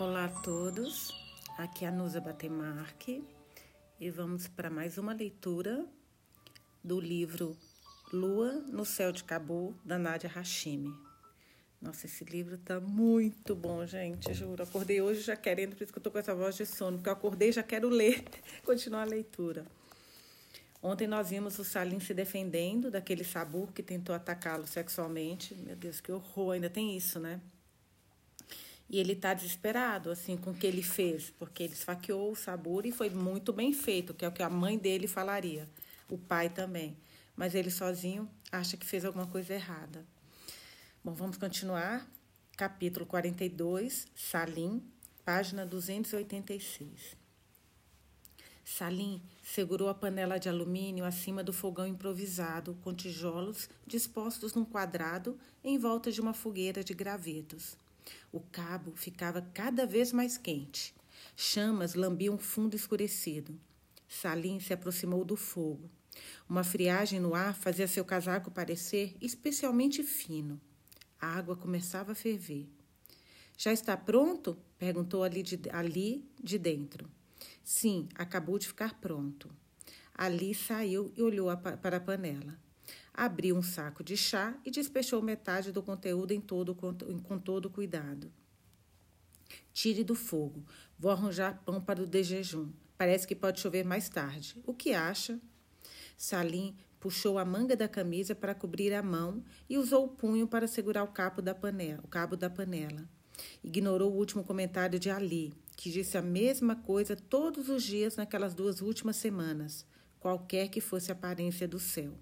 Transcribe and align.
Olá 0.00 0.24
a 0.24 0.28
todos, 0.40 1.14
aqui 1.58 1.84
é 1.84 1.88
a 1.88 1.92
Nusa 1.92 2.22
Batemarque 2.22 3.22
e 4.00 4.08
vamos 4.08 4.48
para 4.48 4.70
mais 4.70 4.96
uma 4.96 5.12
leitura 5.12 5.84
do 6.82 6.98
livro 6.98 7.54
Lua 8.10 8.64
no 8.66 8.86
Céu 8.86 9.12
de 9.12 9.22
Cabo, 9.22 9.78
da 9.84 9.98
Nadia 9.98 10.30
Hashimi. 10.30 10.90
Nossa, 11.82 12.06
esse 12.06 12.24
livro 12.24 12.56
tá 12.56 12.80
muito 12.80 13.54
bom, 13.54 13.84
gente, 13.84 14.32
juro. 14.32 14.62
Acordei 14.62 15.02
hoje 15.02 15.20
já 15.20 15.36
querendo, 15.36 15.76
por 15.76 15.82
isso 15.82 15.92
que 15.92 15.98
eu 15.98 16.02
tô 16.02 16.10
com 16.10 16.18
essa 16.18 16.34
voz 16.34 16.56
de 16.56 16.64
sono, 16.64 16.96
porque 16.96 17.10
eu 17.10 17.12
acordei 17.12 17.52
já 17.52 17.62
quero 17.62 17.90
ler, 17.90 18.24
continuar 18.64 19.02
a 19.02 19.04
leitura. 19.04 19.66
Ontem 20.82 21.06
nós 21.06 21.28
vimos 21.28 21.58
o 21.58 21.64
Salim 21.64 22.00
se 22.00 22.14
defendendo 22.14 22.90
daquele 22.90 23.22
sabur 23.22 23.70
que 23.70 23.82
tentou 23.82 24.14
atacá-lo 24.14 24.66
sexualmente. 24.66 25.54
Meu 25.56 25.76
Deus, 25.76 26.00
que 26.00 26.10
horror, 26.10 26.52
ainda 26.52 26.70
tem 26.70 26.96
isso, 26.96 27.20
né? 27.20 27.38
E 28.92 28.98
ele 28.98 29.12
está 29.12 29.32
desesperado, 29.32 30.10
assim, 30.10 30.36
com 30.36 30.50
o 30.50 30.54
que 30.54 30.66
ele 30.66 30.82
fez, 30.82 31.32
porque 31.38 31.62
ele 31.62 31.74
esfaqueou 31.74 32.32
o 32.32 32.34
Sabur 32.34 32.84
e 32.84 32.90
foi 32.90 33.08
muito 33.08 33.52
bem 33.52 33.72
feito, 33.72 34.12
que 34.12 34.24
é 34.24 34.28
o 34.28 34.32
que 34.32 34.42
a 34.42 34.50
mãe 34.50 34.76
dele 34.76 35.06
falaria, 35.06 35.68
o 36.08 36.18
pai 36.18 36.50
também. 36.50 36.96
Mas 37.36 37.54
ele 37.54 37.70
sozinho 37.70 38.28
acha 38.50 38.76
que 38.76 38.84
fez 38.84 39.04
alguma 39.04 39.28
coisa 39.28 39.54
errada. 39.54 40.04
Bom, 41.04 41.14
vamos 41.14 41.36
continuar. 41.36 42.04
Capítulo 42.56 43.06
42, 43.06 44.08
Salim, 44.12 44.82
página 45.24 45.64
286. 45.64 47.16
Salim 48.64 49.22
segurou 49.42 49.88
a 49.88 49.94
panela 49.94 50.36
de 50.36 50.48
alumínio 50.48 51.04
acima 51.04 51.44
do 51.44 51.52
fogão 51.52 51.86
improvisado, 51.86 52.76
com 52.82 52.92
tijolos 52.92 53.68
dispostos 53.86 54.52
num 54.52 54.64
quadrado 54.64 55.38
em 55.62 55.78
volta 55.78 56.10
de 56.10 56.20
uma 56.20 56.34
fogueira 56.34 56.82
de 56.82 56.92
gravetos. 56.92 57.76
O 58.32 58.40
cabo 58.40 58.92
ficava 58.94 59.42
cada 59.42 59.84
vez 59.84 60.12
mais 60.12 60.38
quente. 60.38 60.94
Chamas 61.34 61.94
lambiam 61.94 62.38
fundo 62.38 62.76
escurecido. 62.76 63.58
Salim 64.08 64.60
se 64.60 64.72
aproximou 64.72 65.24
do 65.24 65.36
fogo. 65.36 65.90
Uma 66.48 66.62
friagem 66.62 67.18
no 67.18 67.34
ar 67.34 67.54
fazia 67.54 67.88
seu 67.88 68.04
casaco 68.04 68.50
parecer 68.50 69.16
especialmente 69.20 70.02
fino. 70.02 70.60
A 71.20 71.26
água 71.26 71.56
começava 71.56 72.12
a 72.12 72.14
ferver. 72.14 72.68
Já 73.56 73.72
está 73.72 73.96
pronto? 73.96 74.56
perguntou 74.78 75.22
ali 75.22 75.42
de, 75.42 75.60
ali 75.70 76.24
de 76.42 76.58
dentro. 76.58 77.10
Sim, 77.62 78.08
acabou 78.14 78.58
de 78.58 78.66
ficar 78.68 78.94
pronto. 79.00 79.50
Ali 80.14 80.54
saiu 80.54 81.12
e 81.16 81.22
olhou 81.22 81.54
para 81.56 81.96
a 81.96 82.00
panela. 82.00 82.58
Abriu 83.20 83.54
um 83.54 83.60
saco 83.60 84.02
de 84.02 84.16
chá 84.16 84.58
e 84.64 84.70
despechou 84.70 85.20
metade 85.20 85.70
do 85.70 85.82
conteúdo 85.82 86.32
em 86.32 86.40
todo, 86.40 86.74
com 86.74 87.38
todo 87.38 87.68
cuidado. 87.68 88.32
Tire 89.74 90.02
do 90.02 90.14
fogo. 90.14 90.64
Vou 90.98 91.10
arranjar 91.10 91.62
pão 91.62 91.82
para 91.82 92.00
o 92.02 92.06
de 92.06 92.22
jejum. 92.22 92.72
Parece 92.96 93.26
que 93.26 93.36
pode 93.36 93.60
chover 93.60 93.84
mais 93.84 94.08
tarde. 94.08 94.56
O 94.64 94.72
que 94.72 94.94
acha? 94.94 95.38
Salim 96.16 96.74
puxou 96.98 97.38
a 97.38 97.44
manga 97.44 97.76
da 97.76 97.86
camisa 97.86 98.34
para 98.34 98.54
cobrir 98.54 98.94
a 98.94 99.02
mão 99.02 99.44
e 99.68 99.76
usou 99.76 100.06
o 100.06 100.08
punho 100.08 100.48
para 100.48 100.66
segurar 100.66 101.04
o 101.04 101.42
da 101.42 101.54
panela. 101.54 102.00
O 102.02 102.08
cabo 102.08 102.38
da 102.38 102.48
panela. 102.48 103.06
Ignorou 103.62 104.10
o 104.10 104.16
último 104.16 104.42
comentário 104.42 104.98
de 104.98 105.10
Ali, 105.10 105.52
que 105.76 105.90
disse 105.90 106.16
a 106.16 106.22
mesma 106.22 106.74
coisa 106.74 107.14
todos 107.14 107.68
os 107.68 107.82
dias 107.82 108.16
naquelas 108.16 108.54
duas 108.54 108.80
últimas 108.80 109.16
semanas, 109.16 109.84
qualquer 110.18 110.68
que 110.68 110.80
fosse 110.80 111.12
a 111.12 111.14
aparência 111.14 111.68
do 111.68 111.78
céu. 111.78 112.14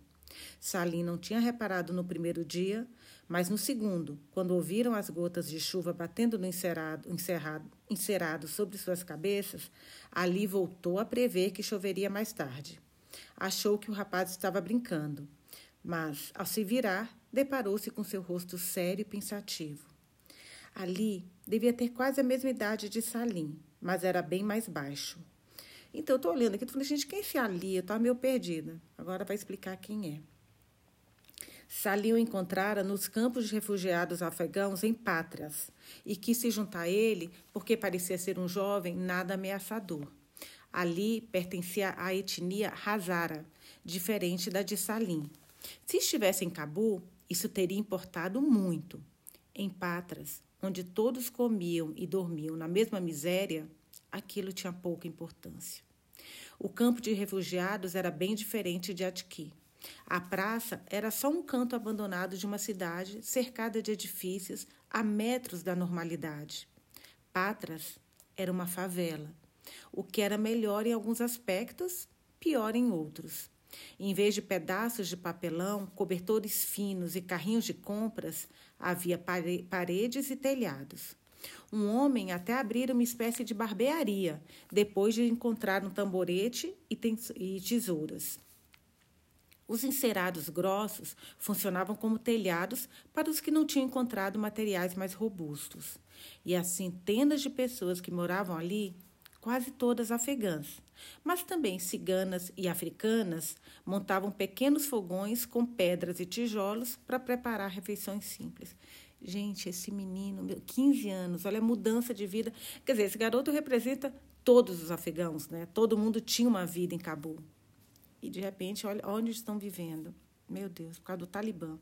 Salim 0.61 1.03
não 1.03 1.19
tinha 1.19 1.41
reparado 1.41 1.93
no 1.93 2.05
primeiro 2.05 2.45
dia, 2.45 2.87
mas 3.29 3.49
no 3.49 3.59
segundo, 3.59 4.19
quando 4.31 4.53
ouviram 4.53 4.95
as 4.95 5.11
gotas 5.11 5.49
de 5.49 5.61
chuva 5.61 5.93
batendo 5.93 6.39
no 6.39 6.47
encerado, 6.47 7.09
encerrado, 7.11 7.71
encerado 7.91 8.49
sobre 8.49 8.79
suas 8.79 9.03
cabeças, 9.03 9.71
Ali 10.11 10.47
voltou 10.47 10.99
a 10.99 11.05
prever 11.05 11.51
que 11.51 11.63
choveria 11.63 12.09
mais 12.09 12.33
tarde. 12.33 12.81
Achou 13.37 13.79
que 13.79 13.91
o 13.91 13.95
rapaz 13.95 14.31
estava 14.31 14.61
brincando, 14.61 15.29
mas, 15.85 16.33
ao 16.35 16.47
se 16.47 16.65
virar, 16.65 17.17
deparou-se 17.33 17.91
com 17.91 18.03
seu 18.03 18.23
rosto 18.23 18.57
sério 18.57 19.03
e 19.03 19.05
pensativo. 19.05 19.87
Ali 20.75 21.25
devia 21.47 21.73
ter 21.73 21.91
quase 21.91 22.21
a 22.21 22.25
mesma 22.25 22.51
idade 22.51 22.89
de 22.89 23.03
Salim, 23.03 23.59
mas 23.81 24.05
era 24.05 24.23
bem 24.23 24.43
mais 24.43 24.69
baixo. 24.69 25.19
Então, 25.93 26.15
eu 26.15 26.19
estou 26.19 26.33
olhando 26.33 26.55
aqui, 26.55 26.65
estou 26.65 26.75
falando, 26.75 26.89
gente, 26.89 27.07
quem 27.07 27.19
é 27.19 27.23
esse 27.23 27.39
Ali? 27.39 27.77
Eu 27.77 27.81
estava 27.81 27.99
meio 27.99 28.15
perdida. 28.15 28.81
Agora 28.97 29.25
vai 29.25 29.35
explicar 29.35 29.77
quem 29.77 30.15
é. 30.15 30.39
Salim 31.69 32.15
o 32.15 32.19
encontrara 32.19 32.83
nos 32.83 33.09
campos 33.09 33.47
de 33.47 33.55
refugiados 33.55 34.23
afegãos 34.23 34.83
em 34.83 34.95
Pátrias 34.95 35.71
e 36.05 36.17
quis 36.17 36.39
se 36.39 36.51
juntar 36.51 36.81
a 36.81 36.89
ele 36.89 37.31
porque 37.53 37.77
parecia 37.77 38.17
ser 38.17 38.39
um 38.39 38.49
jovem 38.49 38.97
nada 38.97 39.35
ameaçador. 39.35 40.11
Ali 40.73 41.21
pertencia 41.31 41.95
à 41.99 42.15
etnia 42.15 42.73
Hazara, 42.87 43.45
diferente 43.85 44.49
da 44.49 44.63
de 44.63 44.79
Salim. 44.79 45.31
Se 45.85 45.99
estivesse 45.99 46.43
em 46.43 46.51
Cabu, 46.51 47.03
isso 47.29 47.51
teria 47.51 47.79
importado 47.79 48.41
muito. 48.41 49.03
Em 49.55 49.69
Patras, 49.69 50.43
onde 50.63 50.83
todos 50.83 51.29
comiam 51.29 51.93
e 51.97 52.07
dormiam 52.07 52.57
na 52.57 52.67
mesma 52.67 52.99
miséria, 52.99 53.69
aquilo 54.11 54.53
tinha 54.53 54.73
pouca 54.73 55.07
importância. 55.07 55.83
O 56.59 56.69
campo 56.69 57.01
de 57.01 57.13
refugiados 57.13 57.95
era 57.95 58.11
bem 58.11 58.35
diferente 58.35 58.93
de 58.93 59.05
Atqui. 59.05 59.53
A 60.07 60.21
praça 60.21 60.83
era 60.87 61.11
só 61.11 61.29
um 61.29 61.43
canto 61.43 61.77
abandonado 61.77 62.37
de 62.37 62.45
uma 62.45 62.59
cidade 62.59 63.23
cercada 63.23 63.81
de 63.81 63.93
edifícios 63.93 64.67
a 64.91 65.03
metros 65.03 65.63
da 65.63 65.77
normalidade. 65.77 66.69
Patras 67.33 67.99
era 68.37 68.51
uma 68.51 68.67
favela, 68.67 69.33
o 69.93 70.03
que 70.03 70.21
era 70.21 70.37
melhor 70.37 70.87
em 70.87 70.93
alguns 70.93 71.21
aspectos, 71.21 72.09
pior 72.41 72.75
em 72.75 72.91
outros. 72.91 73.51
Em 74.01 74.15
vez 74.15 74.35
de 74.35 74.43
pedaços 74.43 75.09
de 75.09 75.17
papelão, 75.17 75.87
cobertores 75.87 76.65
finos 76.65 77.15
e 77.15 77.21
carrinhos 77.21 77.65
de 77.65 77.75
compras, 77.75 78.49
havia 78.79 79.23
paredes 79.69 80.31
e 80.31 80.37
telhados. 80.37 81.17
Um 81.73 81.89
homem 81.89 82.33
até 82.33 82.55
abriu 82.55 82.93
uma 82.93 83.03
espécie 83.03 83.45
de 83.45 83.55
barbearia, 83.55 84.43
depois 84.73 85.15
de 85.15 85.25
encontrar 85.25 85.85
um 85.85 85.91
tamborete 85.91 86.75
e 86.89 86.97
tesouras. 87.61 88.39
Os 89.69 89.85
encerados 89.85 90.49
grossos 90.49 91.15
funcionavam 91.37 91.95
como 91.95 92.19
telhados 92.19 92.89
para 93.13 93.29
os 93.29 93.39
que 93.39 93.51
não 93.51 93.67
tinham 93.67 93.87
encontrado 93.87 94.39
materiais 94.39 94.95
mais 94.95 95.13
robustos. 95.13 95.99
E 96.43 96.57
as 96.57 96.69
centenas 96.69 97.43
de 97.43 97.51
pessoas 97.51 98.01
que 98.01 98.11
moravam 98.11 98.57
ali, 98.57 98.97
quase 99.43 99.71
todas 99.71 100.11
afegãs, 100.11 100.81
mas 101.23 101.43
também 101.43 101.79
ciganas 101.79 102.51
e 102.57 102.67
africanas, 102.67 103.57
montavam 103.85 104.31
pequenos 104.31 104.87
fogões 104.87 105.45
com 105.45 105.67
pedras 105.67 106.19
e 106.19 106.25
tijolos 106.25 106.97
para 107.07 107.21
preparar 107.21 107.71
refeições 107.71 108.25
simples. 108.25 108.75
Gente, 109.21 109.69
esse 109.69 109.91
menino, 109.91 110.47
15 110.65 111.11
anos, 111.11 111.45
olha 111.45 111.59
a 111.59 111.63
mudança 111.63 112.15
de 112.15 112.27
vida. 112.27 112.53
Quer 112.85 112.93
dizer, 112.93 113.05
esse 113.05 113.19
garoto 113.19 113.51
representa 113.51 114.15
todos 114.45 114.83
os 114.83 114.91
afegãos, 114.91 115.49
né? 115.49 115.67
Todo 115.67 115.99
mundo 115.99 116.21
tinha 116.21 116.49
uma 116.49 116.65
vida 116.65 116.95
em 116.95 116.99
Cabul. 116.99 117.39
E 118.23 118.31
de 118.31 118.41
repente, 118.41 118.87
olha 118.87 119.03
onde 119.07 119.31
estão 119.31 119.59
vivendo. 119.59 120.15
Meu 120.49 120.69
Deus, 120.69 120.99
por 120.99 121.07
causa 121.07 121.19
do 121.19 121.27
Talibã. 121.27 121.79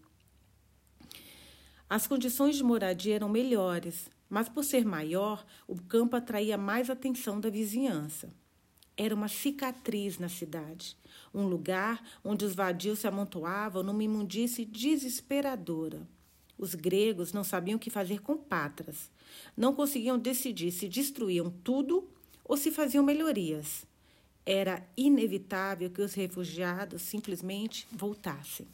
As 1.89 2.07
condições 2.07 2.57
de 2.57 2.65
moradia 2.65 3.15
eram 3.15 3.29
melhores, 3.29 4.11
mas 4.29 4.49
por 4.49 4.65
ser 4.65 4.85
maior, 4.85 5.47
o 5.69 5.81
campo 5.81 6.17
atraía 6.17 6.59
mais 6.59 6.91
atenção 6.91 7.39
da 7.39 7.49
vizinhança. 7.49 8.35
Era 8.97 9.15
uma 9.15 9.29
cicatriz 9.29 10.19
na 10.19 10.29
cidade, 10.29 10.97
um 11.33 11.47
lugar 11.47 12.03
onde 12.25 12.45
os 12.45 12.55
vadios 12.55 13.01
se 13.01 13.07
amontoavam 13.07 13.83
numa 13.83 14.03
imundície 14.03 14.65
desesperadora. 14.65 16.09
Os 16.59 16.75
gregos 16.75 17.33
não 17.33 17.45
sabiam 17.45 17.77
o 17.77 17.81
que 17.81 17.91
fazer 17.91 18.21
com 18.21 18.37
Patras. 18.37 19.11
Não 19.57 19.75
conseguiam 19.75 20.19
decidir 20.19 20.71
se 20.73 20.89
destruíam 20.89 21.51
tudo 21.63 22.09
ou 22.45 22.57
se 22.57 22.71
faziam 22.71 23.05
melhorias. 23.05 23.85
Era 24.45 24.87
inevitável 24.97 25.91
que 25.91 26.01
os 26.01 26.15
refugiados 26.15 27.03
simplesmente 27.03 27.87
voltassem. 27.91 28.67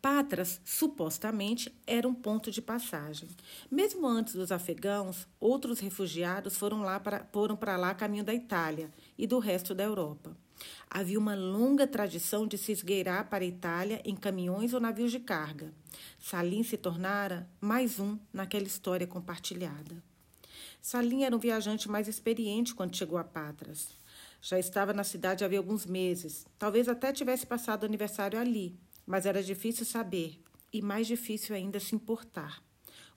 Patras, 0.00 0.60
supostamente, 0.64 1.74
era 1.86 2.06
um 2.06 2.14
ponto 2.14 2.50
de 2.50 2.60
passagem. 2.60 3.26
Mesmo 3.70 4.06
antes 4.06 4.34
dos 4.34 4.52
afegãos, 4.52 5.26
outros 5.40 5.80
refugiados 5.80 6.56
foram, 6.56 6.82
lá 6.82 7.00
para, 7.00 7.26
foram 7.32 7.56
para 7.56 7.76
lá 7.78 7.94
caminho 7.94 8.22
da 8.22 8.34
Itália 8.34 8.92
e 9.16 9.26
do 9.26 9.38
resto 9.38 9.74
da 9.74 9.82
Europa. 9.82 10.36
Havia 10.90 11.18
uma 11.18 11.34
longa 11.34 11.86
tradição 11.86 12.46
de 12.46 12.56
se 12.56 12.72
esgueirar 12.72 13.28
para 13.28 13.44
a 13.44 13.46
Itália 13.46 14.00
em 14.04 14.14
caminhões 14.14 14.72
ou 14.72 14.80
navios 14.80 15.10
de 15.10 15.20
carga. 15.20 15.72
Salim 16.18 16.62
se 16.62 16.76
tornara 16.76 17.48
mais 17.60 17.98
um 17.98 18.18
naquela 18.32 18.66
história 18.66 19.06
compartilhada. 19.06 20.02
Salim 20.80 21.24
era 21.24 21.34
um 21.34 21.38
viajante 21.38 21.88
mais 21.88 22.08
experiente 22.08 22.74
quando 22.74 22.96
chegou 22.96 23.18
a 23.18 23.24
Patras. 23.24 23.88
Já 24.40 24.58
estava 24.58 24.92
na 24.92 25.02
cidade 25.02 25.44
havia 25.44 25.58
alguns 25.58 25.86
meses. 25.86 26.46
Talvez 26.58 26.88
até 26.88 27.12
tivesse 27.12 27.46
passado 27.46 27.82
o 27.82 27.86
aniversário 27.86 28.38
ali, 28.38 28.78
mas 29.06 29.26
era 29.26 29.42
difícil 29.42 29.86
saber 29.86 30.38
e 30.72 30.82
mais 30.82 31.06
difícil 31.06 31.56
ainda 31.56 31.80
se 31.80 31.94
importar. 31.94 32.62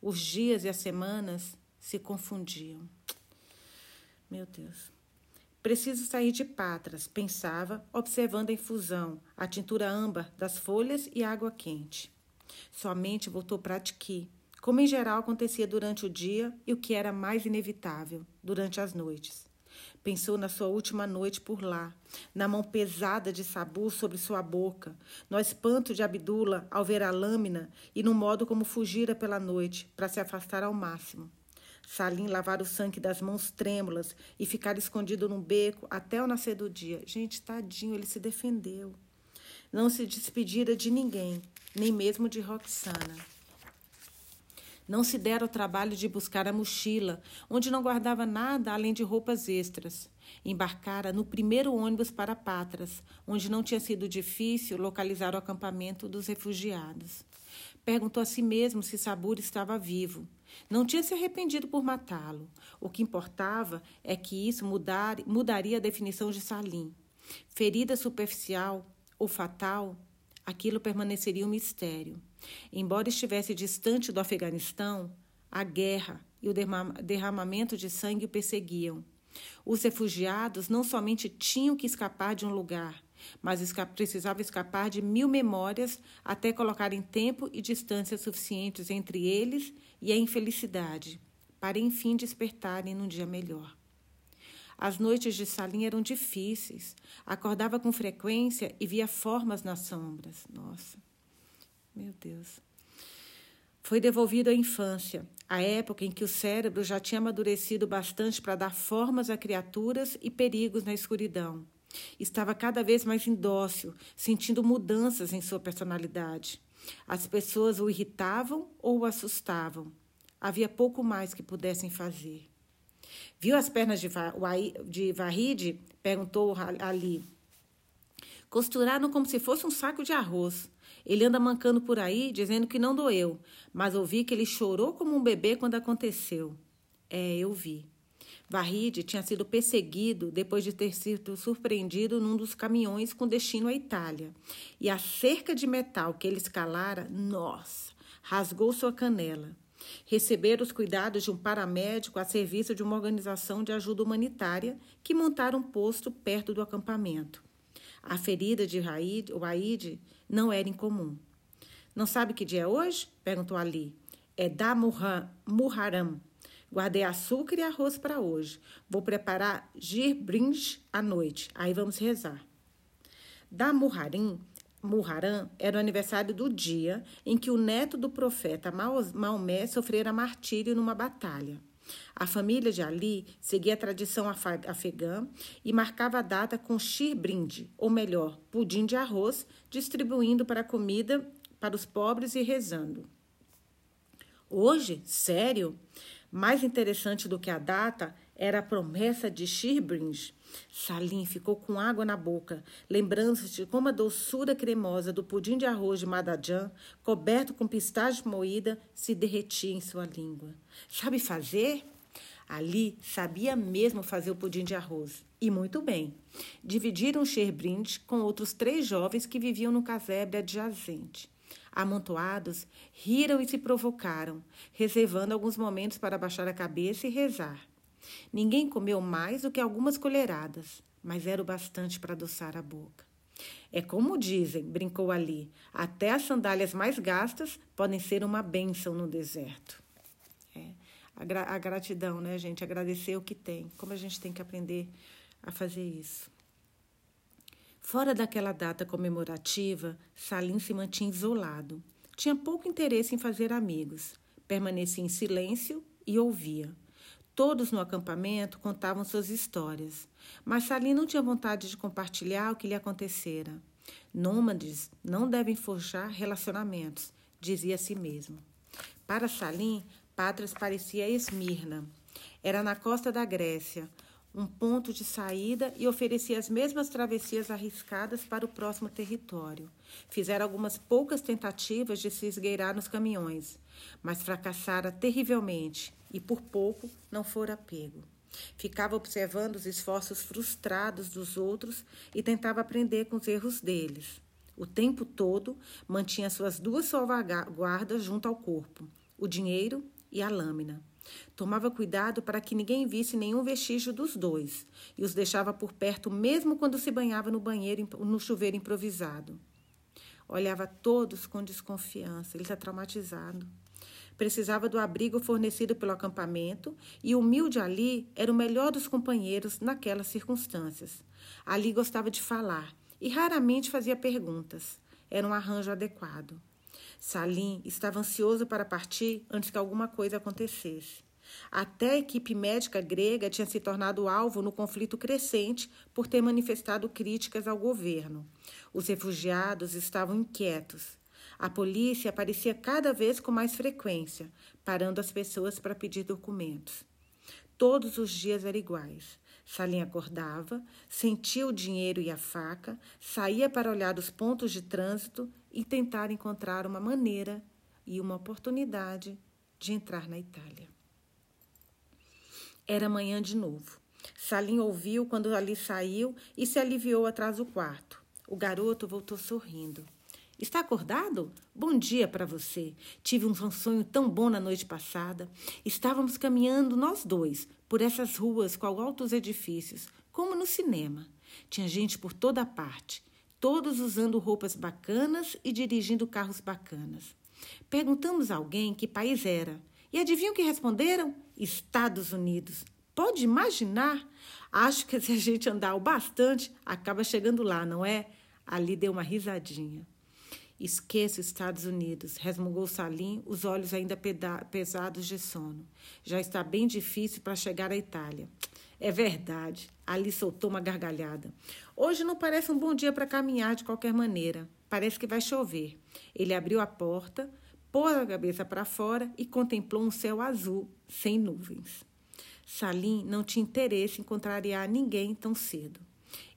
Os 0.01 0.19
dias 0.19 0.63
e 0.63 0.69
as 0.69 0.77
semanas 0.77 1.57
se 1.79 1.99
confundiam. 1.99 2.87
Meu 4.29 4.45
Deus. 4.45 4.96
Preciso 5.67 6.05
sair 6.05 6.31
de 6.31 6.45
Patras, 6.45 7.09
pensava, 7.09 7.85
observando 7.91 8.51
a 8.51 8.53
infusão, 8.53 9.19
a 9.35 9.45
tintura 9.45 9.89
âmbar 9.89 10.31
das 10.37 10.57
folhas 10.57 11.09
e 11.13 11.25
água 11.25 11.51
quente. 11.51 12.09
Sua 12.71 12.95
mente 12.95 13.29
voltou 13.29 13.59
para 13.59 13.75
Atiki, 13.75 14.31
como 14.61 14.79
em 14.79 14.87
geral 14.87 15.19
acontecia 15.19 15.67
durante 15.67 16.05
o 16.05 16.09
dia 16.09 16.57
e 16.65 16.71
o 16.71 16.77
que 16.77 16.93
era 16.93 17.11
mais 17.11 17.45
inevitável, 17.45 18.25
durante 18.41 18.79
as 18.79 18.93
noites. 18.93 19.45
Pensou 20.01 20.37
na 20.37 20.47
sua 20.47 20.67
última 20.67 21.05
noite 21.05 21.41
por 21.41 21.61
lá, 21.61 21.93
na 22.33 22.47
mão 22.47 22.63
pesada 22.63 23.33
de 23.33 23.43
Sabu 23.43 23.91
sobre 23.91 24.17
sua 24.17 24.41
boca, 24.41 24.95
no 25.29 25.37
espanto 25.37 25.93
de 25.93 26.01
Abdullah 26.01 26.65
ao 26.71 26.85
ver 26.85 27.03
a 27.03 27.11
lâmina 27.11 27.69
e 27.93 28.01
no 28.01 28.13
modo 28.13 28.45
como 28.45 28.63
fugira 28.63 29.13
pela 29.13 29.37
noite 29.37 29.91
para 29.97 30.07
se 30.07 30.21
afastar 30.21 30.63
ao 30.63 30.73
máximo. 30.73 31.29
Salim 31.89 32.27
lavar 32.27 32.61
o 32.61 32.65
sangue 32.65 32.99
das 32.99 33.21
mãos 33.21 33.49
trêmulas 33.49 34.13
e 34.37 34.45
ficar 34.45 34.77
escondido 34.77 35.29
num 35.29 35.41
beco 35.41 35.87
até 35.89 36.21
o 36.21 36.27
nascer 36.27 36.53
do 36.53 36.69
dia. 36.69 37.01
Gente, 37.05 37.41
tadinho, 37.41 37.95
ele 37.95 38.05
se 38.05 38.19
defendeu. 38.19 38.93
Não 39.71 39.89
se 39.89 40.05
despedira 40.05 40.75
de 40.75 40.91
ninguém, 40.91 41.41
nem 41.73 41.89
mesmo 41.89 42.27
de 42.27 42.41
Roxana. 42.41 43.15
Não 44.85 45.01
se 45.01 45.17
dera 45.17 45.45
o 45.45 45.47
trabalho 45.47 45.95
de 45.95 46.09
buscar 46.09 46.45
a 46.45 46.51
mochila, 46.51 47.21
onde 47.49 47.71
não 47.71 47.81
guardava 47.81 48.25
nada 48.25 48.73
além 48.73 48.93
de 48.93 49.01
roupas 49.01 49.47
extras. 49.47 50.09
Embarcara 50.43 51.13
no 51.13 51.23
primeiro 51.23 51.73
ônibus 51.73 52.11
para 52.11 52.35
Patras, 52.35 53.01
onde 53.25 53.49
não 53.49 53.63
tinha 53.63 53.79
sido 53.79 54.09
difícil 54.09 54.77
localizar 54.77 55.33
o 55.33 55.37
acampamento 55.37 56.09
dos 56.09 56.27
refugiados. 56.27 57.23
Perguntou 57.87 58.21
a 58.21 58.25
si 58.25 58.41
mesmo 58.41 58.83
se 58.83 58.97
Sabur 58.97 59.39
estava 59.39 59.79
vivo. 59.79 60.27
Não 60.69 60.85
tinha 60.85 61.01
se 61.01 61.13
arrependido 61.13 61.69
por 61.69 61.81
matá-lo. 61.81 62.49
O 62.81 62.89
que 62.89 63.01
importava 63.01 63.81
é 64.03 64.13
que 64.13 64.49
isso 64.49 64.65
mudar, 64.65 65.25
mudaria 65.25 65.77
a 65.77 65.79
definição 65.79 66.29
de 66.29 66.41
Salim. 66.41 66.93
Ferida 67.47 67.95
superficial 67.95 68.85
ou 69.17 69.25
fatal, 69.25 69.95
aquilo 70.45 70.81
permaneceria 70.81 71.45
um 71.47 71.49
mistério. 71.49 72.21
Embora 72.73 73.07
estivesse 73.07 73.55
distante 73.55 74.11
do 74.11 74.19
Afeganistão, 74.19 75.09
a 75.49 75.63
guerra 75.63 76.19
e 76.41 76.49
o 76.49 76.53
derramamento 77.01 77.77
de 77.77 77.89
sangue 77.89 78.25
o 78.25 78.29
perseguiam. 78.29 79.01
Os 79.65 79.81
refugiados 79.81 80.67
não 80.67 80.83
somente 80.83 81.29
tinham 81.29 81.77
que 81.77 81.87
escapar 81.87 82.35
de 82.35 82.45
um 82.45 82.49
lugar, 82.49 83.01
mas 83.41 83.61
esca 83.61 83.85
precisavam 83.85 84.41
escapar 84.41 84.89
de 84.89 85.01
mil 85.01 85.27
memórias 85.27 85.99
até 86.23 86.51
colocarem 86.53 87.01
tempo 87.01 87.49
e 87.51 87.61
distância 87.61 88.17
suficientes 88.17 88.89
entre 88.89 89.25
eles 89.25 89.73
e 90.01 90.11
a 90.11 90.17
infelicidade, 90.17 91.19
para 91.59 91.79
enfim 91.79 92.15
despertarem 92.15 92.93
num 92.93 93.07
dia 93.07 93.25
melhor. 93.25 93.77
As 94.77 94.99
noites 94.99 95.33
de 95.35 95.45
Salim 95.45 95.85
eram 95.85 96.01
difíceis. 96.01 96.95
Acordava 97.25 97.79
com 97.79 97.91
frequência 97.91 98.75
e 98.79 98.85
via 98.85 99.07
formas 99.07 99.63
nas 99.63 99.79
sombras. 99.79 100.45
Nossa, 100.53 100.99
meu 101.95 102.13
Deus. 102.19 102.59
Foi 103.81 103.99
devolvido 103.99 104.49
à 104.49 104.53
infância, 104.53 105.25
a 105.49 105.61
época 105.61 106.03
em 106.03 106.11
que 106.11 106.23
o 106.23 106.27
cérebro 106.27 106.83
já 106.83 106.99
tinha 106.99 107.19
amadurecido 107.19 107.87
bastante 107.87 108.41
para 108.41 108.55
dar 108.55 108.75
formas 108.75 109.29
a 109.29 109.37
criaturas 109.37 110.17
e 110.21 110.29
perigos 110.29 110.83
na 110.83 110.93
escuridão. 110.93 111.65
Estava 112.19 112.53
cada 112.53 112.83
vez 112.83 113.05
mais 113.05 113.25
indócil, 113.27 113.93
sentindo 114.15 114.63
mudanças 114.63 115.33
em 115.33 115.41
sua 115.41 115.59
personalidade. 115.59 116.61
As 117.07 117.27
pessoas 117.27 117.79
o 117.79 117.89
irritavam 117.89 118.69
ou 118.79 118.99
o 118.99 119.05
assustavam. 119.05 119.91
Havia 120.39 120.69
pouco 120.69 121.03
mais 121.03 121.33
que 121.33 121.41
pudessem 121.41 121.89
fazer. 121.89 122.47
Viu 123.39 123.55
as 123.57 123.69
pernas 123.69 123.99
de, 123.99 124.09
de 124.85 125.11
Varride? 125.13 125.79
perguntou 126.01 126.55
Ali. 126.79 127.23
Costuraram 128.49 129.11
como 129.11 129.25
se 129.25 129.39
fosse 129.39 129.65
um 129.65 129.71
saco 129.71 130.03
de 130.03 130.13
arroz. 130.13 130.69
Ele 131.05 131.25
anda 131.25 131.39
mancando 131.39 131.81
por 131.81 131.99
aí, 131.99 132.31
dizendo 132.31 132.67
que 132.67 132.79
não 132.79 132.95
doeu, 132.95 133.39
mas 133.73 133.95
ouvi 133.95 134.23
que 134.23 134.33
ele 134.33 134.45
chorou 134.45 134.93
como 134.93 135.15
um 135.15 135.23
bebê 135.23 135.55
quando 135.55 135.75
aconteceu. 135.75 136.55
É, 137.09 137.37
eu 137.37 137.53
vi. 137.53 137.85
Varride 138.49 139.03
tinha 139.03 139.21
sido 139.21 139.43
perseguido 139.43 140.31
depois 140.31 140.63
de 140.63 140.71
ter 140.71 140.93
sido 140.95 141.35
surpreendido 141.35 142.21
num 142.21 142.37
dos 142.37 142.55
caminhões 142.55 143.13
com 143.13 143.27
destino 143.27 143.67
à 143.67 143.73
Itália. 143.73 144.33
E 144.79 144.89
a 144.89 144.97
cerca 144.97 145.53
de 145.53 145.67
metal 145.67 146.13
que 146.13 146.25
ele 146.25 146.37
escalara, 146.37 147.09
nossa, 147.09 147.91
rasgou 148.21 148.71
sua 148.71 148.93
canela. 148.93 149.55
Receber 150.05 150.61
os 150.61 150.71
cuidados 150.71 151.23
de 151.23 151.31
um 151.31 151.37
paramédico 151.37 152.19
a 152.19 152.23
serviço 152.23 152.73
de 152.73 152.81
uma 152.81 152.95
organização 152.95 153.63
de 153.63 153.71
ajuda 153.71 154.01
humanitária 154.01 154.77
que 155.03 155.13
montaram 155.13 155.59
um 155.59 155.63
posto 155.63 156.09
perto 156.09 156.53
do 156.53 156.61
acampamento. 156.61 157.43
A 158.01 158.17
ferida 158.17 158.65
de 158.65 158.79
Waid 158.79 159.99
não 160.29 160.51
era 160.51 160.69
incomum. 160.69 161.17
Não 161.93 162.05
sabe 162.05 162.33
que 162.33 162.45
dia 162.45 162.61
é 162.61 162.67
hoje? 162.67 163.09
perguntou 163.23 163.57
Ali. 163.57 163.93
É 164.35 164.47
da 164.47 164.73
Muharram, 164.75 166.21
Guardei 166.71 167.03
açúcar 167.03 167.55
e 167.57 167.63
arroz 167.63 167.97
para 167.97 168.19
hoje. 168.19 168.59
Vou 168.89 169.01
preparar 169.01 169.69
girbrinj 169.75 170.79
à 170.91 171.01
noite. 171.01 171.49
Aí 171.55 171.73
vamos 171.73 171.97
rezar. 171.97 172.45
Da 173.49 173.71
Muharim, 173.71 174.39
Muharram 174.83 175.49
era 175.57 175.77
o 175.77 175.79
aniversário 175.79 176.33
do 176.33 176.49
dia 176.49 177.03
em 177.25 177.37
que 177.37 177.49
o 177.49 177.57
neto 177.57 177.97
do 177.97 178.09
profeta 178.09 178.71
Maomé 179.13 179.65
sofrera 179.65 180.13
martírio 180.13 180.75
numa 180.75 180.93
batalha. 180.93 181.61
A 182.15 182.27
família 182.27 182.71
de 182.71 182.81
Ali 182.81 183.25
seguia 183.39 183.73
a 183.73 183.77
tradição 183.77 184.29
afegã 184.29 185.27
e 185.63 185.71
marcava 185.71 186.19
a 186.19 186.21
data 186.21 186.57
com 186.57 186.77
shirbrind, 186.77 187.67
ou 187.77 187.89
melhor, 187.89 188.37
pudim 188.51 188.85
de 188.85 188.95
arroz, 188.95 189.47
distribuindo 189.69 190.45
para 190.45 190.63
comida 190.63 191.25
para 191.59 191.75
os 191.75 191.85
pobres 191.85 192.35
e 192.35 192.41
rezando. 192.41 193.09
Hoje, 194.49 195.01
sério, 195.05 195.77
mais 196.31 196.63
interessante 196.63 197.27
do 197.27 197.39
que 197.39 197.49
a 197.49 197.57
data 197.57 198.15
era 198.35 198.59
a 198.59 198.63
promessa 198.63 199.29
de 199.29 199.47
Shirbringe. 199.47 200.33
Salim 200.71 201.25
ficou 201.25 201.55
com 201.55 201.79
água 201.79 202.05
na 202.05 202.15
boca, 202.15 202.63
lembrando-se 202.89 203.49
de 203.49 203.65
como 203.65 203.89
a 203.89 203.91
doçura 203.91 204.55
cremosa 204.55 205.11
do 205.11 205.23
pudim 205.23 205.57
de 205.57 205.65
arroz 205.65 205.99
de 205.99 206.05
Madadjan, 206.05 206.71
coberto 207.03 207.53
com 207.53 207.67
pistache 207.67 208.27
moída, 208.27 208.79
se 208.93 209.15
derretia 209.15 209.73
em 209.73 209.81
sua 209.81 210.05
língua. 210.05 210.53
Sabe 210.87 211.19
fazer? 211.19 211.83
Ali 212.47 212.97
sabia 213.01 213.55
mesmo 213.55 214.01
fazer 214.01 214.31
o 214.31 214.35
pudim 214.35 214.63
de 214.63 214.73
arroz. 214.73 215.25
E 215.41 215.51
muito 215.51 215.81
bem. 215.81 216.15
Dividiram 216.63 217.25
Sherbrinde 217.25 217.99
com 218.01 218.21
outros 218.21 218.53
três 218.53 218.85
jovens 218.87 219.25
que 219.25 219.39
viviam 219.39 219.71
no 219.71 219.83
casebre 219.83 220.37
adjacente. 220.37 221.29
Amontoados, 221.77 222.65
riram 222.91 223.39
e 223.39 223.47
se 223.47 223.55
provocaram, 223.55 224.43
reservando 224.73 225.31
alguns 225.31 225.55
momentos 225.55 225.99
para 225.99 226.17
baixar 226.17 226.47
a 226.47 226.53
cabeça 226.53 227.05
e 227.05 227.11
rezar. 227.11 227.67
Ninguém 228.33 228.67
comeu 228.67 228.99
mais 228.99 229.43
do 229.43 229.51
que 229.51 229.61
algumas 229.61 229.95
colheradas, 229.95 230.81
mas 231.03 231.27
era 231.27 231.39
o 231.39 231.45
bastante 231.45 231.99
para 231.99 232.13
adoçar 232.13 232.57
a 232.57 232.63
boca. 232.63 233.05
É 233.71 233.79
como 233.79 234.17
dizem, 234.17 234.63
brincou 234.63 235.11
ali, 235.11 235.51
até 235.71 236.09
as 236.09 236.23
sandálias 236.23 236.73
mais 236.73 236.97
gastas 236.97 237.59
podem 237.75 237.99
ser 237.99 238.23
uma 238.23 238.41
bênção 238.41 238.95
no 238.95 239.07
deserto. 239.07 239.79
É, 240.55 240.71
a, 241.15 241.23
gra 241.23 241.43
a 241.43 241.59
gratidão, 241.59 242.19
né, 242.19 242.39
gente? 242.39 242.63
Agradecer 242.63 243.15
o 243.15 243.21
que 243.21 243.35
tem. 243.35 243.71
Como 243.77 243.93
a 243.93 243.95
gente 243.95 244.19
tem 244.19 244.33
que 244.33 244.41
aprender 244.41 244.89
a 245.43 245.51
fazer 245.51 245.83
isso. 245.83 246.31
Fora 247.89 248.13
daquela 248.13 248.51
data 248.51 248.85
comemorativa, 248.85 249.97
Salim 250.13 250.59
se 250.59 250.73
mantinha 250.73 251.09
isolado. 251.09 251.81
Tinha 252.17 252.35
pouco 252.35 252.67
interesse 252.67 253.15
em 253.15 253.17
fazer 253.17 253.53
amigos. 253.53 254.15
Permanecia 254.45 255.01
em 255.01 255.07
silêncio 255.07 255.81
e 256.05 256.19
ouvia. 256.19 256.69
Todos 257.33 257.71
no 257.71 257.79
acampamento 257.79 258.59
contavam 258.59 259.05
suas 259.05 259.29
histórias, 259.29 260.05
mas 260.43 260.65
Salim 260.65 260.93
não 260.93 261.07
tinha 261.07 261.21
vontade 261.21 261.69
de 261.69 261.77
compartilhar 261.77 262.51
o 262.51 262.57
que 262.57 262.67
lhe 262.67 262.75
acontecera. 262.75 263.53
Nômades 264.13 264.91
não 265.01 265.29
devem 265.29 265.55
forjar 265.55 266.09
relacionamentos, 266.09 267.13
dizia 267.39 267.75
a 267.75 267.77
si 267.77 267.95
mesmo. 267.95 268.37
Para 269.07 269.29
Salim, 269.29 269.81
Patras 270.13 270.53
parecia 270.53 271.07
Esmirna. 271.07 271.85
Era 272.43 272.61
na 272.61 272.75
costa 272.75 273.13
da 273.13 273.23
Grécia, 273.23 273.89
um 274.37 274.45
ponto 274.45 274.93
de 274.93 275.03
saída 275.03 275.73
e 275.75 275.87
oferecia 275.87 276.37
as 276.37 276.47
mesmas 276.47 276.89
travessias 276.89 277.49
arriscadas 277.49 278.23
para 278.23 278.45
o 278.45 278.47
próximo 278.47 278.87
território. 278.87 279.67
Fizeram 280.11 280.45
algumas 280.45 280.77
poucas 280.77 281.21
tentativas 281.21 281.97
de 281.97 282.11
se 282.11 282.27
esgueirar 282.27 282.75
nos 282.75 282.87
caminhões, 282.87 283.57
mas 284.03 284.21
fracassara 284.21 284.91
terrivelmente 284.91 285.91
e 286.13 286.19
por 286.19 286.39
pouco 286.39 286.87
não 287.09 287.23
fora 287.23 287.57
pego. 287.57 288.03
Ficava 288.55 288.95
observando 288.95 289.55
os 289.55 289.65
esforços 289.65 290.21
frustrados 290.21 291.09
dos 291.09 291.35
outros 291.35 291.83
e 292.13 292.21
tentava 292.21 292.61
aprender 292.61 293.05
com 293.05 293.15
os 293.15 293.27
erros 293.27 293.59
deles. 293.59 294.21
O 294.55 294.67
tempo 294.67 295.03
todo 295.03 295.57
mantinha 295.87 296.29
suas 296.29 296.59
duas 296.59 296.85
salvaguardas 296.85 298.03
junto 298.03 298.27
ao 298.27 298.35
corpo: 298.35 298.87
o 299.17 299.27
dinheiro 299.27 299.83
e 300.11 300.21
a 300.21 300.29
lâmina. 300.29 300.79
Tomava 301.35 301.69
cuidado 301.69 302.21
para 302.21 302.41
que 302.41 302.55
ninguém 302.55 302.87
visse 302.87 303.15
nenhum 303.17 303.43
vestígio 303.43 303.93
dos 303.93 304.15
dois 304.15 304.65
e 304.97 305.03
os 305.03 305.13
deixava 305.13 305.53
por 305.53 305.71
perto 305.73 306.09
mesmo 306.09 306.57
quando 306.57 306.77
se 306.77 306.91
banhava 306.91 307.31
no 307.31 307.39
banheiro 307.39 307.87
no 307.99 308.19
chuveiro 308.19 308.57
improvisado. 308.57 309.39
Olhava 310.27 310.67
todos 310.67 311.25
com 311.25 311.43
desconfiança, 311.43 312.35
ele 312.35 312.43
está 312.43 312.55
traumatizado. 312.55 313.47
Precisava 314.17 314.67
do 314.67 314.79
abrigo 314.79 315.19
fornecido 315.19 315.75
pelo 315.75 315.91
acampamento 315.91 316.75
e 317.03 317.13
o 317.13 317.19
humilde 317.19 317.59
Ali 317.59 318.09
era 318.15 318.31
o 318.31 318.35
melhor 318.35 318.71
dos 318.71 318.87
companheiros 318.87 319.59
naquelas 319.59 320.07
circunstâncias. 320.07 321.03
Ali 321.45 321.71
gostava 321.71 322.09
de 322.09 322.21
falar 322.21 322.75
e 322.99 323.09
raramente 323.09 323.69
fazia 323.69 323.95
perguntas. 323.95 324.79
Era 325.09 325.27
um 325.27 325.33
arranjo 325.33 325.71
adequado. 325.71 326.41
Salim 326.99 327.61
estava 327.63 327.99
ansioso 327.99 328.45
para 328.45 328.65
partir 328.65 329.25
antes 329.29 329.49
que 329.49 329.57
alguma 329.57 329.87
coisa 329.87 330.17
acontecesse. 330.17 331.05
Até 331.51 331.91
a 331.91 331.97
equipe 331.97 332.33
médica 332.33 332.81
grega 332.81 333.29
tinha 333.29 333.45
se 333.45 333.59
tornado 333.59 334.07
alvo 334.07 334.41
no 334.41 334.51
conflito 334.51 334.97
crescente 334.97 335.69
por 335.93 336.07
ter 336.07 336.21
manifestado 336.21 336.89
críticas 336.89 337.47
ao 337.47 337.57
governo. 337.57 338.25
Os 338.73 338.87
refugiados 338.87 339.73
estavam 339.73 340.15
inquietos. 340.15 340.97
A 341.37 341.49
polícia 341.49 342.09
aparecia 342.09 342.53
cada 342.53 342.93
vez 342.93 343.19
com 343.19 343.31
mais 343.31 343.55
frequência, 343.55 344.31
parando 344.65 344.99
as 344.99 345.11
pessoas 345.11 345.59
para 345.59 345.75
pedir 345.75 346.03
documentos. 346.03 346.83
Todos 347.57 347.97
os 347.97 348.09
dias 348.09 348.45
eram 348.45 348.57
iguais. 348.57 349.19
Salim 349.45 349.81
acordava, 349.81 350.61
sentia 350.89 351.47
o 351.47 351.53
dinheiro 351.53 352.01
e 352.01 352.11
a 352.11 352.17
faca, 352.17 352.77
saía 352.99 353.49
para 353.49 353.71
olhar 353.71 353.97
os 353.97 354.09
pontos 354.09 354.51
de 354.51 354.61
trânsito 354.61 355.31
e 355.57 355.65
tentar 355.65 356.11
encontrar 356.11 356.67
uma 356.67 356.79
maneira 356.79 357.43
e 357.83 357.99
uma 357.99 358.13
oportunidade 358.13 359.17
de 359.57 359.73
entrar 359.73 360.07
na 360.07 360.19
Itália. 360.19 360.69
Era 362.67 362.87
manhã 362.87 363.19
de 363.19 363.35
novo. 363.35 363.79
Salim 364.15 364.59
ouviu 364.59 365.07
quando 365.07 365.33
ali 365.33 365.55
saiu 365.55 366.15
e 366.37 366.45
se 366.45 366.59
aliviou 366.59 367.07
atrás 367.07 367.37
do 367.37 367.45
quarto. 367.45 367.99
O 368.27 368.35
garoto 368.35 368.87
voltou 368.87 369.17
sorrindo. 369.17 369.83
Está 370.37 370.59
acordado? 370.59 371.33
Bom 371.55 371.75
dia 371.75 372.07
para 372.07 372.23
você. 372.23 372.75
Tive 373.01 373.25
um 373.25 373.33
sonho 373.49 373.83
tão 373.83 374.07
bom 374.07 374.29
na 374.29 374.39
noite 374.39 374.63
passada. 374.63 375.27
Estávamos 375.65 376.19
caminhando 376.19 376.77
nós 376.77 377.03
dois 377.03 377.47
por 377.67 377.81
essas 377.81 378.15
ruas 378.15 378.55
com 378.55 378.67
altos 378.79 379.11
edifícios, 379.11 379.87
como 380.11 380.35
no 380.35 380.45
cinema. 380.45 381.07
Tinha 381.49 381.67
gente 381.67 381.97
por 381.97 382.13
toda 382.13 382.45
parte, 382.45 383.03
todos 383.39 383.79
usando 383.79 384.19
roupas 384.19 384.55
bacanas 384.55 385.37
e 385.43 385.51
dirigindo 385.51 386.07
carros 386.07 386.39
bacanas. 386.39 387.15
Perguntamos 387.69 388.31
a 388.31 388.35
alguém 388.35 388.73
que 388.73 388.87
país 388.87 389.25
era. 389.25 389.61
E 389.91 389.99
adivinham 389.99 390.33
que 390.33 390.41
responderam? 390.41 391.15
Estados 391.37 392.11
Unidos. 392.11 392.65
Pode 392.93 393.23
imaginar? 393.23 394.07
Acho 394.51 394.85
que 394.87 394.99
se 394.99 395.11
a 395.13 395.17
gente 395.17 395.49
andar 395.49 395.75
o 395.75 395.79
bastante, 395.79 396.51
acaba 396.65 397.03
chegando 397.03 397.43
lá, 397.43 397.65
não 397.65 397.85
é? 397.85 398.07
Ali 398.45 398.75
deu 398.75 398.91
uma 398.91 399.03
risadinha. 399.03 399.85
Esqueça 400.59 401.21
os 401.21 401.27
Estados 401.27 401.65
Unidos, 401.65 402.17
resmungou 402.17 402.65
Salim, 402.65 403.21
os 403.27 403.45
olhos 403.45 403.75
ainda 403.75 403.95
pesados 404.49 405.05
de 405.05 405.19
sono. 405.19 405.63
Já 406.03 406.19
está 406.19 406.43
bem 406.43 406.65
difícil 406.65 407.21
para 407.21 407.35
chegar 407.35 407.71
à 407.71 407.77
Itália. 407.77 408.27
É 408.79 408.91
verdade. 408.91 409.69
Ali 409.85 410.11
soltou 410.11 410.49
uma 410.49 410.59
gargalhada. 410.59 411.33
Hoje 411.75 412.03
não 412.03 412.15
parece 412.15 412.51
um 412.51 412.57
bom 412.57 412.73
dia 412.73 412.93
para 412.93 413.07
caminhar 413.07 413.55
de 413.55 413.63
qualquer 413.63 413.93
maneira. 413.93 414.47
Parece 414.69 414.99
que 414.99 415.07
vai 415.07 415.21
chover. 415.21 415.79
Ele 416.13 416.33
abriu 416.33 416.59
a 416.59 416.67
porta, 416.67 417.29
pôs 417.71 417.95
a 417.95 418.05
cabeça 418.05 418.45
para 418.45 418.65
fora 418.65 419.11
e 419.17 419.25
contemplou 419.25 419.83
um 419.83 419.91
céu 419.91 420.21
azul, 420.21 420.69
sem 420.87 421.17
nuvens. 421.17 421.83
Salim 422.45 423.03
não 423.05 423.23
tinha 423.23 423.43
interesse 423.43 423.99
em 423.99 424.03
contrariar 424.03 424.69
ninguém 424.69 425.13
tão 425.15 425.33
cedo. 425.33 425.79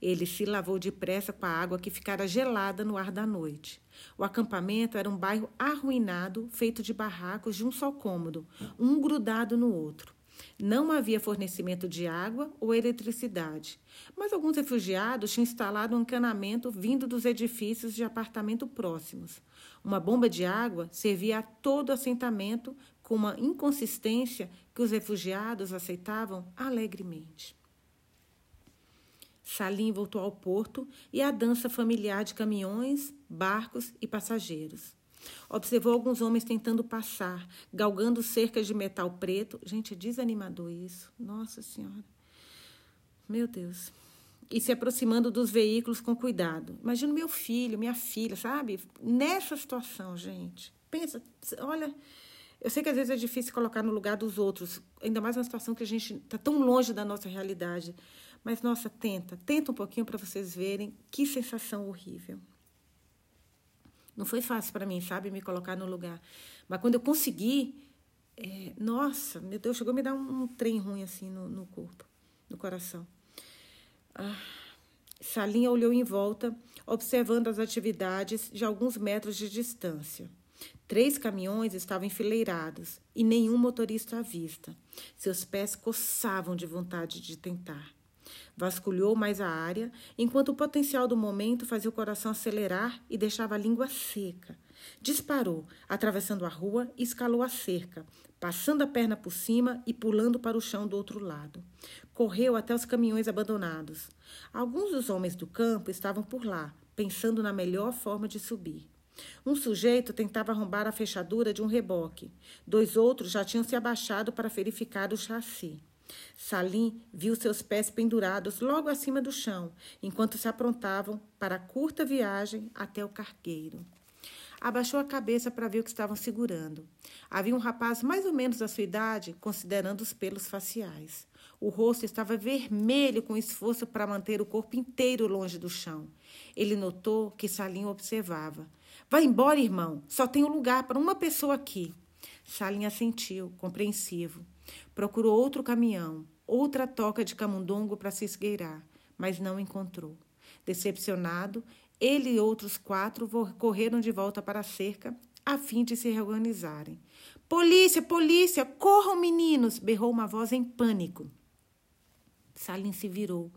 Ele 0.01 0.27
se 0.27 0.45
lavou 0.45 0.79
depressa 0.79 1.33
com 1.33 1.47
a 1.47 1.49
água 1.49 1.79
que 1.79 1.91
ficara 1.91 2.27
gelada 2.27 2.85
no 2.85 2.97
ar 2.97 3.13
da 3.13 3.27
noite. 3.27 3.81
O 4.19 4.25
acampamento 4.25 4.99
era 4.99 5.09
um 5.09 5.17
bairro 5.17 5.49
arruinado, 5.59 6.49
feito 6.51 6.83
de 6.83 6.93
barracos 6.93 7.55
de 7.57 7.65
um 7.65 7.71
só 7.71 7.93
cômodo, 7.93 8.47
um 8.79 9.01
grudado 9.01 9.57
no 9.57 9.73
outro. 9.73 10.15
Não 10.59 10.93
havia 10.93 11.19
fornecimento 11.19 11.89
de 11.89 12.07
água 12.07 12.53
ou 12.61 12.75
eletricidade, 12.75 13.81
mas 14.17 14.33
alguns 14.33 14.57
refugiados 14.57 15.33
tinham 15.33 15.45
instalado 15.45 15.97
um 15.97 16.03
encanamento 16.03 16.71
vindo 16.71 17.07
dos 17.07 17.25
edifícios 17.25 17.95
de 17.95 18.05
apartamento 18.05 18.67
próximos. 18.67 19.41
Uma 19.83 19.99
bomba 19.99 20.29
de 20.29 20.45
água 20.45 20.89
servia 20.93 21.39
a 21.39 21.43
todo 21.43 21.89
o 21.89 21.93
assentamento 21.93 22.77
com 23.03 23.15
uma 23.15 23.35
inconsistência 23.39 24.51
que 24.75 24.83
os 24.83 24.91
refugiados 24.91 25.73
aceitavam 25.73 26.47
alegremente. 26.57 27.57
Salim 29.43 29.91
voltou 29.91 30.23
ao 30.23 30.31
porto 30.31 30.87
e 31.13 31.21
à 31.21 31.33
dança 31.33 31.69
familiar 31.69 32.23
de 32.23 32.35
caminhões, 32.35 33.13
barcos 33.29 33.93
e 34.01 34.07
passageiros. 34.07 34.95
Observou 35.49 35.93
alguns 35.93 36.21
homens 36.21 36.45
tentando 36.45 36.83
passar, 36.83 37.49
galgando 37.73 38.23
cercas 38.23 38.67
de 38.67 38.75
metal 38.75 39.11
preto. 39.11 39.61
Gente, 39.65 39.95
é 39.95 39.97
desanimador 39.97 40.71
isso. 40.71 41.13
Nossa 41.19 41.63
Senhora. 41.63 42.05
Meu 43.29 43.47
Deus 43.47 43.93
e 44.51 44.61
se 44.61 44.73
aproximando 44.73 45.31
dos 45.31 45.49
veículos 45.49 46.01
com 46.01 46.15
cuidado. 46.15 46.77
Imagina 46.83 47.13
meu 47.13 47.29
filho, 47.29 47.79
minha 47.79 47.95
filha, 47.95 48.35
sabe? 48.35 48.81
Nessa 49.01 49.57
situação, 49.57 50.17
gente. 50.17 50.75
Pensa, 50.91 51.23
olha, 51.61 51.95
eu 52.61 52.69
sei 52.69 52.83
que 52.83 52.89
às 52.89 52.97
vezes 52.97 53.11
é 53.11 53.17
difícil 53.17 53.55
colocar 53.55 53.83
no 53.83 53.93
lugar 53.93 54.17
dos 54.17 54.39
outros, 54.39 54.83
ainda 55.01 55.21
mais 55.21 55.37
uma 55.37 55.45
situação 55.45 55.73
que 55.73 55.85
a 55.85 55.87
gente 55.87 56.15
está 56.15 56.37
tão 56.37 56.59
longe 56.59 56.93
da 56.93 57.05
nossa 57.05 57.29
realidade. 57.29 57.95
Mas, 58.43 58.61
nossa, 58.61 58.91
tenta, 58.91 59.39
tenta 59.47 59.71
um 59.71 59.75
pouquinho 59.75 60.05
para 60.05 60.19
vocês 60.19 60.55
verem 60.55 60.97
que 61.11 61.27
sensação 61.27 61.89
horrível. 61.89 62.41
Não 64.21 64.27
foi 64.27 64.43
fácil 64.43 64.71
para 64.75 64.85
mim, 64.85 65.01
sabe, 65.01 65.31
me 65.31 65.41
colocar 65.41 65.75
no 65.75 65.87
lugar. 65.87 66.21
Mas 66.69 66.79
quando 66.79 66.97
eu 66.97 67.01
consegui, 67.01 67.75
é, 68.37 68.75
nossa, 68.79 69.41
meu 69.41 69.59
Deus, 69.59 69.79
chegou 69.79 69.93
a 69.93 69.95
me 69.95 70.03
dar 70.03 70.13
um, 70.13 70.43
um 70.43 70.47
trem 70.47 70.79
ruim 70.79 71.03
assim 71.03 71.31
no, 71.31 71.49
no 71.49 71.65
corpo, 71.65 72.05
no 72.47 72.59
coração. 72.59 73.07
Ah, 74.15 74.37
Salinha 75.23 75.71
olhou 75.71 75.91
em 75.91 76.05
volta, 76.05 76.55
observando 76.87 77.49
as 77.49 77.59
atividades 77.59 78.51
de 78.53 78.63
alguns 78.63 78.99
metros 78.99 79.39
de 79.39 79.49
distância. 79.49 80.31
Três 80.87 81.17
caminhões 81.17 81.73
estavam 81.73 82.07
enfileirados 82.07 83.01
e 83.17 83.25
nenhum 83.25 83.57
motorista 83.57 84.19
à 84.19 84.21
vista. 84.21 84.77
Seus 85.17 85.47
pés 85.47 85.75
coçavam 85.75 86.55
de 86.55 86.67
vontade 86.67 87.23
de 87.23 87.39
tentar. 87.39 87.91
Vasculhou 88.57 89.17
mais 89.17 89.41
a 89.41 89.49
área, 89.49 89.91
enquanto 90.19 90.51
o 90.51 90.55
potencial 90.55 91.09
do 91.09 91.17
momento 91.17 91.65
fazia 91.67 91.89
o 91.89 91.93
coração 91.93 92.31
acelerar 92.31 93.01
e 93.09 93.17
deixava 93.17 93.55
a 93.55 93.59
língua 93.59 93.89
seca. 93.89 94.59
Disparou, 95.01 95.67
atravessando 95.89 96.45
a 96.45 96.49
rua 96.49 96.91
e 96.97 97.03
escalou 97.03 97.43
a 97.43 97.49
cerca, 97.49 98.05
passando 98.39 98.83
a 98.83 98.87
perna 98.87 99.17
por 99.17 99.33
cima 99.33 99.83
e 99.87 99.93
pulando 99.93 100.39
para 100.39 100.57
o 100.57 100.61
chão 100.61 100.87
do 100.87 100.97
outro 100.97 101.19
lado. 101.19 101.63
Correu 102.15 102.57
até 102.57 102.75
os 102.75 102.85
caminhões 102.85 103.29
abandonados. 103.29 104.09
Alguns 104.53 104.91
dos 104.91 105.11
homens 105.11 105.37
do 105.37 105.47
campo 105.47 105.91
estavam 105.91 106.23
por 106.23 106.45
lá, 106.45 106.75
pensando 106.97 107.43
na 107.43 107.53
melhor 107.53 107.93
forma 107.93 108.27
de 108.27 108.39
subir. 108.39 108.89
Um 109.45 109.55
sujeito 109.55 110.13
tentava 110.13 110.53
arrombar 110.53 110.87
a 110.87 110.93
fechadura 110.93 111.53
de 111.53 111.63
um 111.63 111.67
reboque. 111.67 112.31
Dois 112.67 112.97
outros 112.97 113.31
já 113.31 113.45
tinham 113.45 113.65
se 113.65 113.77
abaixado 113.77 114.33
para 114.33 114.49
verificar 114.49 115.13
o 115.13 115.17
chassi. 115.17 115.83
Salim 116.37 117.01
viu 117.13 117.37
seus 117.37 117.63
pés 117.63 117.91
pendurados 117.91 118.61
logo 118.61 118.89
acima 118.89 119.21
do 119.21 119.31
chão, 119.31 119.73
enquanto 120.03 120.39
se 120.39 120.49
aprontavam 120.49 121.21
para 121.39 121.57
a 121.57 121.59
curta 121.59 122.05
viagem 122.05 122.71
até 122.75 123.05
o 123.05 123.09
cargueiro. 123.09 123.85
Abaixou 124.61 125.01
a 125.01 125.05
cabeça 125.05 125.51
para 125.51 125.69
ver 125.69 125.81
o 125.81 125.83
que 125.83 125.89
estavam 125.89 126.15
segurando. 126.15 126.87
Havia 127.31 127.55
um 127.55 127.59
rapaz 127.59 128.03
mais 128.03 128.27
ou 128.27 128.33
menos 128.33 128.59
da 128.59 128.69
sua 128.69 128.85
idade, 128.85 129.35
considerando 129.41 130.03
os 130.03 130.13
pelos 130.13 130.49
faciais. 130.49 131.27
O 131.59 131.71
rosto 131.71 132.05
estava 132.05 132.37
vermelho 132.37 133.23
com 133.23 133.37
esforço 133.37 133.87
para 133.87 134.07
manter 134.07 134.41
o 134.41 134.47
corpo 134.47 134.77
inteiro 134.77 135.27
longe 135.27 135.59
do 135.59 135.71
chão. 135.71 136.09
Ele 136.55 136.77
notou 136.77 137.31
que 137.31 137.49
Salim 137.49 137.87
observava. 137.87 138.67
Vá 139.09 139.21
embora, 139.23 139.59
irmão. 139.59 140.03
Só 140.09 140.27
tem 140.27 140.45
um 140.45 140.49
lugar 140.49 140.85
para 140.85 140.99
uma 140.99 141.15
pessoa 141.15 141.55
aqui. 141.55 141.95
Salim 142.45 142.85
assentiu, 142.85 143.53
compreensivo. 143.59 144.45
Procurou 144.95 145.39
outro 145.39 145.63
caminhão, 145.63 146.27
outra 146.47 146.87
toca 146.87 147.25
de 147.25 147.35
camundongo 147.35 147.97
para 147.97 148.11
se 148.11 148.25
esgueirar, 148.25 148.85
mas 149.17 149.39
não 149.39 149.59
encontrou. 149.59 150.17
Decepcionado, 150.65 151.63
ele 152.01 152.31
e 152.31 152.41
outros 152.41 152.77
quatro 152.77 153.29
correram 153.59 154.01
de 154.01 154.11
volta 154.11 154.41
para 154.41 154.61
a 154.61 154.65
cerca 154.65 155.17
a 155.45 155.59
fim 155.59 155.85
de 155.85 155.97
se 155.97 156.11
reorganizarem. 156.11 156.99
Polícia, 157.49 158.01
polícia, 158.01 158.65
corram, 158.65 159.17
meninos! 159.17 159.79
berrou 159.79 160.11
uma 160.11 160.27
voz 160.27 160.53
em 160.53 160.63
pânico. 160.63 161.31
Salim 162.55 162.93
se 162.93 163.09
virou. 163.09 163.51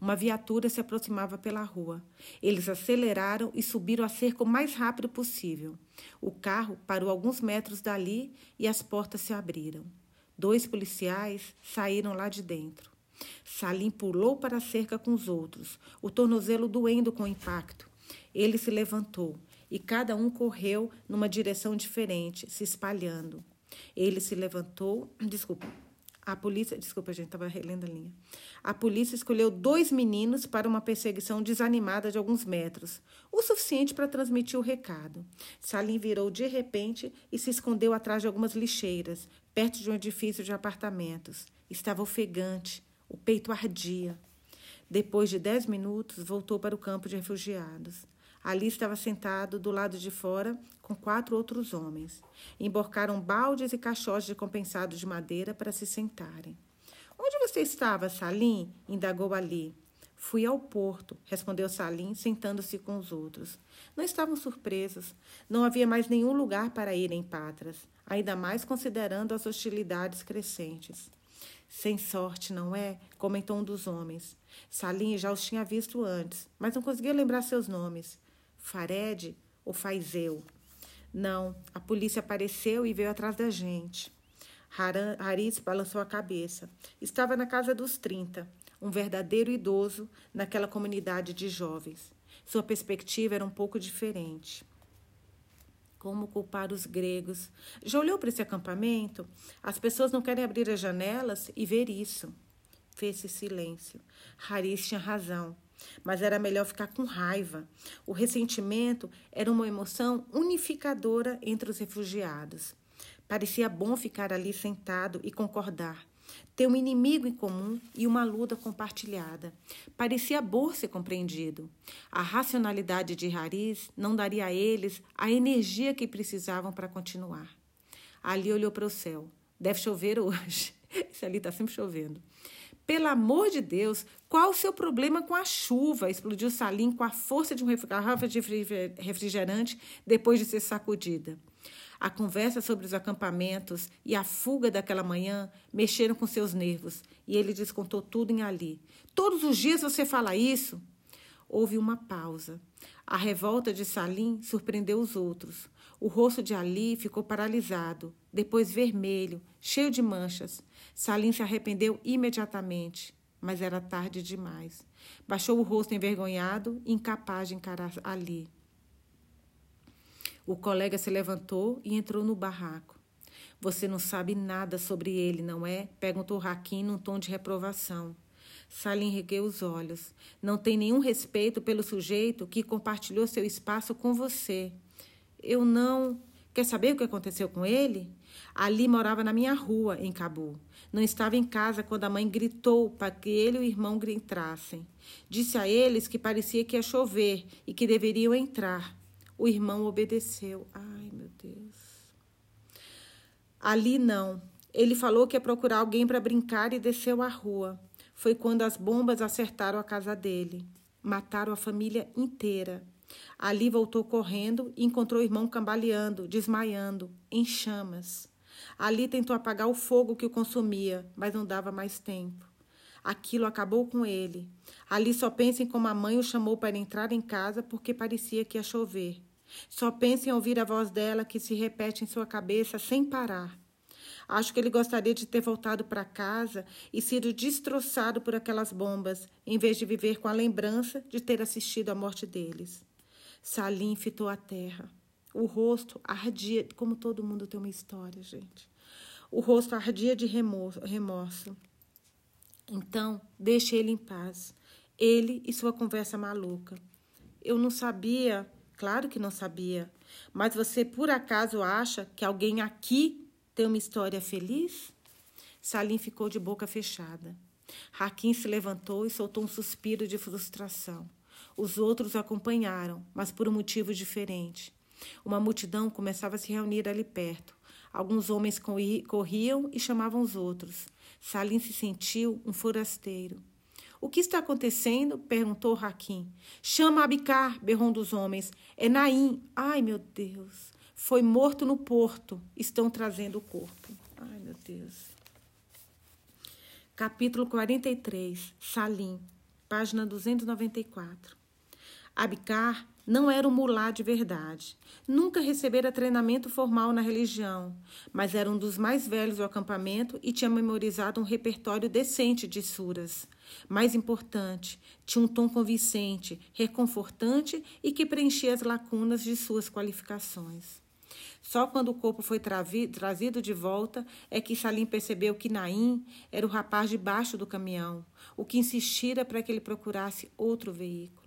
Uma 0.00 0.14
viatura 0.14 0.68
se 0.68 0.80
aproximava 0.80 1.36
pela 1.36 1.62
rua. 1.62 2.02
Eles 2.40 2.68
aceleraram 2.68 3.50
e 3.52 3.62
subiram 3.62 4.04
a 4.04 4.08
cerca 4.08 4.44
o 4.44 4.46
mais 4.46 4.74
rápido 4.74 5.08
possível. 5.08 5.76
O 6.20 6.30
carro 6.30 6.78
parou 6.86 7.10
alguns 7.10 7.40
metros 7.40 7.80
dali 7.80 8.32
e 8.58 8.68
as 8.68 8.80
portas 8.80 9.20
se 9.20 9.32
abriram. 9.32 9.84
Dois 10.36 10.66
policiais 10.66 11.54
saíram 11.62 12.12
lá 12.12 12.28
de 12.28 12.42
dentro. 12.42 12.90
Salim 13.44 13.90
pulou 13.90 14.36
para 14.36 14.56
a 14.56 14.60
cerca 14.60 14.98
com 14.98 15.12
os 15.12 15.28
outros, 15.28 15.78
o 16.02 16.10
tornozelo 16.10 16.68
doendo 16.68 17.12
com 17.12 17.22
o 17.22 17.28
impacto. 17.28 17.88
Ele 18.34 18.58
se 18.58 18.70
levantou 18.70 19.38
e 19.70 19.78
cada 19.78 20.16
um 20.16 20.28
correu 20.28 20.90
numa 21.08 21.28
direção 21.28 21.76
diferente, 21.76 22.50
se 22.50 22.64
espalhando. 22.64 23.44
Ele 23.96 24.20
se 24.20 24.34
levantou, 24.34 25.08
desculpa, 25.20 25.66
a 26.26 26.34
polícia, 26.34 26.78
desculpa, 26.78 27.12
gente, 27.12 27.26
estava 27.26 27.46
relendo 27.46 27.84
a 27.84 27.88
linha. 27.88 28.10
A 28.62 28.72
polícia 28.72 29.14
escolheu 29.14 29.50
dois 29.50 29.92
meninos 29.92 30.46
para 30.46 30.66
uma 30.68 30.80
perseguição 30.80 31.42
desanimada 31.42 32.10
de 32.10 32.16
alguns 32.16 32.44
metros, 32.44 33.02
o 33.30 33.42
suficiente 33.42 33.92
para 33.92 34.08
transmitir 34.08 34.58
o 34.58 34.62
recado. 34.62 35.24
Salim 35.60 35.98
virou 35.98 36.30
de 36.30 36.46
repente 36.46 37.12
e 37.30 37.38
se 37.38 37.50
escondeu 37.50 37.92
atrás 37.92 38.22
de 38.22 38.26
algumas 38.26 38.54
lixeiras, 38.54 39.28
perto 39.54 39.80
de 39.80 39.90
um 39.90 39.94
edifício 39.94 40.42
de 40.42 40.52
apartamentos. 40.52 41.46
Estava 41.68 42.02
ofegante, 42.02 42.82
o 43.08 43.16
peito 43.16 43.52
ardia. 43.52 44.18
Depois 44.88 45.28
de 45.28 45.38
dez 45.38 45.66
minutos, 45.66 46.24
voltou 46.24 46.58
para 46.58 46.74
o 46.74 46.78
campo 46.78 47.08
de 47.08 47.16
refugiados. 47.16 48.06
Ali 48.44 48.66
estava 48.66 48.94
sentado 48.94 49.58
do 49.58 49.70
lado 49.70 49.96
de 49.96 50.10
fora 50.10 50.56
com 50.82 50.94
quatro 50.94 51.34
outros 51.34 51.72
homens. 51.72 52.22
Emborcaram 52.60 53.18
baldes 53.18 53.72
e 53.72 53.78
caixotes 53.78 54.26
de 54.26 54.34
compensado 54.34 54.94
de 54.94 55.06
madeira 55.06 55.54
para 55.54 55.72
se 55.72 55.86
sentarem. 55.86 56.54
Onde 57.18 57.38
você 57.38 57.60
estava, 57.60 58.10
Salim? 58.10 58.70
indagou 58.86 59.32
Ali. 59.32 59.74
Fui 60.14 60.44
ao 60.44 60.58
porto, 60.58 61.16
respondeu 61.24 61.68
Salim, 61.68 62.14
sentando-se 62.14 62.78
com 62.78 62.98
os 62.98 63.12
outros. 63.12 63.58
Não 63.96 64.04
estavam 64.04 64.36
surpresos. 64.36 65.14
Não 65.48 65.64
havia 65.64 65.86
mais 65.86 66.08
nenhum 66.08 66.32
lugar 66.32 66.70
para 66.70 66.94
ir 66.94 67.12
em 67.12 67.22
Patras, 67.22 67.76
ainda 68.06 68.36
mais 68.36 68.64
considerando 68.64 69.32
as 69.32 69.46
hostilidades 69.46 70.22
crescentes. 70.22 71.10
Sem 71.68 71.98
sorte, 71.98 72.52
não 72.52 72.74
é? 72.74 72.98
comentou 73.18 73.58
um 73.58 73.64
dos 73.64 73.86
homens. 73.86 74.36
Salim 74.70 75.16
já 75.16 75.32
os 75.32 75.42
tinha 75.42 75.64
visto 75.64 76.04
antes, 76.04 76.48
mas 76.58 76.74
não 76.74 76.82
conseguia 76.82 77.12
lembrar 77.12 77.42
seus 77.42 77.68
nomes. 77.68 78.18
Fared 78.64 79.36
ou 79.62 79.74
Faizeu? 79.74 80.42
Não, 81.12 81.54
a 81.74 81.78
polícia 81.78 82.20
apareceu 82.20 82.86
e 82.86 82.94
veio 82.94 83.10
atrás 83.10 83.36
da 83.36 83.50
gente. 83.50 84.10
Haris 85.18 85.58
balançou 85.58 86.00
a 86.00 86.06
cabeça. 86.06 86.70
Estava 86.98 87.36
na 87.36 87.44
casa 87.44 87.74
dos 87.74 87.98
30, 87.98 88.50
um 88.80 88.90
verdadeiro 88.90 89.50
idoso 89.50 90.08
naquela 90.32 90.66
comunidade 90.66 91.34
de 91.34 91.46
jovens. 91.46 92.10
Sua 92.46 92.62
perspectiva 92.62 93.34
era 93.34 93.44
um 93.44 93.50
pouco 93.50 93.78
diferente. 93.78 94.64
Como 95.98 96.26
culpar 96.26 96.72
os 96.72 96.86
gregos? 96.86 97.50
Já 97.84 98.00
olhou 98.00 98.18
para 98.18 98.30
esse 98.30 98.40
acampamento? 98.40 99.28
As 99.62 99.78
pessoas 99.78 100.10
não 100.10 100.22
querem 100.22 100.42
abrir 100.42 100.70
as 100.70 100.80
janelas 100.80 101.50
e 101.54 101.66
ver 101.66 101.90
isso. 101.90 102.34
Fez-se 102.96 103.28
silêncio. 103.28 104.00
Haris 104.38 104.88
tinha 104.88 104.98
razão 104.98 105.54
mas 106.02 106.22
era 106.22 106.38
melhor 106.38 106.64
ficar 106.64 106.88
com 106.88 107.04
raiva. 107.04 107.66
O 108.06 108.12
ressentimento 108.12 109.10
era 109.32 109.50
uma 109.50 109.66
emoção 109.66 110.24
unificadora 110.32 111.38
entre 111.42 111.70
os 111.70 111.78
refugiados. 111.78 112.74
Parecia 113.26 113.68
bom 113.68 113.96
ficar 113.96 114.32
ali 114.32 114.52
sentado 114.52 115.20
e 115.22 115.30
concordar. 115.30 116.06
Ter 116.56 116.66
um 116.66 116.76
inimigo 116.76 117.26
em 117.26 117.32
comum 117.32 117.80
e 117.94 118.06
uma 118.06 118.24
luta 118.24 118.56
compartilhada. 118.56 119.52
Parecia 119.96 120.40
bom 120.40 120.72
ser 120.72 120.88
compreendido. 120.88 121.68
A 122.10 122.22
racionalidade 122.22 123.16
de 123.16 123.28
Haris 123.28 123.90
não 123.96 124.14
daria 124.14 124.46
a 124.46 124.52
eles 124.52 125.02
a 125.16 125.30
energia 125.30 125.94
que 125.94 126.06
precisavam 126.06 126.72
para 126.72 126.88
continuar. 126.88 127.54
Ali 128.22 128.52
olhou 128.52 128.70
para 128.70 128.86
o 128.86 128.90
céu. 128.90 129.28
Deve 129.58 129.80
chover 129.80 130.18
hoje. 130.18 130.74
Isso 131.12 131.24
ali 131.24 131.38
está 131.38 131.50
sempre 131.50 131.74
chovendo. 131.74 132.22
Pelo 132.86 133.08
amor 133.08 133.50
de 133.50 133.60
Deus, 133.60 134.04
qual 134.28 134.50
o 134.50 134.54
seu 134.54 134.72
problema 134.72 135.22
com 135.22 135.34
a 135.34 135.44
chuva? 135.44 136.10
Explodiu 136.10 136.50
Salim 136.50 136.92
com 136.92 137.02
a 137.02 137.10
força 137.10 137.54
de 137.54 137.64
uma 137.64 137.74
garrafa 137.74 138.28
de 138.28 138.40
refrigerante 138.98 139.78
depois 140.06 140.38
de 140.38 140.44
ser 140.44 140.60
sacudida. 140.60 141.38
A 141.98 142.10
conversa 142.10 142.60
sobre 142.60 142.84
os 142.84 142.92
acampamentos 142.92 143.88
e 144.04 144.14
a 144.14 144.22
fuga 144.22 144.70
daquela 144.70 145.02
manhã 145.02 145.50
mexeram 145.72 146.14
com 146.14 146.26
seus 146.26 146.52
nervos 146.52 147.02
e 147.26 147.36
ele 147.36 147.54
descontou 147.54 148.02
tudo 148.02 148.30
em 148.30 148.42
Ali. 148.42 148.78
Todos 149.14 149.42
os 149.42 149.56
dias 149.56 149.80
você 149.80 150.04
fala 150.04 150.36
isso? 150.36 150.78
Houve 151.48 151.78
uma 151.78 151.96
pausa. 151.96 152.60
A 153.06 153.16
revolta 153.16 153.72
de 153.72 153.84
Salim 153.84 154.42
surpreendeu 154.42 155.00
os 155.00 155.16
outros. 155.16 155.70
O 155.98 156.08
rosto 156.08 156.42
de 156.42 156.52
Ali 156.52 156.96
ficou 156.96 157.22
paralisado, 157.22 158.14
depois 158.30 158.70
vermelho, 158.70 159.40
cheio 159.66 159.90
de 159.90 160.02
manchas. 160.02 160.62
Salim 160.94 161.32
se 161.32 161.42
arrependeu 161.42 161.98
imediatamente, 162.04 163.14
mas 163.40 163.62
era 163.62 163.80
tarde 163.80 164.22
demais. 164.22 164.86
Baixou 165.26 165.58
o 165.58 165.62
rosto 165.62 165.94
envergonhado, 165.94 166.82
incapaz 166.84 167.48
de 167.48 167.54
encarar 167.54 167.90
Ali. 168.04 168.46
O 170.46 170.54
colega 170.54 170.98
se 170.98 171.08
levantou 171.08 171.80
e 171.82 171.94
entrou 171.94 172.22
no 172.22 172.36
barraco. 172.36 173.00
Você 173.58 173.88
não 173.88 173.98
sabe 173.98 174.34
nada 174.34 174.76
sobre 174.76 175.10
ele, 175.16 175.40
não 175.40 175.66
é? 175.66 175.88
perguntou 175.98 176.36
Raquim 176.36 176.84
num 176.84 176.98
tom 176.98 177.18
de 177.18 177.30
reprovação. 177.30 178.14
Salim 178.68 179.08
regueu 179.08 179.44
os 179.44 179.62
olhos. 179.62 180.14
Não 180.42 180.58
tem 180.58 180.76
nenhum 180.76 180.98
respeito 180.98 181.62
pelo 181.62 181.82
sujeito 181.82 182.46
que 182.46 182.62
compartilhou 182.62 183.26
seu 183.26 183.42
espaço 183.42 183.94
com 183.94 184.12
você. 184.12 184.70
Eu 185.42 185.64
não. 185.64 186.20
Quer 186.52 186.64
saber 186.64 186.92
o 186.92 186.96
que 186.96 187.04
aconteceu 187.04 187.48
com 187.48 187.64
ele? 187.64 188.12
Ali 188.54 188.86
morava 188.86 189.24
na 189.24 189.32
minha 189.32 189.52
rua, 189.52 189.98
em 190.00 190.12
Cabu. 190.12 190.58
Não 190.92 191.02
estava 191.02 191.36
em 191.36 191.44
casa 191.44 191.82
quando 191.82 192.04
a 192.04 192.10
mãe 192.10 192.28
gritou 192.28 192.90
para 192.90 193.10
que 193.10 193.28
ele 193.28 193.58
e 193.58 193.60
o 193.60 193.64
irmão 193.64 193.98
entrassem. 194.06 194.86
Disse 195.28 195.58
a 195.58 195.68
eles 195.68 196.06
que 196.06 196.18
parecia 196.18 196.64
que 196.64 196.76
ia 196.76 196.82
chover 196.82 197.46
e 197.66 197.74
que 197.74 197.86
deveriam 197.86 198.34
entrar. 198.34 198.96
O 199.36 199.48
irmão 199.48 199.84
obedeceu. 199.84 200.66
Ai, 200.72 201.10
meu 201.12 201.28
Deus. 201.42 201.74
Ali 203.60 203.98
não. 203.98 204.40
Ele 204.72 204.94
falou 204.94 205.26
que 205.26 205.36
ia 205.36 205.40
procurar 205.40 205.78
alguém 205.78 206.06
para 206.06 206.20
brincar 206.20 206.72
e 206.72 206.78
desceu 206.78 207.22
à 207.22 207.28
rua. 207.28 207.80
Foi 208.14 208.34
quando 208.34 208.62
as 208.62 208.76
bombas 208.76 209.20
acertaram 209.20 209.78
a 209.78 209.84
casa 209.84 210.14
dele. 210.14 210.64
Mataram 211.02 211.52
a 211.52 211.56
família 211.56 212.08
inteira. 212.16 212.84
Ali 213.38 213.68
voltou 213.68 214.04
correndo 214.04 214.72
e 214.76 214.84
encontrou 214.84 215.20
o 215.20 215.24
irmão 215.24 215.48
cambaleando, 215.48 216.28
desmaiando, 216.28 217.10
em 217.30 217.44
chamas. 217.44 218.28
Ali 218.78 219.08
tentou 219.08 219.34
apagar 219.34 219.68
o 219.68 219.74
fogo 219.74 220.16
que 220.16 220.26
o 220.26 220.30
consumia, 220.30 221.10
mas 221.16 221.34
não 221.34 221.44
dava 221.44 221.72
mais 221.72 221.98
tempo. 221.98 222.44
Aquilo 223.02 223.44
acabou 223.44 223.86
com 223.86 224.06
ele. 224.06 224.48
Ali 224.88 225.12
só 225.12 225.28
pensa 225.28 225.62
em 225.62 225.66
como 225.66 225.86
a 225.88 225.94
mãe 225.94 226.18
o 226.18 226.22
chamou 226.22 226.56
para 226.56 226.76
entrar 226.76 227.12
em 227.12 227.20
casa 227.20 227.62
porque 227.62 227.92
parecia 227.92 228.44
que 228.44 228.56
ia 228.56 228.62
chover. 228.62 229.20
Só 229.68 229.90
pensa 229.90 230.28
em 230.28 230.32
ouvir 230.32 230.58
a 230.58 230.64
voz 230.64 230.90
dela 230.90 231.24
que 231.24 231.38
se 231.38 231.54
repete 231.54 232.02
em 232.02 232.06
sua 232.06 232.24
cabeça 232.24 232.78
sem 232.78 233.04
parar. 233.04 233.58
Acho 234.26 234.54
que 234.54 234.60
ele 234.60 234.70
gostaria 234.70 235.12
de 235.12 235.26
ter 235.26 235.40
voltado 235.40 235.84
para 235.84 236.04
casa 236.04 236.64
e 236.92 237.02
sido 237.02 237.32
destroçado 237.32 238.20
por 238.22 238.34
aquelas 238.34 238.72
bombas, 238.72 239.28
em 239.46 239.58
vez 239.58 239.76
de 239.76 239.84
viver 239.84 240.18
com 240.18 240.28
a 240.28 240.32
lembrança 240.32 241.04
de 241.08 241.20
ter 241.20 241.42
assistido 241.42 241.90
à 241.90 241.94
morte 241.94 242.24
deles. 242.24 242.82
Salim 243.46 243.94
fitou 243.94 244.26
a 244.30 244.38
terra. 244.38 244.90
O 245.34 245.44
rosto 245.44 246.00
ardia, 246.02 246.66
como 246.76 246.96
todo 246.96 247.22
mundo 247.22 247.46
tem 247.46 247.60
uma 247.60 247.68
história, 247.68 248.22
gente. 248.22 248.70
O 249.30 249.40
rosto 249.40 249.74
ardia 249.74 250.16
de 250.16 250.24
remorso. 250.24 251.54
Então, 252.66 253.20
deixe 253.38 253.76
ele 253.76 253.90
em 253.90 253.98
paz. 253.98 254.54
Ele 254.98 255.42
e 255.46 255.52
sua 255.52 255.74
conversa 255.74 256.16
maluca. 256.16 256.74
Eu 257.42 257.58
não 257.58 257.68
sabia, 257.68 258.50
claro 258.78 259.10
que 259.10 259.18
não 259.18 259.30
sabia, 259.30 259.92
mas 260.32 260.54
você 260.54 260.82
por 260.82 261.10
acaso 261.10 261.62
acha 261.62 262.10
que 262.16 262.24
alguém 262.24 262.62
aqui 262.62 263.28
tem 263.54 263.66
uma 263.66 263.76
história 263.76 264.22
feliz? 264.22 264.90
Salim 265.60 265.98
ficou 265.98 266.30
de 266.30 266.38
boca 266.38 266.66
fechada. 266.66 267.36
Raquim 267.92 268.32
se 268.32 268.48
levantou 268.48 269.04
e 269.04 269.10
soltou 269.10 269.44
um 269.44 269.48
suspiro 269.48 270.08
de 270.08 270.16
frustração. 270.16 271.06
Os 271.56 271.78
outros 271.78 272.16
acompanharam, 272.16 273.04
mas 273.14 273.30
por 273.30 273.48
um 273.48 273.52
motivo 273.52 273.94
diferente. 273.94 274.74
Uma 275.24 275.38
multidão 275.38 275.88
começava 275.90 276.36
a 276.36 276.38
se 276.38 276.52
reunir 276.52 276.88
ali 276.88 277.04
perto. 277.04 277.56
Alguns 277.92 278.28
homens 278.28 278.58
corriam 278.58 279.68
e 279.72 279.78
chamavam 279.78 280.20
os 280.20 280.34
outros. 280.34 280.86
Salim 281.20 281.58
se 281.58 281.72
sentiu 281.72 282.42
um 282.44 282.52
forasteiro. 282.52 283.42
O 284.00 284.08
que 284.08 284.20
está 284.20 284.38
acontecendo? 284.38 285.16
perguntou 285.16 285.74
Raquim. 285.74 286.30
Chama 286.60 287.04
Abicar, 287.04 287.58
berrou 287.64 287.88
um 287.88 287.92
dos 287.92 288.12
homens. 288.12 288.50
É 288.76 288.88
Naim. 288.88 289.42
Ai, 289.56 289.80
meu 289.80 289.98
Deus. 289.98 290.72
Foi 290.94 291.22
morto 291.22 291.64
no 291.64 291.76
porto. 291.76 292.40
Estão 292.56 292.90
trazendo 292.90 293.38
o 293.38 293.40
corpo. 293.40 293.88
Ai, 294.18 294.38
meu 294.40 294.54
Deus. 294.64 295.06
Capítulo 296.94 297.46
43. 297.46 298.54
Salim. 298.60 299.20
Página 299.68 300.04
294. 300.04 301.43
Abicar 302.16 302.86
não 303.04 303.28
era 303.28 303.46
um 303.46 303.50
mulá 303.50 303.90
de 303.90 304.02
verdade. 304.02 304.78
Nunca 305.06 305.40
recebera 305.40 305.90
treinamento 305.90 306.48
formal 306.48 306.92
na 306.92 307.00
religião, 307.00 307.76
mas 308.12 308.36
era 308.36 308.48
um 308.48 308.56
dos 308.56 308.78
mais 308.78 309.06
velhos 309.06 309.38
do 309.38 309.44
acampamento 309.44 310.18
e 310.22 310.32
tinha 310.32 310.48
memorizado 310.48 311.20
um 311.20 311.24
repertório 311.24 311.88
decente 311.88 312.46
de 312.46 312.62
suras. 312.62 313.26
Mais 313.68 313.96
importante, 313.96 314.80
tinha 315.04 315.24
um 315.24 315.28
tom 315.28 315.48
convincente, 315.48 316.40
reconfortante 316.52 317.62
e 317.82 317.92
que 317.92 318.06
preenchia 318.06 318.54
as 318.54 318.62
lacunas 318.62 319.22
de 319.22 319.34
suas 319.34 319.68
qualificações. 319.68 320.82
Só 321.42 321.66
quando 321.66 321.90
o 321.90 321.94
corpo 321.94 322.22
foi 322.22 322.40
trazido 322.40 323.42
de 323.42 323.52
volta 323.52 324.06
é 324.30 324.40
que 324.40 324.56
Salim 324.56 324.86
percebeu 324.86 325.34
que 325.34 325.52
Naim 325.52 326.04
era 326.32 326.46
o 326.46 326.48
rapaz 326.48 326.88
debaixo 326.88 327.36
do 327.36 327.46
caminhão, 327.46 328.04
o 328.36 328.44
que 328.44 328.58
insistira 328.58 329.24
para 329.24 329.42
que 329.42 329.52
ele 329.52 329.60
procurasse 329.60 330.30
outro 330.38 330.72
veículo. 330.72 331.23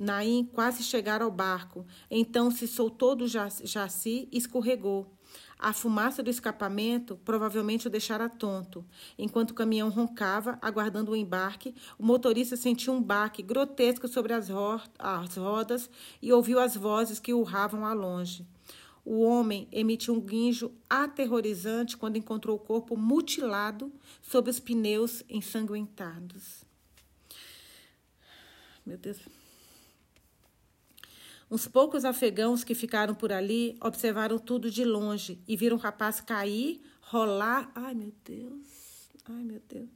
Naim 0.00 0.48
quase 0.54 0.82
chegara 0.82 1.24
ao 1.24 1.30
barco. 1.30 1.86
Então 2.10 2.50
se 2.50 2.66
soltou 2.66 3.14
do 3.14 3.28
jaci 3.28 4.26
e 4.32 4.38
escorregou. 4.38 5.14
A 5.58 5.74
fumaça 5.74 6.22
do 6.22 6.30
escapamento 6.30 7.16
provavelmente 7.22 7.86
o 7.86 7.90
deixara 7.90 8.26
tonto. 8.26 8.82
Enquanto 9.18 9.50
o 9.50 9.54
caminhão 9.54 9.90
roncava, 9.90 10.58
aguardando 10.62 11.12
o 11.12 11.16
embarque, 11.16 11.74
o 11.98 12.02
motorista 12.02 12.56
sentiu 12.56 12.94
um 12.94 13.02
baque 13.02 13.42
grotesco 13.42 14.08
sobre 14.08 14.32
as, 14.32 14.48
ro 14.48 14.80
as 14.98 15.36
rodas 15.36 15.90
e 16.22 16.32
ouviu 16.32 16.58
as 16.58 16.74
vozes 16.74 17.20
que 17.20 17.34
urravam 17.34 17.84
a 17.84 17.92
longe. 17.92 18.48
O 19.04 19.20
homem 19.20 19.68
emitiu 19.70 20.14
um 20.14 20.20
guinjo 20.20 20.72
aterrorizante 20.88 21.94
quando 21.94 22.16
encontrou 22.16 22.56
o 22.56 22.60
corpo 22.60 22.96
mutilado 22.96 23.92
sob 24.22 24.48
os 24.48 24.58
pneus 24.58 25.22
ensanguentados. 25.28 26.64
Meu 28.86 28.96
Deus. 28.96 29.39
Uns 31.50 31.66
poucos 31.66 32.04
afegãos 32.04 32.62
que 32.62 32.76
ficaram 32.76 33.12
por 33.12 33.32
ali 33.32 33.76
observaram 33.80 34.38
tudo 34.38 34.70
de 34.70 34.84
longe 34.84 35.42
e 35.48 35.56
viram 35.56 35.76
o 35.76 35.80
rapaz 35.80 36.20
cair, 36.20 36.80
rolar. 37.00 37.72
Ai, 37.74 37.92
meu 37.92 38.12
Deus, 38.24 39.10
ai, 39.28 39.42
meu 39.42 39.60
Deus. 39.68 39.88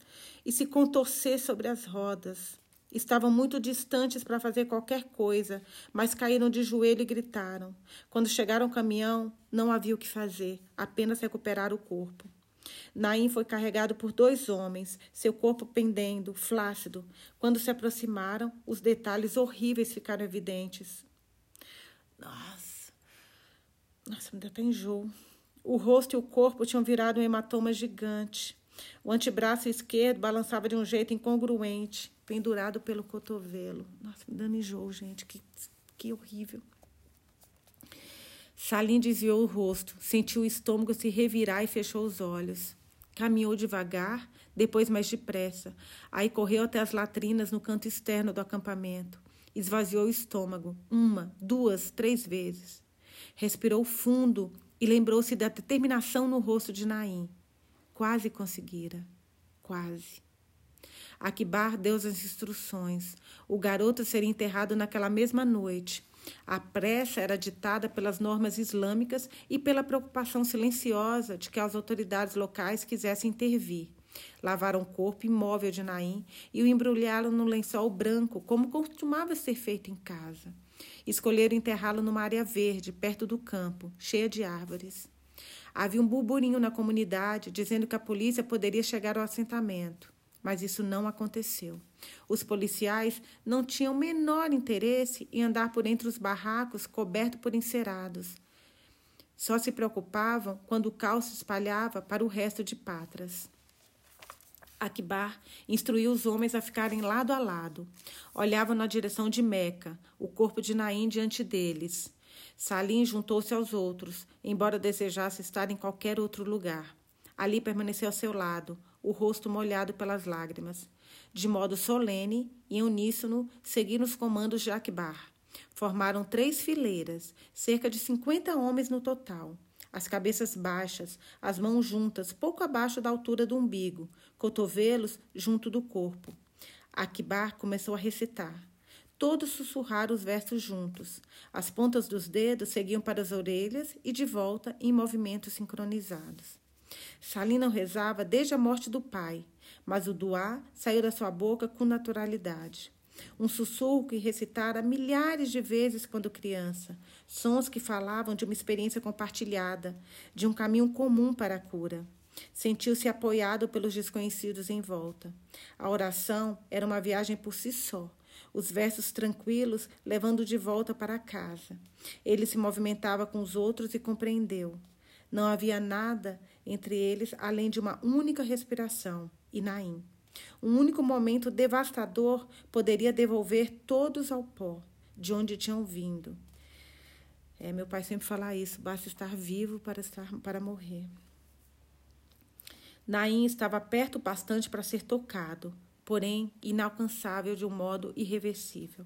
E 0.45 0.51
se 0.51 0.67
contorcer 0.67 1.39
sobre 1.39 1.69
as 1.69 1.85
rodas. 1.85 2.59
Estavam 2.91 3.31
muito 3.31 3.61
distantes 3.61 4.25
para 4.25 4.41
fazer 4.41 4.65
qualquer 4.65 5.05
coisa, 5.05 5.63
mas 5.93 6.13
caíram 6.13 6.51
de 6.51 6.65
joelho 6.65 7.03
e 7.03 7.05
gritaram. 7.05 7.75
Quando 8.11 8.29
chegaram 8.29 8.67
ao 8.67 8.73
caminhão, 8.73 9.33
não 9.51 9.71
havia 9.71 9.95
o 9.95 9.99
que 9.99 10.09
fazer, 10.09 10.61
apenas 10.77 11.21
recuperar 11.21 11.73
o 11.73 11.79
corpo. 11.79 12.25
Naim 12.93 13.29
foi 13.29 13.45
carregado 13.45 13.95
por 13.95 14.11
dois 14.11 14.49
homens, 14.49 14.99
seu 15.13 15.33
corpo 15.33 15.67
pendendo, 15.67 16.35
flácido. 16.35 17.05
Quando 17.39 17.61
se 17.61 17.71
aproximaram, 17.71 18.53
os 18.67 18.81
detalhes 18.81 19.37
horríveis 19.37 19.93
ficaram 19.93 20.25
evidentes. 20.25 21.04
Nossa. 22.19 22.93
Nossa, 24.07 24.31
me 24.33 24.41
deu 24.41 24.51
até 24.51 24.63
enjoo. 24.63 25.11
O 25.63 25.77
rosto 25.77 26.15
e 26.15 26.17
o 26.17 26.23
corpo 26.23 26.67
tinham 26.67 26.85
virado 26.85 27.21
um 27.21 27.23
hematoma 27.23 27.73
gigante. 27.73 28.57
O 29.03 29.13
antebraço 29.13 29.69
esquerdo 29.69 30.19
balançava 30.19 30.69
de 30.69 30.77
um 30.77 30.85
jeito 30.85 31.15
incongruente, 31.15 32.13
pendurado 32.27 32.81
pelo 32.81 33.03
cotovelo. 33.03 33.87
Nossa, 34.01 34.25
me 34.29 34.37
dando 34.37 34.57
enjoo, 34.57 34.93
gente. 34.93 35.25
Que, 35.25 35.41
que 35.97 36.13
horrível. 36.13 36.61
Salim 38.57 39.01
desviou 39.01 39.43
o 39.43 39.47
rosto, 39.47 39.97
sentiu 40.01 40.43
o 40.43 40.45
estômago 40.47 40.95
se 40.95 41.09
revirar 41.09 41.63
e 41.63 41.67
fechou 41.67 42.05
os 42.05 42.21
olhos. 42.21 42.77
Caminhou 43.15 43.55
devagar, 43.55 44.31
depois 44.57 44.89
mais 44.89 45.09
depressa. 45.09 45.75
Aí 46.11 46.29
correu 46.29 46.65
até 46.65 46.81
as 46.81 46.93
latrinas 46.93 47.51
no 47.51 47.61
canto 47.61 47.87
externo 47.87 48.33
do 48.33 48.41
acampamento. 48.41 49.21
Esvaziou 49.55 50.07
o 50.07 50.11
estômago 50.11 50.77
uma, 50.91 51.35
duas, 51.41 51.91
três 51.91 52.27
vezes. 52.27 52.83
Respirou 53.37 53.85
fundo 53.85 54.53
e 54.81 54.87
lembrou-se 54.87 55.37
da 55.37 55.49
determinação 55.49 56.27
no 56.27 56.41
rosto 56.41 56.73
de 56.73 56.87
Naim. 56.87 57.29
Quase 57.93 58.29
conseguira. 58.29 59.07
Quase. 59.63 60.23
Akibar 61.19 61.77
deu 61.77 61.95
as 61.95 62.05
instruções. 62.05 63.17
O 63.49 63.59
garoto 63.59 64.05
seria 64.05 64.29
enterrado 64.29 64.75
naquela 64.75 65.09
mesma 65.09 65.45
noite. 65.45 66.05
A 66.47 66.59
pressa 66.59 67.21
era 67.21 67.39
ditada 67.39 67.89
pelas 67.89 68.19
normas 68.19 68.59
islâmicas 68.59 69.29
e 69.49 69.59
pela 69.59 69.85
preocupação 69.85 70.45
silenciosa 70.45 71.37
de 71.39 71.51
que 71.51 71.61
as 71.61 71.75
autoridades 71.75 72.35
locais 72.35 72.85
quisessem 72.85 73.31
intervir. 73.31 73.89
Lavaram 74.43 74.81
o 74.81 74.87
corpo 74.87 75.27
imóvel 75.27 75.71
de 75.71 75.83
Naim 75.83 76.25
e 76.53 76.63
o 76.63 76.67
embrulharam 76.67 77.31
no 77.31 77.45
lençol 77.45 77.89
branco, 77.91 78.41
como 78.41 78.71
costumava 78.71 79.35
ser 79.35 79.55
feito 79.55 79.91
em 79.91 79.97
casa. 79.97 80.55
Escolheram 81.07 81.57
enterrá-lo 81.57 82.03
numa 82.03 82.23
área 82.23 82.45
verde, 82.45 82.93
perto 82.93 83.27
do 83.27 83.39
campo, 83.39 83.93
cheia 83.99 84.29
de 84.29 84.43
árvores. 84.43 85.09
Havia 85.75 86.01
um 86.01 86.07
burburinho 86.07 86.61
na 86.61 86.71
comunidade 86.71 87.51
dizendo 87.51 87.87
que 87.87 87.97
a 87.97 88.01
polícia 88.01 88.45
poderia 88.45 88.83
chegar 88.83 89.19
ao 89.19 89.25
assentamento, 89.25 90.13
mas 90.43 90.63
isso 90.63 90.83
não 90.83 91.09
aconteceu. 91.09 91.81
Os 92.29 92.43
policiais 92.43 93.21
não 93.45 93.65
tinham 93.65 93.95
o 93.95 93.99
menor 93.99 94.53
interesse 94.53 95.29
em 95.33 95.43
andar 95.43 95.73
por 95.73 95.87
entre 95.87 96.07
os 96.07 96.19
barracos 96.19 96.87
cobertos 96.87 97.41
por 97.41 97.55
encerados. 97.55 98.37
Só 99.37 99.59
se 99.59 99.73
preocupavam 99.73 100.61
quando 100.67 100.87
o 100.87 100.93
caos 100.93 101.25
se 101.25 101.35
espalhava 101.35 102.01
para 102.01 102.25
o 102.25 102.29
resto 102.29 102.63
de 102.63 102.77
Patras. 102.77 103.51
Akbar 104.85 105.41
instruiu 105.67 106.13
os 106.13 106.27
homens 106.27 106.55
a 106.55 106.61
ficarem 106.61 107.01
lado 107.01 107.33
a 107.33 107.39
lado. 107.39 107.89
Olhavam 108.35 108.75
na 108.75 108.87
direção 108.87 109.31
de 109.31 109.43
Meca, 109.43 109.99
o 110.19 110.29
corpo 110.29 110.61
de 110.61 110.75
Naim 110.75 111.09
diante 111.09 111.43
deles. 111.43 112.13
Salim 112.57 113.05
juntou-se 113.05 113.55
aos 113.55 113.73
outros, 113.73 114.27
embora 114.43 114.79
desejasse 114.79 115.41
estar 115.41 115.71
em 115.71 115.77
qualquer 115.77 116.21
outro 116.21 116.45
lugar. 116.45 116.97
Ali 117.37 117.61
permaneceu 117.61 118.09
ao 118.09 118.13
seu 118.13 118.33
lado, 118.33 118.79
o 119.03 119.11
rosto 119.11 119.49
molhado 119.49 119.95
pelas 119.95 120.25
lágrimas. 120.25 120.89
De 121.33 121.49
modo 121.49 121.77
solene 121.77 122.51
e 122.69 122.83
uníssono, 122.83 123.49
seguiram 123.63 124.05
os 124.05 124.15
comandos 124.15 124.63
de 124.63 124.71
Akbar. 124.71 125.33
Formaram 125.71 126.25
três 126.25 126.61
fileiras, 126.61 127.35
cerca 127.53 127.89
de 127.89 127.99
cinquenta 127.99 128.57
homens 128.57 128.89
no 128.89 129.01
total 129.01 129.57
as 129.95 130.09
cabeças 130.09 130.57
baixas, 130.57 131.21
as 131.41 131.57
mãos 131.57 131.87
juntas, 131.87 132.33
pouco 132.33 132.65
abaixo 132.65 133.01
da 133.01 133.09
altura 133.09 133.47
do 133.47 133.57
umbigo, 133.57 134.11
cotovelos 134.37 135.21
junto 135.33 135.71
do 135.71 135.81
corpo. 135.81 136.37
Akbar 136.93 137.57
começou 137.57 137.95
a 137.95 137.99
recitar. 137.99 138.61
Todos 139.17 139.51
sussurraram 139.51 140.13
os 140.13 140.25
versos 140.25 140.61
juntos. 140.61 141.23
As 141.53 141.71
pontas 141.71 142.09
dos 142.09 142.27
dedos 142.27 142.71
seguiam 142.71 143.01
para 143.01 143.23
as 143.23 143.31
orelhas 143.31 143.97
e 144.03 144.11
de 144.11 144.25
volta 144.25 144.75
em 144.81 144.93
movimentos 144.93 145.53
sincronizados. 145.53 146.59
Salim 147.21 147.59
não 147.59 147.71
rezava 147.71 148.25
desde 148.25 148.53
a 148.53 148.59
morte 148.59 148.91
do 148.91 149.01
pai, 149.01 149.47
mas 149.87 150.09
o 150.09 150.13
duá 150.13 150.61
saiu 150.75 151.03
da 151.03 151.13
sua 151.13 151.31
boca 151.31 151.69
com 151.69 151.85
naturalidade. 151.85 152.93
Um 153.39 153.49
sussurro 153.49 154.07
que 154.07 154.17
recitara 154.17 154.83
milhares 154.83 155.51
de 155.51 155.61
vezes 155.61 156.07
quando 156.07 156.31
criança, 156.31 156.99
sons 157.27 157.69
que 157.69 157.81
falavam 157.81 158.35
de 158.35 158.45
uma 158.45 158.53
experiência 158.53 159.01
compartilhada, 159.01 159.97
de 160.35 160.47
um 160.47 160.53
caminho 160.53 160.93
comum 160.93 161.33
para 161.33 161.57
a 161.57 161.61
cura. 161.61 162.07
Sentiu-se 162.53 163.09
apoiado 163.09 163.69
pelos 163.69 163.95
desconhecidos 163.95 164.69
em 164.69 164.81
volta. 164.81 165.33
A 165.79 165.89
oração 165.89 166.59
era 166.71 166.85
uma 166.85 167.01
viagem 167.01 167.37
por 167.37 167.55
si 167.55 167.73
só, 167.73 168.11
os 168.53 168.71
versos 168.71 169.13
tranquilos 169.13 169.89
levando 170.05 170.45
de 170.45 170.57
volta 170.57 170.95
para 170.95 171.19
casa. 171.19 171.79
Ele 172.25 172.47
se 172.47 172.59
movimentava 172.59 173.27
com 173.27 173.41
os 173.41 173.57
outros 173.57 173.95
e 173.95 173.99
compreendeu. 173.99 174.79
Não 175.31 175.47
havia 175.47 175.81
nada 175.81 176.41
entre 176.65 176.97
eles 176.97 177.35
além 177.39 177.69
de 177.69 177.81
uma 177.81 177.99
única 178.05 178.43
respiração, 178.43 179.31
Inaim. 179.53 180.03
Um 180.63 180.79
único 180.79 181.03
momento 181.03 181.51
devastador 181.51 182.47
poderia 182.73 183.13
devolver 183.13 183.71
todos 183.87 184.33
ao 184.33 184.43
pó, 184.43 184.83
de 185.17 185.33
onde 185.33 185.57
tinham 185.57 185.85
vindo. 185.85 186.37
É, 187.59 187.73
meu 187.73 187.87
pai 187.87 188.03
sempre 188.03 188.27
fala 188.27 188.55
isso: 188.55 188.81
basta 188.81 189.09
estar 189.09 189.35
vivo 189.35 189.79
para, 189.79 190.01
estar, 190.01 190.33
para 190.41 190.61
morrer. 190.61 191.07
Naim 193.07 193.45
estava 193.45 193.81
perto 193.81 194.19
bastante 194.19 194.71
para 194.71 194.83
ser 194.83 195.03
tocado, 195.03 195.75
porém 196.05 196.51
inalcançável 196.63 197.55
de 197.55 197.65
um 197.65 197.71
modo 197.71 198.13
irreversível. 198.17 199.05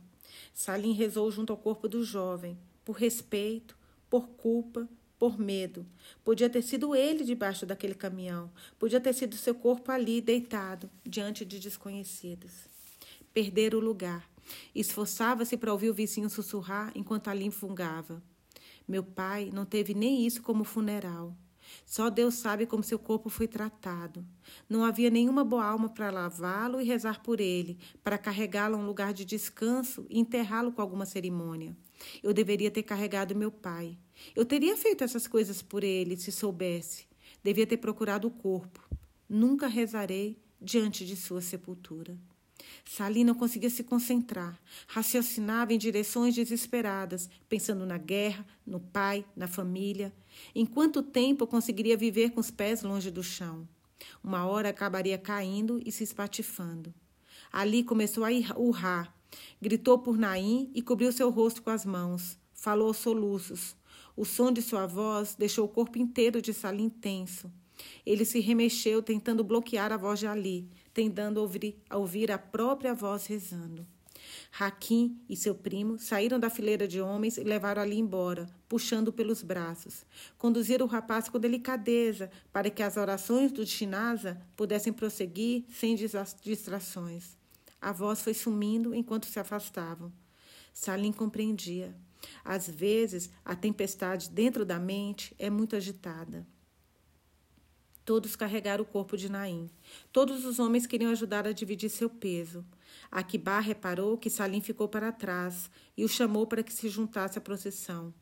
Salim 0.55 0.93
rezou 0.93 1.31
junto 1.31 1.53
ao 1.53 1.57
corpo 1.57 1.89
do 1.89 2.05
jovem, 2.05 2.57
por 2.85 2.97
respeito, 2.97 3.77
por 4.09 4.29
culpa, 4.29 4.89
por 5.19 5.39
medo. 5.39 5.85
Podia 6.25 6.49
ter 6.49 6.63
sido 6.63 6.95
ele 6.95 7.25
debaixo 7.25 7.67
daquele 7.67 7.95
caminhão. 7.95 8.51
Podia 8.79 9.01
ter 9.01 9.13
sido 9.13 9.37
seu 9.37 9.55
corpo 9.55 9.91
ali, 9.91 10.21
deitado, 10.21 10.89
diante 11.05 11.45
de 11.45 11.59
desconhecidos. 11.59 12.53
Perder 13.35 13.75
o 13.75 13.81
lugar. 13.81 14.29
Esforçava-se 14.75 15.57
para 15.57 15.73
ouvir 15.73 15.91
o 15.91 15.95
vizinho 15.95 16.31
sussurrar 16.31 16.93
enquanto 16.95 17.29
ali 17.29 17.51
fungava. 17.51 18.23
Meu 18.87 19.03
pai 19.03 19.51
não 19.53 19.67
teve 19.67 19.93
nem 19.93 20.27
isso 20.27 20.41
como 20.43 20.65
funeral. 20.65 21.37
Só 21.85 22.09
Deus 22.09 22.35
sabe 22.35 22.65
como 22.65 22.83
seu 22.83 22.99
corpo 22.99 23.29
foi 23.29 23.47
tratado. 23.47 24.25
Não 24.69 24.85
havia 24.85 25.11
nenhuma 25.11 25.45
boa 25.45 25.65
alma 25.65 25.89
para 25.89 26.11
lavá-lo 26.11 26.81
e 26.81 26.85
rezar 26.85 27.23
por 27.23 27.41
ele, 27.41 27.79
para 28.03 28.17
carregá-lo 28.17 28.77
a 28.77 28.79
um 28.79 28.87
lugar 28.87 29.13
de 29.13 29.25
descanso 29.25 30.07
e 30.09 30.19
enterrá-lo 30.19 30.73
com 30.73 30.81
alguma 30.81 31.05
cerimônia. 31.05 31.77
Eu 32.23 32.33
deveria 32.33 32.71
ter 32.71 32.83
carregado 32.83 33.35
meu 33.35 33.51
pai. 33.51 33.99
Eu 34.35 34.45
teria 34.45 34.77
feito 34.77 35.05
essas 35.05 35.27
coisas 35.27 35.63
por 35.63 35.85
ele, 35.85 36.17
se 36.17 36.33
soubesse. 36.33 37.07
Devia 37.43 37.67
ter 37.67 37.77
procurado 37.77 38.29
o 38.29 38.31
corpo. 38.31 38.89
Nunca 39.29 39.67
rezarei 39.67 40.39
diante 40.61 41.07
de 41.07 41.17
sua 41.17 41.41
sepultura. 41.41 42.19
Salim 42.85 43.25
não 43.25 43.35
conseguia 43.35 43.71
se 43.71 43.85
concentrar. 43.85 44.59
Raciocinava 44.87 45.73
em 45.73 45.79
direções 45.79 46.35
desesperadas, 46.35 47.29
pensando 47.49 47.87
na 47.87 47.99
guerra, 47.99 48.47
no 48.67 48.81
pai, 48.81 49.25
na 49.37 49.47
família. 49.47 50.13
Em 50.55 50.67
quanto 50.67 51.03
tempo 51.03 51.47
conseguiria 51.47 51.97
viver 51.97 52.31
com 52.31 52.41
os 52.41 52.51
pés 52.51 52.83
longe 52.83 53.11
do 53.11 53.23
chão? 53.23 53.69
Uma 54.23 54.47
hora 54.47 54.71
acabaria 54.71 55.19
caindo 55.19 55.81
e 55.85 55.93
se 55.93 56.05
espatifando. 56.05 56.93
Ali 57.53 57.83
começou 57.83 58.25
a 58.25 58.31
urrar. 58.57 59.15
Gritou 59.61 59.99
por 59.99 60.17
Naim 60.17 60.71
e 60.75 60.83
cobriu 60.83 61.13
seu 61.13 61.31
rosto 61.31 61.63
com 61.63 61.71
as 61.71 61.85
mãos. 61.85 62.39
Falou 62.53 62.89
aos 62.89 62.97
soluços. 62.97 63.77
O 64.17 64.25
som 64.25 64.51
de 64.51 64.61
sua 64.61 64.87
voz 64.87 65.35
deixou 65.37 65.65
o 65.65 65.69
corpo 65.69 65.99
inteiro 65.99 66.43
de 66.43 66.53
Salim 66.53 66.89
tenso. 66.89 67.53
Ele 68.05 68.25
se 68.25 68.41
remexeu, 68.41 69.03
tentando 69.03 69.45
bloquear 69.45 69.93
a 69.93 69.97
voz 69.97 70.19
de 70.19 70.27
Ali, 70.27 70.69
tentando 70.93 71.39
ouvir, 71.39 71.81
ouvir 71.93 72.33
a 72.33 72.39
própria 72.39 72.95
voz 72.95 73.27
rezando. 73.27 73.87
Raquim 74.51 75.21
e 75.29 75.37
seu 75.37 75.55
primo 75.55 75.99
saíram 75.99 76.39
da 76.39 76.51
fileira 76.51 76.89
de 76.89 77.01
homens 77.01 77.37
e 77.37 77.45
levaram 77.45 77.81
Ali 77.81 77.97
embora, 77.99 78.49
puxando 78.69 79.13
pelos 79.13 79.43
braços. 79.43 80.05
Conduziram 80.37 80.87
o 80.87 80.89
rapaz 80.89 81.29
com 81.29 81.39
delicadeza 81.39 82.31
para 82.53 82.71
que 82.71 82.83
as 82.83 82.97
orações 82.97 83.53
do 83.53 83.65
Chinasa 83.65 84.41
pudessem 84.57 84.93
prosseguir 84.93 85.65
sem 85.71 85.95
distrações. 85.95 87.38
A 87.81 87.93
voz 87.93 88.21
foi 88.21 88.35
sumindo 88.35 88.95
enquanto 88.95 89.27
se 89.27 89.39
afastavam. 89.39 90.13
Salim 90.73 91.13
compreendia. 91.13 91.97
Às 92.45 92.69
vezes, 92.69 93.31
a 93.45 93.55
tempestade 93.55 94.31
dentro 94.31 94.65
da 94.65 94.79
mente 94.79 95.35
é 95.39 95.49
muito 95.49 95.77
agitada. 95.77 96.47
Todos 98.05 98.35
carregaram 98.35 98.85
o 98.85 98.87
corpo 98.87 99.19
de 99.19 99.29
Naim. 99.29 99.69
Todos 100.11 100.47
os 100.47 100.59
homens 100.59 100.87
queriam 100.87 101.11
ajudar 101.11 101.47
a 101.47 101.53
dividir 101.53 101.91
seu 101.91 102.09
peso. 102.09 102.65
Akibar 103.11 103.63
reparou 103.63 104.17
que 104.17 104.31
Salim 104.31 104.63
ficou 104.63 104.89
para 104.89 105.13
trás 105.13 105.71
e 105.95 106.05
o 106.05 106.09
chamou 106.09 106.47
para 106.47 106.63
que 106.63 106.73
se 106.73 106.89
juntasse 106.89 107.37
à 107.37 107.41
procissão. 107.41 108.15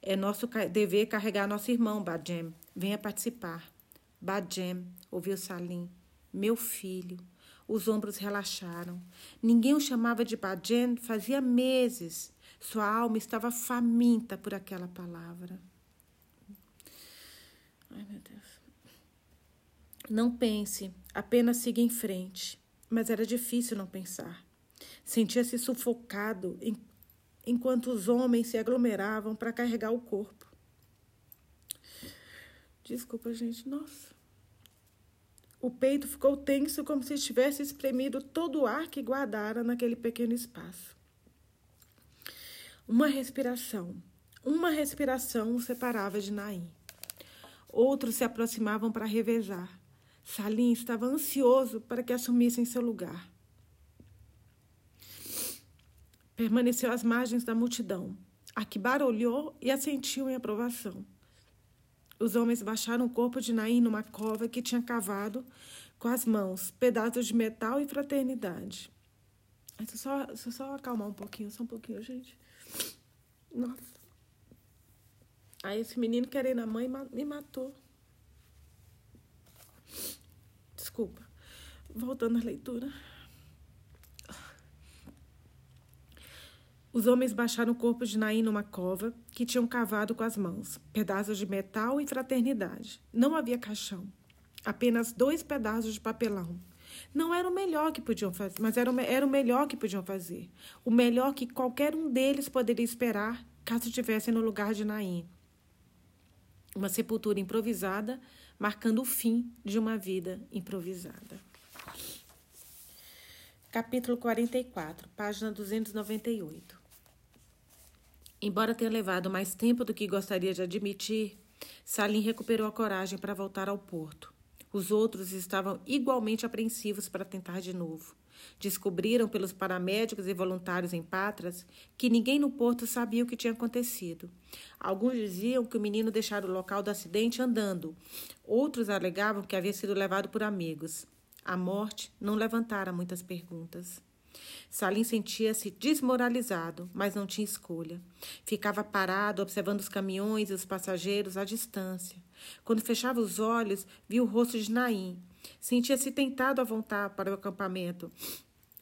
É 0.00 0.16
nosso 0.16 0.48
dever 0.72 1.06
carregar 1.06 1.46
nosso 1.46 1.70
irmão, 1.70 2.02
Badjem. 2.02 2.54
Venha 2.74 2.96
participar. 2.96 3.70
Badjem, 4.18 4.86
ouviu 5.10 5.36
Salim. 5.36 5.90
Meu 6.32 6.56
filho. 6.56 7.18
Os 7.68 7.86
ombros 7.86 8.16
relaxaram. 8.16 8.98
Ninguém 9.42 9.74
o 9.74 9.80
chamava 9.80 10.24
de 10.24 10.36
Badjem 10.36 10.96
fazia 10.96 11.38
meses. 11.38 12.32
Sua 12.58 12.90
alma 12.90 13.18
estava 13.18 13.50
faminta 13.50 14.38
por 14.38 14.54
aquela 14.54 14.88
palavra. 14.88 15.60
Ai, 17.90 18.06
meu 18.08 18.20
Deus. 18.20 18.60
Não 20.08 20.34
pense, 20.34 20.90
apenas 21.12 21.58
siga 21.58 21.82
em 21.82 21.90
frente. 21.90 22.58
Mas 22.88 23.10
era 23.10 23.26
difícil 23.26 23.76
não 23.76 23.86
pensar. 23.86 24.46
Sentia-se 25.04 25.58
sufocado 25.58 26.56
em, 26.62 26.74
enquanto 27.46 27.90
os 27.90 28.08
homens 28.08 28.46
se 28.46 28.56
aglomeravam 28.56 29.36
para 29.36 29.52
carregar 29.52 29.90
o 29.90 30.00
corpo. 30.00 30.46
Desculpa, 32.82 33.34
gente. 33.34 33.68
Nossa. 33.68 34.17
O 35.60 35.70
peito 35.70 36.06
ficou 36.06 36.36
tenso 36.36 36.84
como 36.84 37.02
se 37.02 37.16
tivesse 37.16 37.62
espremido 37.62 38.22
todo 38.22 38.60
o 38.60 38.66
ar 38.66 38.86
que 38.86 39.02
guardara 39.02 39.64
naquele 39.64 39.96
pequeno 39.96 40.32
espaço. 40.32 40.96
Uma 42.86 43.08
respiração, 43.08 43.96
uma 44.44 44.70
respiração 44.70 45.54
o 45.56 45.60
separava 45.60 46.20
de 46.20 46.32
Naim. 46.32 46.70
Outros 47.68 48.14
se 48.14 48.24
aproximavam 48.24 48.90
para 48.90 49.04
revezar. 49.04 49.78
Salim 50.24 50.72
estava 50.72 51.06
ansioso 51.06 51.80
para 51.80 52.02
que 52.02 52.12
assumissem 52.12 52.64
seu 52.64 52.80
lugar. 52.80 53.28
Permaneceu 56.36 56.92
às 56.92 57.02
margens 57.02 57.44
da 57.44 57.54
multidão. 57.54 58.16
Akibar 58.54 59.02
olhou 59.02 59.56
e 59.60 59.70
assentiu 59.70 60.30
em 60.30 60.34
aprovação. 60.34 61.04
Os 62.18 62.34
homens 62.34 62.62
baixaram 62.62 63.06
o 63.06 63.10
corpo 63.10 63.40
de 63.40 63.52
Naim 63.52 63.80
numa 63.80 64.02
cova 64.02 64.48
que 64.48 64.60
tinha 64.60 64.82
cavado 64.82 65.44
com 65.98 66.08
as 66.08 66.24
mãos, 66.24 66.70
pedaços 66.72 67.26
de 67.26 67.34
metal 67.34 67.80
e 67.80 67.86
fraternidade. 67.86 68.90
Deixa 69.78 69.94
eu 69.94 70.36
só, 70.36 70.50
só 70.50 70.74
acalmar 70.74 71.08
um 71.08 71.12
pouquinho, 71.12 71.50
só 71.50 71.62
um 71.62 71.66
pouquinho, 71.66 72.02
gente. 72.02 72.36
Nossa. 73.54 73.98
Aí 75.62 75.80
esse 75.80 75.98
menino 75.98 76.26
querendo 76.26 76.60
a 76.60 76.66
mãe 76.66 76.88
me 77.12 77.24
matou. 77.24 77.74
Desculpa. 80.76 81.22
Voltando 81.88 82.38
à 82.38 82.42
leitura. 82.42 82.92
Os 86.92 87.06
homens 87.06 87.32
baixaram 87.32 87.72
o 87.72 87.76
corpo 87.76 88.06
de 88.06 88.18
Naim 88.18 88.42
numa 88.42 88.62
cova 88.62 89.12
que 89.30 89.44
tinham 89.44 89.66
cavado 89.66 90.14
com 90.14 90.24
as 90.24 90.36
mãos, 90.36 90.80
pedaços 90.92 91.36
de 91.36 91.46
metal 91.46 92.00
e 92.00 92.06
fraternidade. 92.06 93.00
Não 93.12 93.36
havia 93.36 93.58
caixão, 93.58 94.06
apenas 94.64 95.12
dois 95.12 95.42
pedaços 95.42 95.94
de 95.94 96.00
papelão. 96.00 96.58
Não 97.14 97.34
era 97.34 97.48
o 97.48 97.54
melhor 97.54 97.92
que 97.92 98.00
podiam 98.00 98.32
fazer, 98.32 98.56
mas 98.60 98.76
era 98.76 98.90
o, 98.90 99.00
era 99.00 99.26
o 99.26 99.28
melhor 99.28 99.66
que 99.66 99.76
podiam 99.76 100.02
fazer. 100.02 100.50
O 100.84 100.90
melhor 100.90 101.34
que 101.34 101.46
qualquer 101.46 101.94
um 101.94 102.10
deles 102.10 102.48
poderia 102.48 102.84
esperar 102.84 103.44
caso 103.64 103.88
estivessem 103.88 104.32
no 104.32 104.40
lugar 104.40 104.72
de 104.72 104.84
Naim. 104.84 105.28
Uma 106.74 106.88
sepultura 106.88 107.38
improvisada 107.38 108.18
marcando 108.58 109.02
o 109.02 109.04
fim 109.04 109.52
de 109.62 109.78
uma 109.78 109.98
vida 109.98 110.40
improvisada. 110.50 111.38
Capítulo 113.70 114.16
44, 114.16 115.08
página 115.10 115.52
298. 115.52 116.77
Embora 118.40 118.74
tenha 118.74 118.90
levado 118.90 119.28
mais 119.28 119.54
tempo 119.54 119.84
do 119.84 119.92
que 119.92 120.06
gostaria 120.06 120.54
de 120.54 120.62
admitir, 120.62 121.36
Salim 121.84 122.20
recuperou 122.20 122.68
a 122.68 122.72
coragem 122.72 123.18
para 123.18 123.34
voltar 123.34 123.68
ao 123.68 123.76
porto. 123.76 124.32
Os 124.72 124.92
outros 124.92 125.32
estavam 125.32 125.80
igualmente 125.84 126.46
apreensivos 126.46 127.08
para 127.08 127.24
tentar 127.24 127.60
de 127.60 127.74
novo. 127.74 128.14
Descobriram 128.60 129.28
pelos 129.28 129.52
paramédicos 129.52 130.28
e 130.28 130.34
voluntários 130.34 130.92
em 130.92 131.02
Patras 131.02 131.66
que 131.96 132.08
ninguém 132.08 132.38
no 132.38 132.48
porto 132.48 132.86
sabia 132.86 133.24
o 133.24 133.26
que 133.26 133.36
tinha 133.36 133.52
acontecido. 133.52 134.30
Alguns 134.78 135.14
diziam 135.14 135.64
que 135.64 135.76
o 135.76 135.80
menino 135.80 136.12
deixara 136.12 136.46
o 136.46 136.52
local 136.52 136.80
do 136.80 136.90
acidente 136.90 137.42
andando. 137.42 137.96
Outros 138.44 138.88
alegavam 138.88 139.42
que 139.42 139.56
havia 139.56 139.72
sido 139.72 139.94
levado 139.94 140.28
por 140.28 140.44
amigos. 140.44 141.06
A 141.44 141.56
morte 141.56 142.12
não 142.20 142.36
levantara 142.36 142.92
muitas 142.92 143.20
perguntas. 143.20 144.00
Salim 144.70 145.04
sentia-se 145.04 145.70
desmoralizado, 145.70 146.90
mas 146.92 147.14
não 147.14 147.26
tinha 147.26 147.44
escolha. 147.44 148.00
Ficava 148.44 148.84
parado, 148.84 149.42
observando 149.42 149.80
os 149.80 149.88
caminhões 149.88 150.50
e 150.50 150.54
os 150.54 150.64
passageiros 150.64 151.36
à 151.36 151.44
distância. 151.44 152.22
Quando 152.64 152.82
fechava 152.82 153.20
os 153.20 153.38
olhos, 153.38 153.86
via 154.08 154.22
o 154.22 154.26
rosto 154.26 154.58
de 154.58 154.70
Naim. 154.70 155.18
Sentia-se 155.60 156.10
tentado 156.10 156.60
a 156.60 156.64
voltar 156.64 157.10
para 157.10 157.30
o 157.30 157.34
acampamento, 157.34 158.12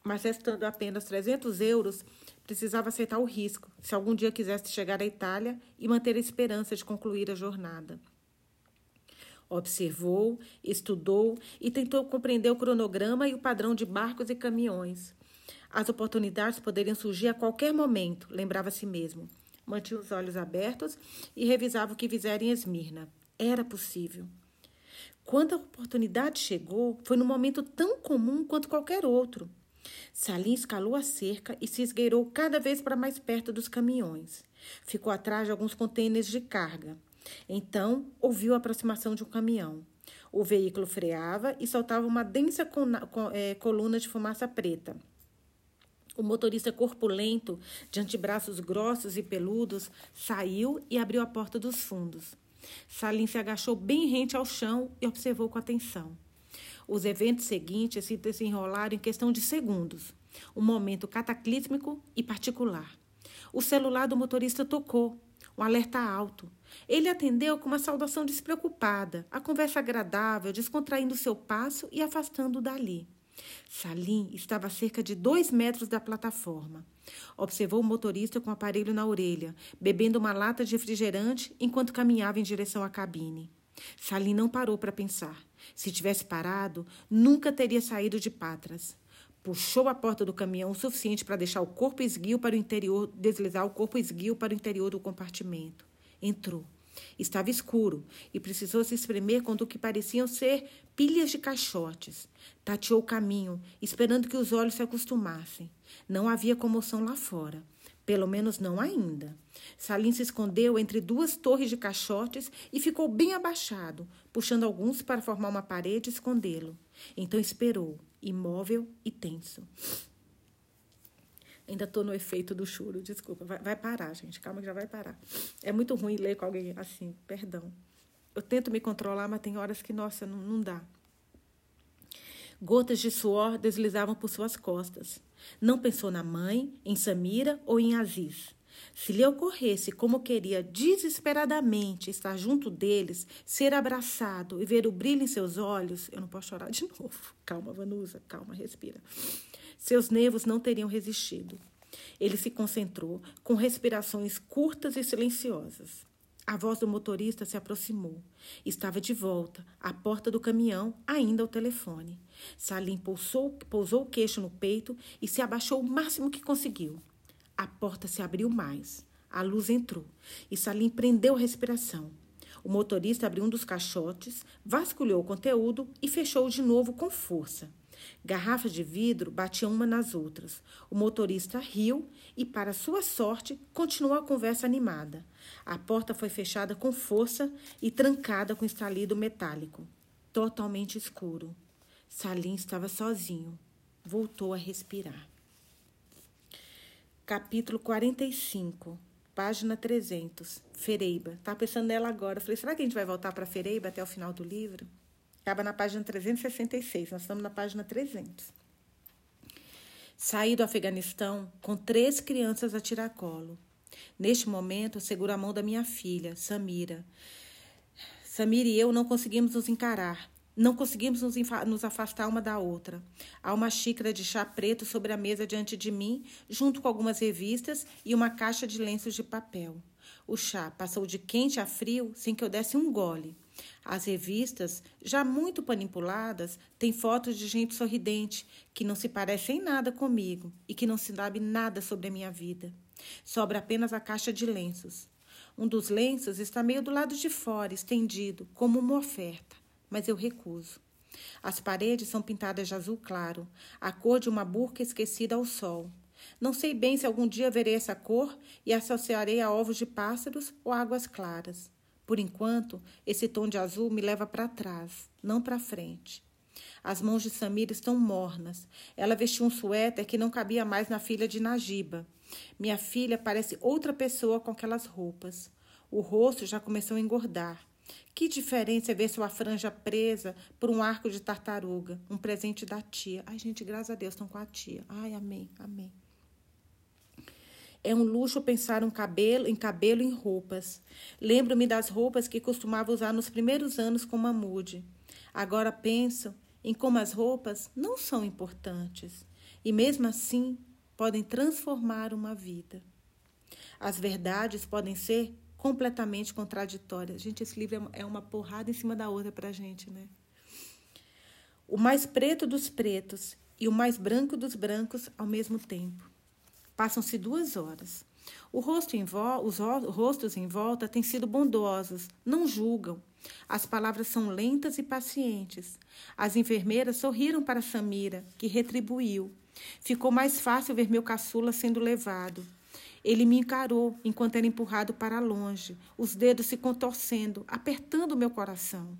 mas 0.02 0.22
restando 0.22 0.64
apenas 0.64 1.04
300 1.04 1.60
euros, 1.60 2.04
precisava 2.44 2.88
aceitar 2.88 3.18
o 3.18 3.24
risco, 3.24 3.70
se 3.82 3.94
algum 3.94 4.14
dia 4.14 4.30
quisesse 4.30 4.72
chegar 4.72 5.02
à 5.02 5.04
Itália 5.04 5.58
e 5.78 5.88
manter 5.88 6.16
a 6.16 6.20
esperança 6.20 6.76
de 6.76 6.84
concluir 6.84 7.30
a 7.30 7.34
jornada. 7.34 8.00
Observou, 9.48 10.38
estudou 10.62 11.38
e 11.60 11.70
tentou 11.70 12.04
compreender 12.04 12.50
o 12.50 12.56
cronograma 12.56 13.28
e 13.28 13.34
o 13.34 13.38
padrão 13.38 13.74
de 13.74 13.84
barcos 13.84 14.28
e 14.28 14.34
caminhões. 14.34 15.14
As 15.70 15.88
oportunidades 15.88 16.58
poderiam 16.58 16.94
surgir 16.94 17.28
a 17.28 17.34
qualquer 17.34 17.72
momento, 17.72 18.28
lembrava 18.30 18.68
a 18.68 18.72
si 18.72 18.86
mesmo. 18.86 19.28
Mantinha 19.66 20.00
os 20.00 20.12
olhos 20.12 20.36
abertos 20.36 20.96
e 21.34 21.44
revisava 21.44 21.92
o 21.92 21.96
que 21.96 22.08
fizera 22.08 22.42
em 22.42 22.50
Esmirna. 22.50 23.08
Era 23.38 23.64
possível. 23.64 24.26
Quando 25.24 25.54
a 25.54 25.58
oportunidade 25.58 26.38
chegou, 26.38 27.00
foi 27.04 27.16
num 27.16 27.24
momento 27.24 27.62
tão 27.62 27.98
comum 27.98 28.44
quanto 28.44 28.68
qualquer 28.68 29.04
outro. 29.04 29.50
Salim 30.12 30.54
escalou 30.54 30.94
a 30.94 31.02
cerca 31.02 31.56
e 31.60 31.66
se 31.66 31.82
esgueirou 31.82 32.24
cada 32.26 32.60
vez 32.60 32.80
para 32.80 32.96
mais 32.96 33.18
perto 33.18 33.52
dos 33.52 33.68
caminhões. 33.68 34.44
Ficou 34.84 35.12
atrás 35.12 35.46
de 35.46 35.50
alguns 35.50 35.74
contêineres 35.74 36.28
de 36.28 36.40
carga. 36.40 36.96
Então, 37.48 38.06
ouviu 38.20 38.54
a 38.54 38.56
aproximação 38.56 39.14
de 39.14 39.24
um 39.24 39.26
caminhão. 39.26 39.84
O 40.30 40.44
veículo 40.44 40.86
freava 40.86 41.56
e 41.58 41.66
soltava 41.66 42.06
uma 42.06 42.22
densa 42.22 42.68
é, 43.32 43.54
coluna 43.56 43.98
de 43.98 44.08
fumaça 44.08 44.46
preta. 44.46 44.96
O 46.16 46.22
motorista 46.22 46.72
corpulento, 46.72 47.60
de 47.90 48.00
antebraços 48.00 48.58
grossos 48.58 49.16
e 49.18 49.22
peludos, 49.22 49.90
saiu 50.14 50.80
e 50.88 50.96
abriu 50.96 51.20
a 51.20 51.26
porta 51.26 51.58
dos 51.58 51.76
fundos. 51.76 52.34
Salim 52.88 53.26
se 53.26 53.36
agachou 53.36 53.76
bem 53.76 54.06
rente 54.06 54.36
ao 54.36 54.44
chão 54.44 54.90
e 55.00 55.06
observou 55.06 55.48
com 55.48 55.58
atenção. 55.58 56.16
Os 56.88 57.04
eventos 57.04 57.44
seguintes 57.44 58.04
se 58.06 58.16
desenrolaram 58.16 58.94
em 58.94 58.98
questão 58.98 59.30
de 59.30 59.40
segundos, 59.40 60.14
um 60.54 60.62
momento 60.62 61.06
cataclísmico 61.06 62.02
e 62.14 62.22
particular. 62.22 62.98
O 63.52 63.60
celular 63.60 64.06
do 64.06 64.16
motorista 64.16 64.64
tocou, 64.64 65.20
um 65.56 65.62
alerta 65.62 65.98
alto. 65.98 66.50
Ele 66.88 67.08
atendeu 67.08 67.58
com 67.58 67.66
uma 67.66 67.78
saudação 67.78 68.24
despreocupada, 68.24 69.26
a 69.30 69.40
conversa 69.40 69.80
agradável, 69.80 70.52
descontraindo 70.52 71.14
seu 71.14 71.34
passo 71.34 71.88
e 71.90 72.02
afastando-o 72.02 72.62
dali. 72.62 73.08
Salim 73.68 74.30
estava 74.32 74.66
a 74.66 74.70
cerca 74.70 75.02
de 75.02 75.14
dois 75.14 75.50
metros 75.50 75.88
da 75.88 76.00
plataforma. 76.00 76.84
Observou 77.36 77.80
o 77.80 77.84
motorista 77.84 78.40
com 78.40 78.50
o 78.50 78.52
aparelho 78.52 78.94
na 78.94 79.06
orelha, 79.06 79.54
bebendo 79.80 80.18
uma 80.18 80.32
lata 80.32 80.64
de 80.64 80.72
refrigerante 80.72 81.54
enquanto 81.60 81.92
caminhava 81.92 82.40
em 82.40 82.42
direção 82.42 82.82
à 82.82 82.88
cabine. 82.88 83.50
Salim 84.00 84.34
não 84.34 84.48
parou 84.48 84.78
para 84.78 84.92
pensar. 84.92 85.44
Se 85.74 85.92
tivesse 85.92 86.24
parado, 86.24 86.86
nunca 87.10 87.52
teria 87.52 87.80
saído 87.80 88.18
de 88.18 88.30
Patras. 88.30 88.96
Puxou 89.42 89.88
a 89.88 89.94
porta 89.94 90.24
do 90.24 90.32
caminhão 90.32 90.70
o 90.70 90.74
suficiente 90.74 91.24
para 91.24 91.36
deixar 91.36 91.60
o 91.60 91.66
corpo 91.66 92.02
esguio 92.02 92.38
para 92.38 92.54
o 92.54 92.58
interior, 92.58 93.10
deslizar 93.14 93.64
o 93.64 93.70
corpo 93.70 93.98
esguio 93.98 94.34
para 94.34 94.52
o 94.52 94.56
interior 94.56 94.90
do 94.90 94.98
compartimento. 94.98 95.86
Entrou. 96.20 96.64
Estava 97.18 97.50
escuro 97.50 98.04
e 98.32 98.40
precisou 98.40 98.84
se 98.84 98.94
espremer 98.94 99.42
contra 99.42 99.64
o 99.64 99.66
que 99.66 99.78
pareciam 99.78 100.26
ser 100.26 100.68
pilhas 100.94 101.30
de 101.30 101.38
caixotes. 101.38 102.28
Tateou 102.64 103.00
o 103.00 103.04
caminho, 103.04 103.60
esperando 103.80 104.28
que 104.28 104.36
os 104.36 104.52
olhos 104.52 104.74
se 104.74 104.82
acostumassem. 104.82 105.70
Não 106.08 106.28
havia 106.28 106.56
comoção 106.56 107.04
lá 107.04 107.14
fora. 107.14 107.62
Pelo 108.04 108.26
menos 108.26 108.60
não 108.60 108.80
ainda. 108.80 109.36
Salim 109.76 110.12
se 110.12 110.22
escondeu 110.22 110.78
entre 110.78 111.00
duas 111.00 111.36
torres 111.36 111.68
de 111.68 111.76
caixotes 111.76 112.50
e 112.72 112.78
ficou 112.78 113.08
bem 113.08 113.34
abaixado, 113.34 114.06
puxando 114.32 114.64
alguns 114.64 115.02
para 115.02 115.20
formar 115.20 115.48
uma 115.48 115.62
parede 115.62 116.08
e 116.08 116.12
escondê-lo. 116.12 116.78
Então 117.16 117.40
esperou, 117.40 117.98
imóvel 118.22 118.86
e 119.04 119.10
tenso. 119.10 119.62
Ainda 121.68 121.84
estou 121.84 122.04
no 122.04 122.14
efeito 122.14 122.54
do 122.54 122.64
choro, 122.64 123.02
desculpa. 123.02 123.44
Vai, 123.44 123.58
vai, 123.58 123.76
parar, 123.76 124.14
gente. 124.14 124.40
Calma 124.40 124.60
que 124.60 124.66
já 124.66 124.72
vai 124.72 124.86
parar. 124.86 125.18
É 125.62 125.72
muito 125.72 125.94
ruim 125.94 126.16
ler 126.16 126.36
com 126.36 126.44
alguém 126.44 126.72
assim, 126.76 127.14
perdão. 127.26 127.72
Eu 128.34 128.42
tento 128.42 128.70
me 128.70 128.78
controlar, 128.78 129.26
mas 129.26 129.40
tem 129.40 129.56
horas 129.56 129.82
que, 129.82 129.92
nossa, 129.92 130.26
não, 130.26 130.38
não 130.38 130.60
dá. 130.60 130.82
Gotas 132.62 133.00
de 133.00 133.10
suor 133.10 133.58
deslizavam 133.58 134.14
por 134.14 134.28
suas 134.28 134.56
costas. 134.56 135.20
Não 135.60 135.78
pensou 135.78 136.10
na 136.10 136.22
mãe, 136.22 136.72
em 136.84 136.94
Samira 136.96 137.60
ou 137.66 137.80
em 137.80 137.94
Aziz. 137.94 138.54
Se 138.94 139.12
lhe 139.12 139.24
ocorresse 139.24 139.92
como 139.92 140.20
queria 140.20 140.62
desesperadamente 140.62 142.10
estar 142.10 142.36
junto 142.36 142.70
deles, 142.70 143.26
ser 143.44 143.74
abraçado 143.74 144.60
e 144.60 144.66
ver 144.66 144.86
o 144.86 144.92
brilho 144.92 145.22
em 145.22 145.26
seus 145.26 145.58
olhos, 145.58 146.08
eu 146.12 146.20
não 146.20 146.28
posso 146.28 146.48
chorar 146.48 146.70
de 146.70 146.82
novo. 147.00 147.34
Calma, 147.44 147.72
Vanusa, 147.72 148.22
calma, 148.28 148.54
respira. 148.54 149.00
Seus 149.78 150.10
nervos 150.10 150.44
não 150.44 150.58
teriam 150.58 150.88
resistido. 150.88 151.58
Ele 152.18 152.36
se 152.36 152.50
concentrou, 152.50 153.22
com 153.42 153.54
respirações 153.54 154.38
curtas 154.38 154.96
e 154.96 155.04
silenciosas. 155.04 156.04
A 156.46 156.56
voz 156.56 156.78
do 156.78 156.86
motorista 156.86 157.44
se 157.44 157.56
aproximou. 157.56 158.22
Estava 158.64 159.00
de 159.00 159.12
volta, 159.12 159.66
à 159.80 159.92
porta 159.92 160.30
do 160.30 160.38
caminhão, 160.38 160.94
ainda 161.04 161.42
ao 161.42 161.48
telefone. 161.48 162.20
Salim 162.56 162.96
pousou, 162.96 163.50
pousou 163.68 164.02
o 164.02 164.06
queixo 164.06 164.40
no 164.40 164.48
peito 164.48 164.96
e 165.20 165.26
se 165.26 165.42
abaixou 165.42 165.80
o 165.80 165.88
máximo 165.88 166.30
que 166.30 166.40
conseguiu. 166.40 167.02
A 167.56 167.66
porta 167.66 168.06
se 168.06 168.22
abriu 168.22 168.48
mais. 168.48 169.04
A 169.28 169.42
luz 169.42 169.68
entrou 169.68 170.04
e 170.48 170.56
Salim 170.56 170.88
prendeu 170.88 171.34
a 171.34 171.38
respiração. 171.38 172.12
O 172.62 172.68
motorista 172.68 173.26
abriu 173.26 173.44
um 173.44 173.48
dos 173.48 173.64
caixotes, 173.64 174.44
vasculhou 174.64 175.20
o 175.20 175.24
conteúdo 175.24 175.88
e 176.00 176.08
fechou 176.08 176.48
de 176.48 176.62
novo 176.62 176.92
com 176.92 177.10
força. 177.10 177.68
Garrafas 178.24 178.72
de 178.72 178.82
vidro 178.82 179.30
batiam 179.30 179.72
uma 179.72 179.86
nas 179.86 180.14
outras. 180.14 180.62
O 180.90 180.94
motorista 180.94 181.58
riu 181.58 182.08
e, 182.36 182.44
para 182.44 182.72
sua 182.72 183.02
sorte, 183.02 183.60
continuou 183.72 184.14
a 184.14 184.22
conversa 184.22 184.66
animada. 184.66 185.24
A 185.64 185.78
porta 185.78 186.14
foi 186.14 186.28
fechada 186.28 186.74
com 186.74 186.92
força 186.92 187.52
e 187.80 187.90
trancada 187.90 188.54
com 188.54 188.64
estalido 188.64 189.14
metálico. 189.16 189.86
Totalmente 190.32 190.98
escuro. 190.98 191.54
Salim 192.08 192.54
estava 192.54 192.88
sozinho. 192.88 193.58
Voltou 194.04 194.54
a 194.54 194.56
respirar. 194.56 195.28
Capítulo 197.24 197.78
45, 197.78 198.98
página 199.34 199.76
300. 199.76 200.62
Fereiba. 200.72 201.32
Estava 201.32 201.58
pensando 201.58 201.86
nela 201.86 202.08
agora. 202.08 202.40
Falei, 202.40 202.56
será 202.56 202.74
que 202.74 202.82
a 202.82 202.84
gente 202.84 202.94
vai 202.94 203.04
voltar 203.04 203.32
para 203.32 203.44
Fereiba 203.44 203.88
até 203.88 204.02
o 204.02 204.06
final 204.06 204.32
do 204.32 204.44
livro? 204.44 204.86
Acaba 205.46 205.62
na 205.62 205.72
página 205.72 206.02
366, 206.02 207.12
nós 207.12 207.20
estamos 207.20 207.40
na 207.40 207.48
página 207.48 207.84
300. 207.84 208.52
Saí 210.16 210.56
do 210.56 210.64
Afeganistão 210.64 211.52
com 211.62 211.76
três 211.76 212.18
crianças 212.18 212.74
a 212.74 212.80
tiracolo. 212.80 213.56
Neste 214.18 214.48
momento, 214.48 214.98
seguro 214.98 215.32
a 215.32 215.36
mão 215.36 215.54
da 215.54 215.62
minha 215.62 215.84
filha, 215.84 216.34
Samira. 216.34 217.06
Samira 218.24 218.68
e 218.68 218.76
eu 218.76 218.90
não 218.90 219.04
conseguimos 219.04 219.54
nos 219.54 219.68
encarar. 219.68 220.28
Não 220.56 220.74
conseguimos 220.74 221.22
nos 221.22 221.84
afastar 221.84 222.26
uma 222.26 222.42
da 222.42 222.58
outra. 222.58 223.00
Há 223.40 223.54
uma 223.54 223.70
xícara 223.70 224.12
de 224.12 224.24
chá 224.24 224.44
preto 224.44 224.84
sobre 224.84 225.12
a 225.12 225.16
mesa 225.16 225.46
diante 225.46 225.76
de 225.76 225.92
mim, 225.92 226.24
junto 226.50 226.82
com 226.82 226.88
algumas 226.88 227.20
revistas 227.20 227.86
e 228.04 228.16
uma 228.16 228.30
caixa 228.30 228.66
de 228.66 228.78
lenços 228.78 229.14
de 229.14 229.22
papel. 229.22 229.80
O 230.26 230.36
chá 230.36 230.72
passou 230.72 231.06
de 231.06 231.20
quente 231.20 231.60
a 231.60 231.66
frio 231.66 232.10
sem 232.16 232.34
que 232.34 232.42
eu 232.42 232.48
desse 232.48 232.76
um 232.76 232.92
gole. 232.92 233.36
As 233.84 234.04
revistas, 234.04 234.82
já 235.02 235.24
muito 235.24 235.64
manipuladas, 235.66 236.58
têm 236.78 236.92
fotos 236.92 237.36
de 237.36 237.46
gente 237.46 237.74
sorridente 237.74 238.46
que 238.74 238.84
não 238.84 238.94
se 238.94 239.08
parece 239.08 239.52
em 239.52 239.60
nada 239.60 239.92
comigo 239.92 240.52
e 240.68 240.74
que 240.74 240.86
não 240.86 240.96
se 240.96 241.14
sabe 241.14 241.40
nada 241.40 241.80
sobre 241.80 242.08
a 242.08 242.10
minha 242.10 242.30
vida. 242.30 242.72
Sobra 243.24 243.58
apenas 243.58 243.92
a 243.92 244.00
caixa 244.00 244.32
de 244.32 244.46
lenços. 244.46 245.08
Um 245.56 245.66
dos 245.66 245.88
lenços 245.88 246.38
está 246.38 246.62
meio 246.62 246.82
do 246.82 246.90
lado 246.90 247.14
de 247.14 247.30
fora, 247.30 247.72
estendido, 247.72 248.46
como 248.54 248.78
uma 248.78 248.98
oferta, 248.98 249.56
mas 249.88 250.08
eu 250.08 250.14
recuso. 250.14 250.80
As 251.42 251.60
paredes 251.60 252.08
são 252.08 252.20
pintadas 252.20 252.68
de 252.68 252.74
azul 252.74 252.98
claro, 252.98 253.48
a 253.80 253.90
cor 253.90 254.20
de 254.20 254.28
uma 254.28 254.44
burca 254.44 254.82
esquecida 254.82 255.34
ao 255.34 255.44
sol. 255.44 255.90
Não 256.40 256.52
sei 256.52 256.74
bem 256.74 256.96
se 256.96 257.06
algum 257.06 257.26
dia 257.26 257.50
verei 257.50 257.74
essa 257.74 257.94
cor 257.94 258.36
e 258.64 258.72
associarei 258.72 259.40
a 259.40 259.50
ovos 259.50 259.76
de 259.76 259.86
pássaros 259.86 260.52
ou 260.64 260.72
águas 260.72 261.06
claras. 261.06 261.70
Por 262.06 262.20
enquanto, 262.20 262.80
esse 263.04 263.26
tom 263.26 263.48
de 263.48 263.58
azul 263.58 263.90
me 263.90 264.00
leva 264.00 264.26
para 264.26 264.46
trás, 264.46 265.10
não 265.22 265.42
para 265.42 265.58
frente. 265.58 266.22
As 266.82 267.02
mãos 267.02 267.22
de 267.22 267.30
Samira 267.30 267.72
estão 267.72 267.98
mornas. 267.98 268.66
Ela 268.96 269.16
vestiu 269.16 269.44
um 269.44 269.50
suéter 269.50 270.06
que 270.06 270.16
não 270.16 270.30
cabia 270.30 270.64
mais 270.64 270.88
na 270.88 270.98
filha 270.98 271.26
de 271.26 271.40
Najiba. 271.40 272.06
Minha 272.58 272.78
filha 272.78 273.18
parece 273.18 273.58
outra 273.60 273.92
pessoa 273.92 274.40
com 274.40 274.52
aquelas 274.52 274.86
roupas. 274.86 275.50
O 275.90 276.00
rosto 276.00 276.46
já 276.46 276.60
começou 276.60 276.96
a 276.96 277.00
engordar. 277.00 277.66
Que 278.14 278.28
diferença 278.28 278.92
é 278.92 278.94
ver 278.94 279.08
sua 279.08 279.28
franja 279.28 279.70
presa 279.70 280.34
por 280.58 280.70
um 280.70 280.82
arco 280.82 281.10
de 281.10 281.20
tartaruga, 281.20 282.00
um 282.08 282.16
presente 282.16 282.64
da 282.64 282.80
tia. 282.80 283.22
Ai, 283.26 283.38
gente, 283.38 283.62
graças 283.64 283.90
a 283.90 283.94
Deus 283.94 284.14
estão 284.14 284.26
com 284.26 284.38
a 284.38 284.46
tia. 284.46 284.84
Ai, 284.88 285.12
amém, 285.12 285.50
amém. 285.58 285.92
É 287.86 287.94
um 287.94 288.02
luxo 288.02 288.40
pensar 288.40 288.82
um 288.82 288.90
cabelo, 288.90 289.46
em 289.46 289.54
cabelo 289.54 290.02
em 290.02 290.10
roupas. 290.10 290.82
Lembro-me 291.20 291.68
das 291.68 291.88
roupas 291.88 292.26
que 292.26 292.40
costumava 292.40 292.90
usar 292.90 293.12
nos 293.12 293.30
primeiros 293.30 293.78
anos 293.78 294.04
com 294.04 294.18
Mamude. 294.18 294.84
Agora 295.32 295.70
penso 295.70 296.34
em 296.64 296.74
como 296.74 296.98
as 296.98 297.12
roupas 297.12 297.70
não 297.76 297.96
são 297.96 298.24
importantes 298.24 299.24
e, 299.64 299.70
mesmo 299.70 300.08
assim, 300.08 300.58
podem 300.96 301.22
transformar 301.22 302.12
uma 302.12 302.34
vida. 302.34 302.82
As 303.78 304.00
verdades 304.00 304.66
podem 304.66 304.96
ser 304.96 305.32
completamente 305.56 306.34
contraditórias. 306.34 307.22
Gente, 307.22 307.44
esse 307.44 307.56
livro 307.56 307.88
é 307.92 308.04
uma 308.04 308.20
porrada 308.20 308.68
em 308.68 308.74
cima 308.74 308.96
da 308.96 309.08
outra 309.08 309.30
para 309.30 309.52
gente, 309.52 309.88
né? 309.88 310.08
O 311.68 311.76
mais 311.76 312.04
preto 312.04 312.48
dos 312.48 312.68
pretos 312.68 313.36
e 313.60 313.68
o 313.68 313.72
mais 313.72 313.96
branco 313.96 314.36
dos 314.36 314.56
brancos 314.56 315.08
ao 315.16 315.24
mesmo 315.24 315.56
tempo. 315.56 316.15
Passam-se 316.76 317.16
duas 317.16 317.56
horas. 317.56 318.04
O 318.52 318.60
rosto 318.60 318.96
os 319.42 319.58
rostos 319.58 320.36
em 320.36 320.46
volta 320.46 320.88
têm 320.88 321.02
sido 321.02 321.26
bondosos, 321.26 322.08
não 322.24 322.46
julgam. 322.46 323.02
As 323.48 323.66
palavras 323.66 324.08
são 324.08 324.28
lentas 324.28 324.78
e 324.78 324.82
pacientes. 324.82 325.78
As 326.16 326.36
enfermeiras 326.36 326.96
sorriram 326.96 327.42
para 327.42 327.62
Samira, 327.62 328.24
que 328.36 328.46
retribuiu. 328.46 329.32
Ficou 329.80 330.10
mais 330.10 330.40
fácil 330.40 330.74
ver 330.74 330.90
meu 330.90 331.02
caçula 331.02 331.52
sendo 331.52 331.80
levado. 331.80 332.44
Ele 333.02 333.24
me 333.24 333.38
encarou 333.38 333.98
enquanto 334.04 334.36
era 334.36 334.46
empurrado 334.46 334.92
para 334.92 335.20
longe, 335.20 335.78
os 335.96 336.14
dedos 336.14 336.46
se 336.46 336.56
contorcendo, 336.56 337.44
apertando 337.46 338.16
meu 338.16 338.30
coração. 338.30 338.98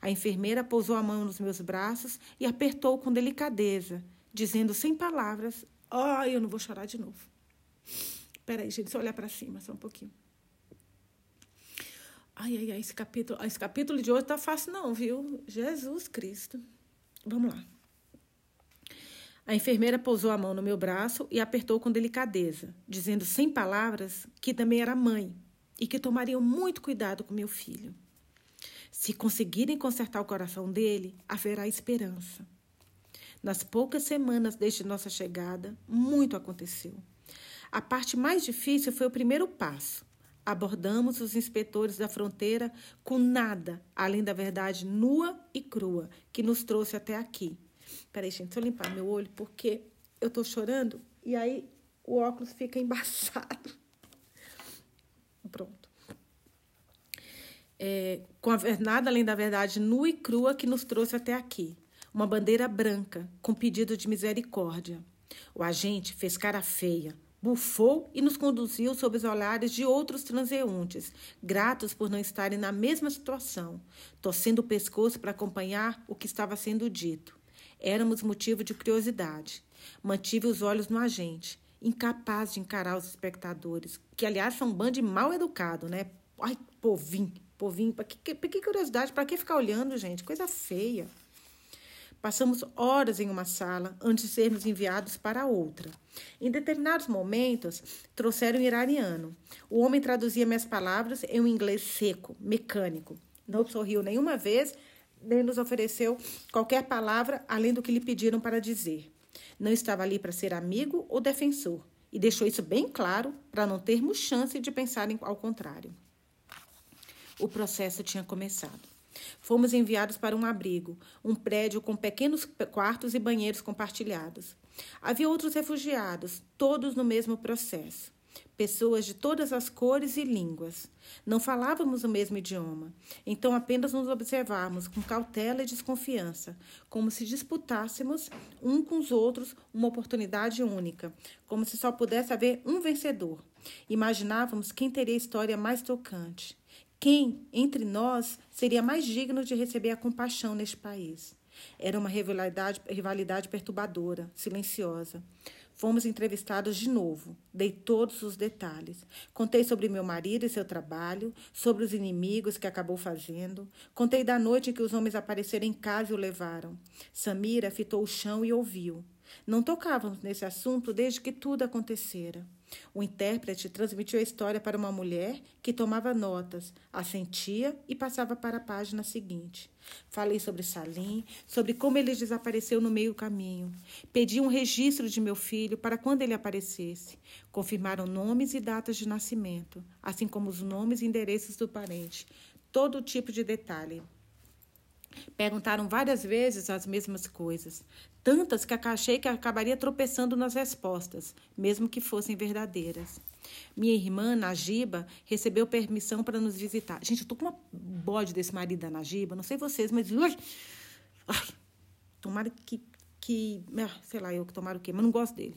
A 0.00 0.10
enfermeira 0.10 0.62
pousou 0.62 0.96
a 0.96 1.02
mão 1.02 1.24
nos 1.24 1.40
meus 1.40 1.60
braços 1.60 2.18
e 2.38 2.46
apertou 2.46 2.98
com 2.98 3.12
delicadeza, 3.12 4.02
dizendo 4.32 4.74
sem 4.74 4.94
palavras 4.94 5.64
Ai, 5.96 6.30
oh, 6.30 6.32
eu 6.32 6.40
não 6.40 6.48
vou 6.48 6.58
chorar 6.58 6.86
de 6.86 7.00
novo. 7.00 7.24
Peraí, 8.44 8.68
gente, 8.68 8.90
só 8.90 8.98
olhar 8.98 9.12
para 9.12 9.28
cima, 9.28 9.60
só 9.60 9.72
um 9.72 9.76
pouquinho. 9.76 10.10
Ai, 12.34 12.56
ai, 12.56 12.72
ai, 12.72 12.80
esse 12.80 12.92
capítulo, 12.92 13.40
esse 13.44 13.56
capítulo 13.56 14.02
de 14.02 14.10
hoje 14.10 14.24
tá 14.24 14.36
fácil 14.36 14.72
não, 14.72 14.92
viu? 14.92 15.40
Jesus 15.46 16.08
Cristo. 16.08 16.60
Vamos 17.24 17.54
lá. 17.54 17.64
A 19.46 19.54
enfermeira 19.54 19.96
pousou 19.96 20.32
a 20.32 20.38
mão 20.38 20.52
no 20.52 20.60
meu 20.60 20.76
braço 20.76 21.28
e 21.30 21.38
apertou 21.38 21.78
com 21.78 21.92
delicadeza, 21.92 22.74
dizendo 22.88 23.24
sem 23.24 23.48
palavras 23.48 24.26
que 24.40 24.52
também 24.52 24.80
era 24.80 24.96
mãe 24.96 25.32
e 25.78 25.86
que 25.86 26.00
tomariam 26.00 26.40
muito 26.40 26.82
cuidado 26.82 27.22
com 27.22 27.32
meu 27.32 27.46
filho. 27.46 27.94
Se 28.90 29.12
conseguirem 29.12 29.78
consertar 29.78 30.20
o 30.20 30.24
coração 30.24 30.72
dele, 30.72 31.14
haverá 31.28 31.68
esperança. 31.68 32.44
Nas 33.44 33.62
poucas 33.62 34.04
semanas 34.04 34.56
desde 34.56 34.86
nossa 34.86 35.10
chegada, 35.10 35.76
muito 35.86 36.34
aconteceu. 36.34 36.94
A 37.70 37.78
parte 37.78 38.16
mais 38.16 38.42
difícil 38.42 38.90
foi 38.90 39.06
o 39.06 39.10
primeiro 39.10 39.46
passo, 39.46 40.06
abordamos 40.46 41.20
os 41.20 41.36
inspetores 41.36 41.98
da 41.98 42.08
fronteira 42.08 42.72
com 43.02 43.18
nada 43.18 43.84
além 43.94 44.24
da 44.24 44.32
verdade 44.32 44.86
nua 44.86 45.38
e 45.52 45.60
crua 45.60 46.08
que 46.32 46.42
nos 46.42 46.64
trouxe 46.64 46.96
até 46.96 47.16
aqui. 47.16 47.58
Peraí, 48.10 48.30
gente, 48.30 48.46
deixa 48.46 48.60
eu 48.60 48.64
limpar 48.64 48.94
meu 48.94 49.06
olho 49.06 49.28
porque 49.36 49.82
eu 50.22 50.30
tô 50.30 50.42
chorando 50.42 50.98
e 51.22 51.36
aí 51.36 51.68
o 52.02 52.16
óculos 52.16 52.54
fica 52.54 52.78
embaçado. 52.80 53.76
Pronto. 55.52 55.86
É, 57.78 58.22
com 58.40 58.52
a 58.52 58.58
nada 58.80 59.10
além 59.10 59.22
da 59.22 59.34
verdade 59.34 59.78
nua 59.78 60.08
e 60.08 60.14
crua 60.14 60.54
que 60.54 60.66
nos 60.66 60.82
trouxe 60.82 61.14
até 61.14 61.34
aqui. 61.34 61.76
Uma 62.14 62.28
bandeira 62.28 62.68
branca 62.68 63.28
com 63.42 63.52
pedido 63.52 63.96
de 63.96 64.06
misericórdia. 64.06 65.04
O 65.52 65.64
agente 65.64 66.14
fez 66.14 66.36
cara 66.36 66.62
feia, 66.62 67.12
bufou 67.42 68.08
e 68.14 68.22
nos 68.22 68.36
conduziu 68.36 68.94
sob 68.94 69.16
os 69.16 69.24
olhares 69.24 69.72
de 69.72 69.84
outros 69.84 70.22
transeuntes, 70.22 71.10
gratos 71.42 71.92
por 71.92 72.08
não 72.08 72.16
estarem 72.16 72.56
na 72.56 72.70
mesma 72.70 73.10
situação, 73.10 73.80
torcendo 74.22 74.60
o 74.60 74.62
pescoço 74.62 75.18
para 75.18 75.32
acompanhar 75.32 76.04
o 76.06 76.14
que 76.14 76.26
estava 76.26 76.54
sendo 76.54 76.88
dito. 76.88 77.36
Éramos 77.80 78.22
motivo 78.22 78.62
de 78.62 78.74
curiosidade. 78.74 79.64
Mantive 80.00 80.46
os 80.46 80.62
olhos 80.62 80.86
no 80.86 80.98
agente, 80.98 81.58
incapaz 81.82 82.54
de 82.54 82.60
encarar 82.60 82.96
os 82.96 83.06
espectadores, 83.06 83.98
que, 84.16 84.24
aliás, 84.24 84.54
são 84.54 84.68
um 84.68 84.72
bando 84.72 84.92
de 84.92 85.02
mal 85.02 85.32
educado, 85.32 85.88
né? 85.88 86.06
Ai, 86.40 86.56
povinho, 86.80 87.32
povinho. 87.58 87.92
Para 87.92 88.04
que, 88.04 88.16
que 88.36 88.62
curiosidade? 88.62 89.12
Para 89.12 89.24
que 89.24 89.36
ficar 89.36 89.56
olhando, 89.56 89.98
gente? 89.98 90.22
Coisa 90.22 90.46
feia. 90.46 91.08
Passamos 92.24 92.64
horas 92.74 93.20
em 93.20 93.28
uma 93.28 93.44
sala 93.44 93.94
antes 94.00 94.24
de 94.24 94.30
sermos 94.30 94.64
enviados 94.64 95.14
para 95.14 95.44
outra. 95.44 95.90
Em 96.40 96.50
determinados 96.50 97.06
momentos, 97.06 97.82
trouxeram 98.16 98.58
um 98.58 98.62
iraniano. 98.62 99.36
O 99.68 99.80
homem 99.80 100.00
traduzia 100.00 100.46
minhas 100.46 100.64
palavras 100.64 101.22
em 101.24 101.38
um 101.38 101.46
inglês 101.46 101.82
seco, 101.82 102.34
mecânico. 102.40 103.18
Não 103.46 103.66
sorriu 103.66 104.02
nenhuma 104.02 104.38
vez, 104.38 104.74
nem 105.20 105.42
nos 105.42 105.58
ofereceu 105.58 106.16
qualquer 106.50 106.84
palavra 106.84 107.44
além 107.46 107.74
do 107.74 107.82
que 107.82 107.92
lhe 107.92 108.00
pediram 108.00 108.40
para 108.40 108.58
dizer. 108.58 109.12
Não 109.60 109.70
estava 109.70 110.02
ali 110.02 110.18
para 110.18 110.32
ser 110.32 110.54
amigo 110.54 111.04
ou 111.10 111.20
defensor, 111.20 111.86
e 112.10 112.18
deixou 112.18 112.46
isso 112.46 112.62
bem 112.62 112.88
claro 112.88 113.34
para 113.50 113.66
não 113.66 113.78
termos 113.78 114.16
chance 114.16 114.58
de 114.58 114.70
pensar 114.70 115.06
ao 115.20 115.36
contrário. 115.36 115.94
O 117.38 117.46
processo 117.46 118.02
tinha 118.02 118.24
começado. 118.24 118.93
Fomos 119.40 119.72
enviados 119.72 120.16
para 120.16 120.36
um 120.36 120.44
abrigo, 120.44 120.98
um 121.24 121.34
prédio 121.34 121.80
com 121.80 121.94
pequenos 121.94 122.44
quartos 122.70 123.14
e 123.14 123.18
banheiros 123.18 123.60
compartilhados. 123.60 124.56
Havia 125.00 125.28
outros 125.28 125.54
refugiados, 125.54 126.42
todos 126.58 126.94
no 126.94 127.04
mesmo 127.04 127.36
processo. 127.36 128.12
Pessoas 128.56 129.04
de 129.04 129.14
todas 129.14 129.52
as 129.52 129.68
cores 129.68 130.16
e 130.16 130.24
línguas. 130.24 130.88
Não 131.26 131.38
falávamos 131.38 132.04
o 132.04 132.08
mesmo 132.08 132.36
idioma, 132.36 132.92
então 133.26 133.54
apenas 133.54 133.92
nos 133.92 134.08
observávamos 134.08 134.88
com 134.88 135.02
cautela 135.02 135.62
e 135.62 135.66
desconfiança, 135.66 136.56
como 136.88 137.10
se 137.10 137.24
disputássemos 137.24 138.30
um 138.62 138.82
com 138.82 138.98
os 138.98 139.10
outros 139.10 139.54
uma 139.72 139.88
oportunidade 139.88 140.62
única, 140.62 141.12
como 141.46 141.64
se 141.64 141.76
só 141.76 141.92
pudesse 141.92 142.32
haver 142.32 142.62
um 142.64 142.80
vencedor. 142.80 143.38
Imaginávamos 143.88 144.72
quem 144.72 144.90
teria 144.90 145.14
a 145.14 145.18
história 145.18 145.56
mais 145.56 145.82
tocante. 145.82 146.56
Quem, 146.98 147.46
entre 147.52 147.84
nós, 147.84 148.38
seria 148.50 148.82
mais 148.82 149.04
digno 149.04 149.44
de 149.44 149.54
receber 149.54 149.90
a 149.90 149.96
compaixão 149.96 150.54
neste 150.54 150.76
país? 150.76 151.36
Era 151.78 151.98
uma 151.98 152.08
rivalidade, 152.08 152.80
rivalidade 152.88 153.48
perturbadora, 153.48 154.30
silenciosa. 154.34 155.22
Fomos 155.74 156.06
entrevistados 156.06 156.76
de 156.76 156.88
novo. 156.88 157.36
Dei 157.52 157.70
todos 157.70 158.22
os 158.22 158.36
detalhes. 158.36 159.04
Contei 159.32 159.64
sobre 159.64 159.88
meu 159.88 160.04
marido 160.04 160.46
e 160.46 160.48
seu 160.48 160.64
trabalho, 160.64 161.34
sobre 161.52 161.84
os 161.84 161.92
inimigos 161.92 162.56
que 162.56 162.66
acabou 162.66 162.96
fazendo. 162.96 163.68
Contei 163.92 164.22
da 164.22 164.38
noite 164.38 164.70
em 164.70 164.72
que 164.72 164.82
os 164.82 164.94
homens 164.94 165.16
apareceram 165.16 165.66
em 165.66 165.72
casa 165.72 166.12
e 166.12 166.14
o 166.14 166.18
levaram. 166.18 166.78
Samira 167.12 167.72
fitou 167.72 168.02
o 168.02 168.06
chão 168.06 168.44
e 168.44 168.52
ouviu. 168.52 169.04
Não 169.44 169.62
tocávamos 169.62 170.22
nesse 170.22 170.44
assunto 170.44 170.92
desde 170.92 171.20
que 171.20 171.32
tudo 171.32 171.64
acontecera. 171.64 172.46
O 172.92 173.02
intérprete 173.02 173.68
transmitiu 173.68 174.18
a 174.18 174.22
história 174.22 174.60
para 174.60 174.76
uma 174.76 174.90
mulher 174.90 175.40
que 175.62 175.72
tomava 175.72 176.14
notas, 176.14 176.72
assentia 176.92 177.76
e 177.88 177.94
passava 177.94 178.34
para 178.34 178.58
a 178.58 178.60
página 178.60 179.02
seguinte. 179.02 179.70
Falei 180.08 180.38
sobre 180.38 180.62
Salim, 180.62 181.24
sobre 181.46 181.74
como 181.74 181.98
ele 181.98 182.14
desapareceu 182.14 182.80
no 182.80 182.90
meio 182.90 183.12
do 183.12 183.16
caminho. 183.16 183.72
Pedi 184.12 184.40
um 184.40 184.46
registro 184.46 185.08
de 185.08 185.20
meu 185.20 185.34
filho 185.34 185.76
para 185.76 185.98
quando 185.98 186.22
ele 186.22 186.34
aparecesse. 186.34 187.18
Confirmaram 187.52 188.06
nomes 188.06 188.54
e 188.54 188.60
datas 188.60 188.96
de 188.96 189.06
nascimento, 189.06 189.84
assim 190.02 190.26
como 190.26 190.48
os 190.48 190.62
nomes 190.62 191.02
e 191.02 191.06
endereços 191.06 191.56
do 191.56 191.68
parente. 191.68 192.26
Todo 192.72 193.02
tipo 193.02 193.30
de 193.30 193.44
detalhe. 193.44 194.02
Perguntaram 195.36 195.88
várias 195.88 196.22
vezes 196.22 196.70
as 196.70 196.86
mesmas 196.86 197.26
coisas, 197.26 197.84
tantas 198.22 198.64
que 198.64 198.74
achei 198.74 199.18
que 199.18 199.28
acabaria 199.28 199.76
tropeçando 199.76 200.36
nas 200.36 200.54
respostas, 200.54 201.34
mesmo 201.56 201.88
que 201.88 202.00
fossem 202.00 202.36
verdadeiras. 202.36 203.20
Minha 203.76 203.94
irmã, 203.94 204.34
Nagiba, 204.34 205.06
recebeu 205.24 205.66
permissão 205.66 206.22
para 206.22 206.40
nos 206.40 206.56
visitar. 206.56 207.04
Gente, 207.04 207.22
eu 207.22 207.28
tô 207.28 207.36
com 207.36 207.46
uma 207.46 207.58
bode 207.72 208.32
desse 208.32 208.54
marido 208.54 208.80
da 208.80 208.90
Nagiba, 208.90 209.36
não 209.36 209.42
sei 209.42 209.56
vocês, 209.56 209.92
mas. 209.92 210.08
Ai, 211.28 211.48
tomara 212.20 212.50
que, 212.50 212.80
que. 213.20 213.62
Ah, 213.78 214.00
sei 214.02 214.20
lá, 214.20 214.32
eu 214.32 214.46
que 214.46 214.52
tomara 214.52 214.78
o 214.78 214.80
quê, 214.80 214.92
mas 214.92 215.02
não 215.02 215.10
gosto 215.10 215.34
dele. 215.34 215.56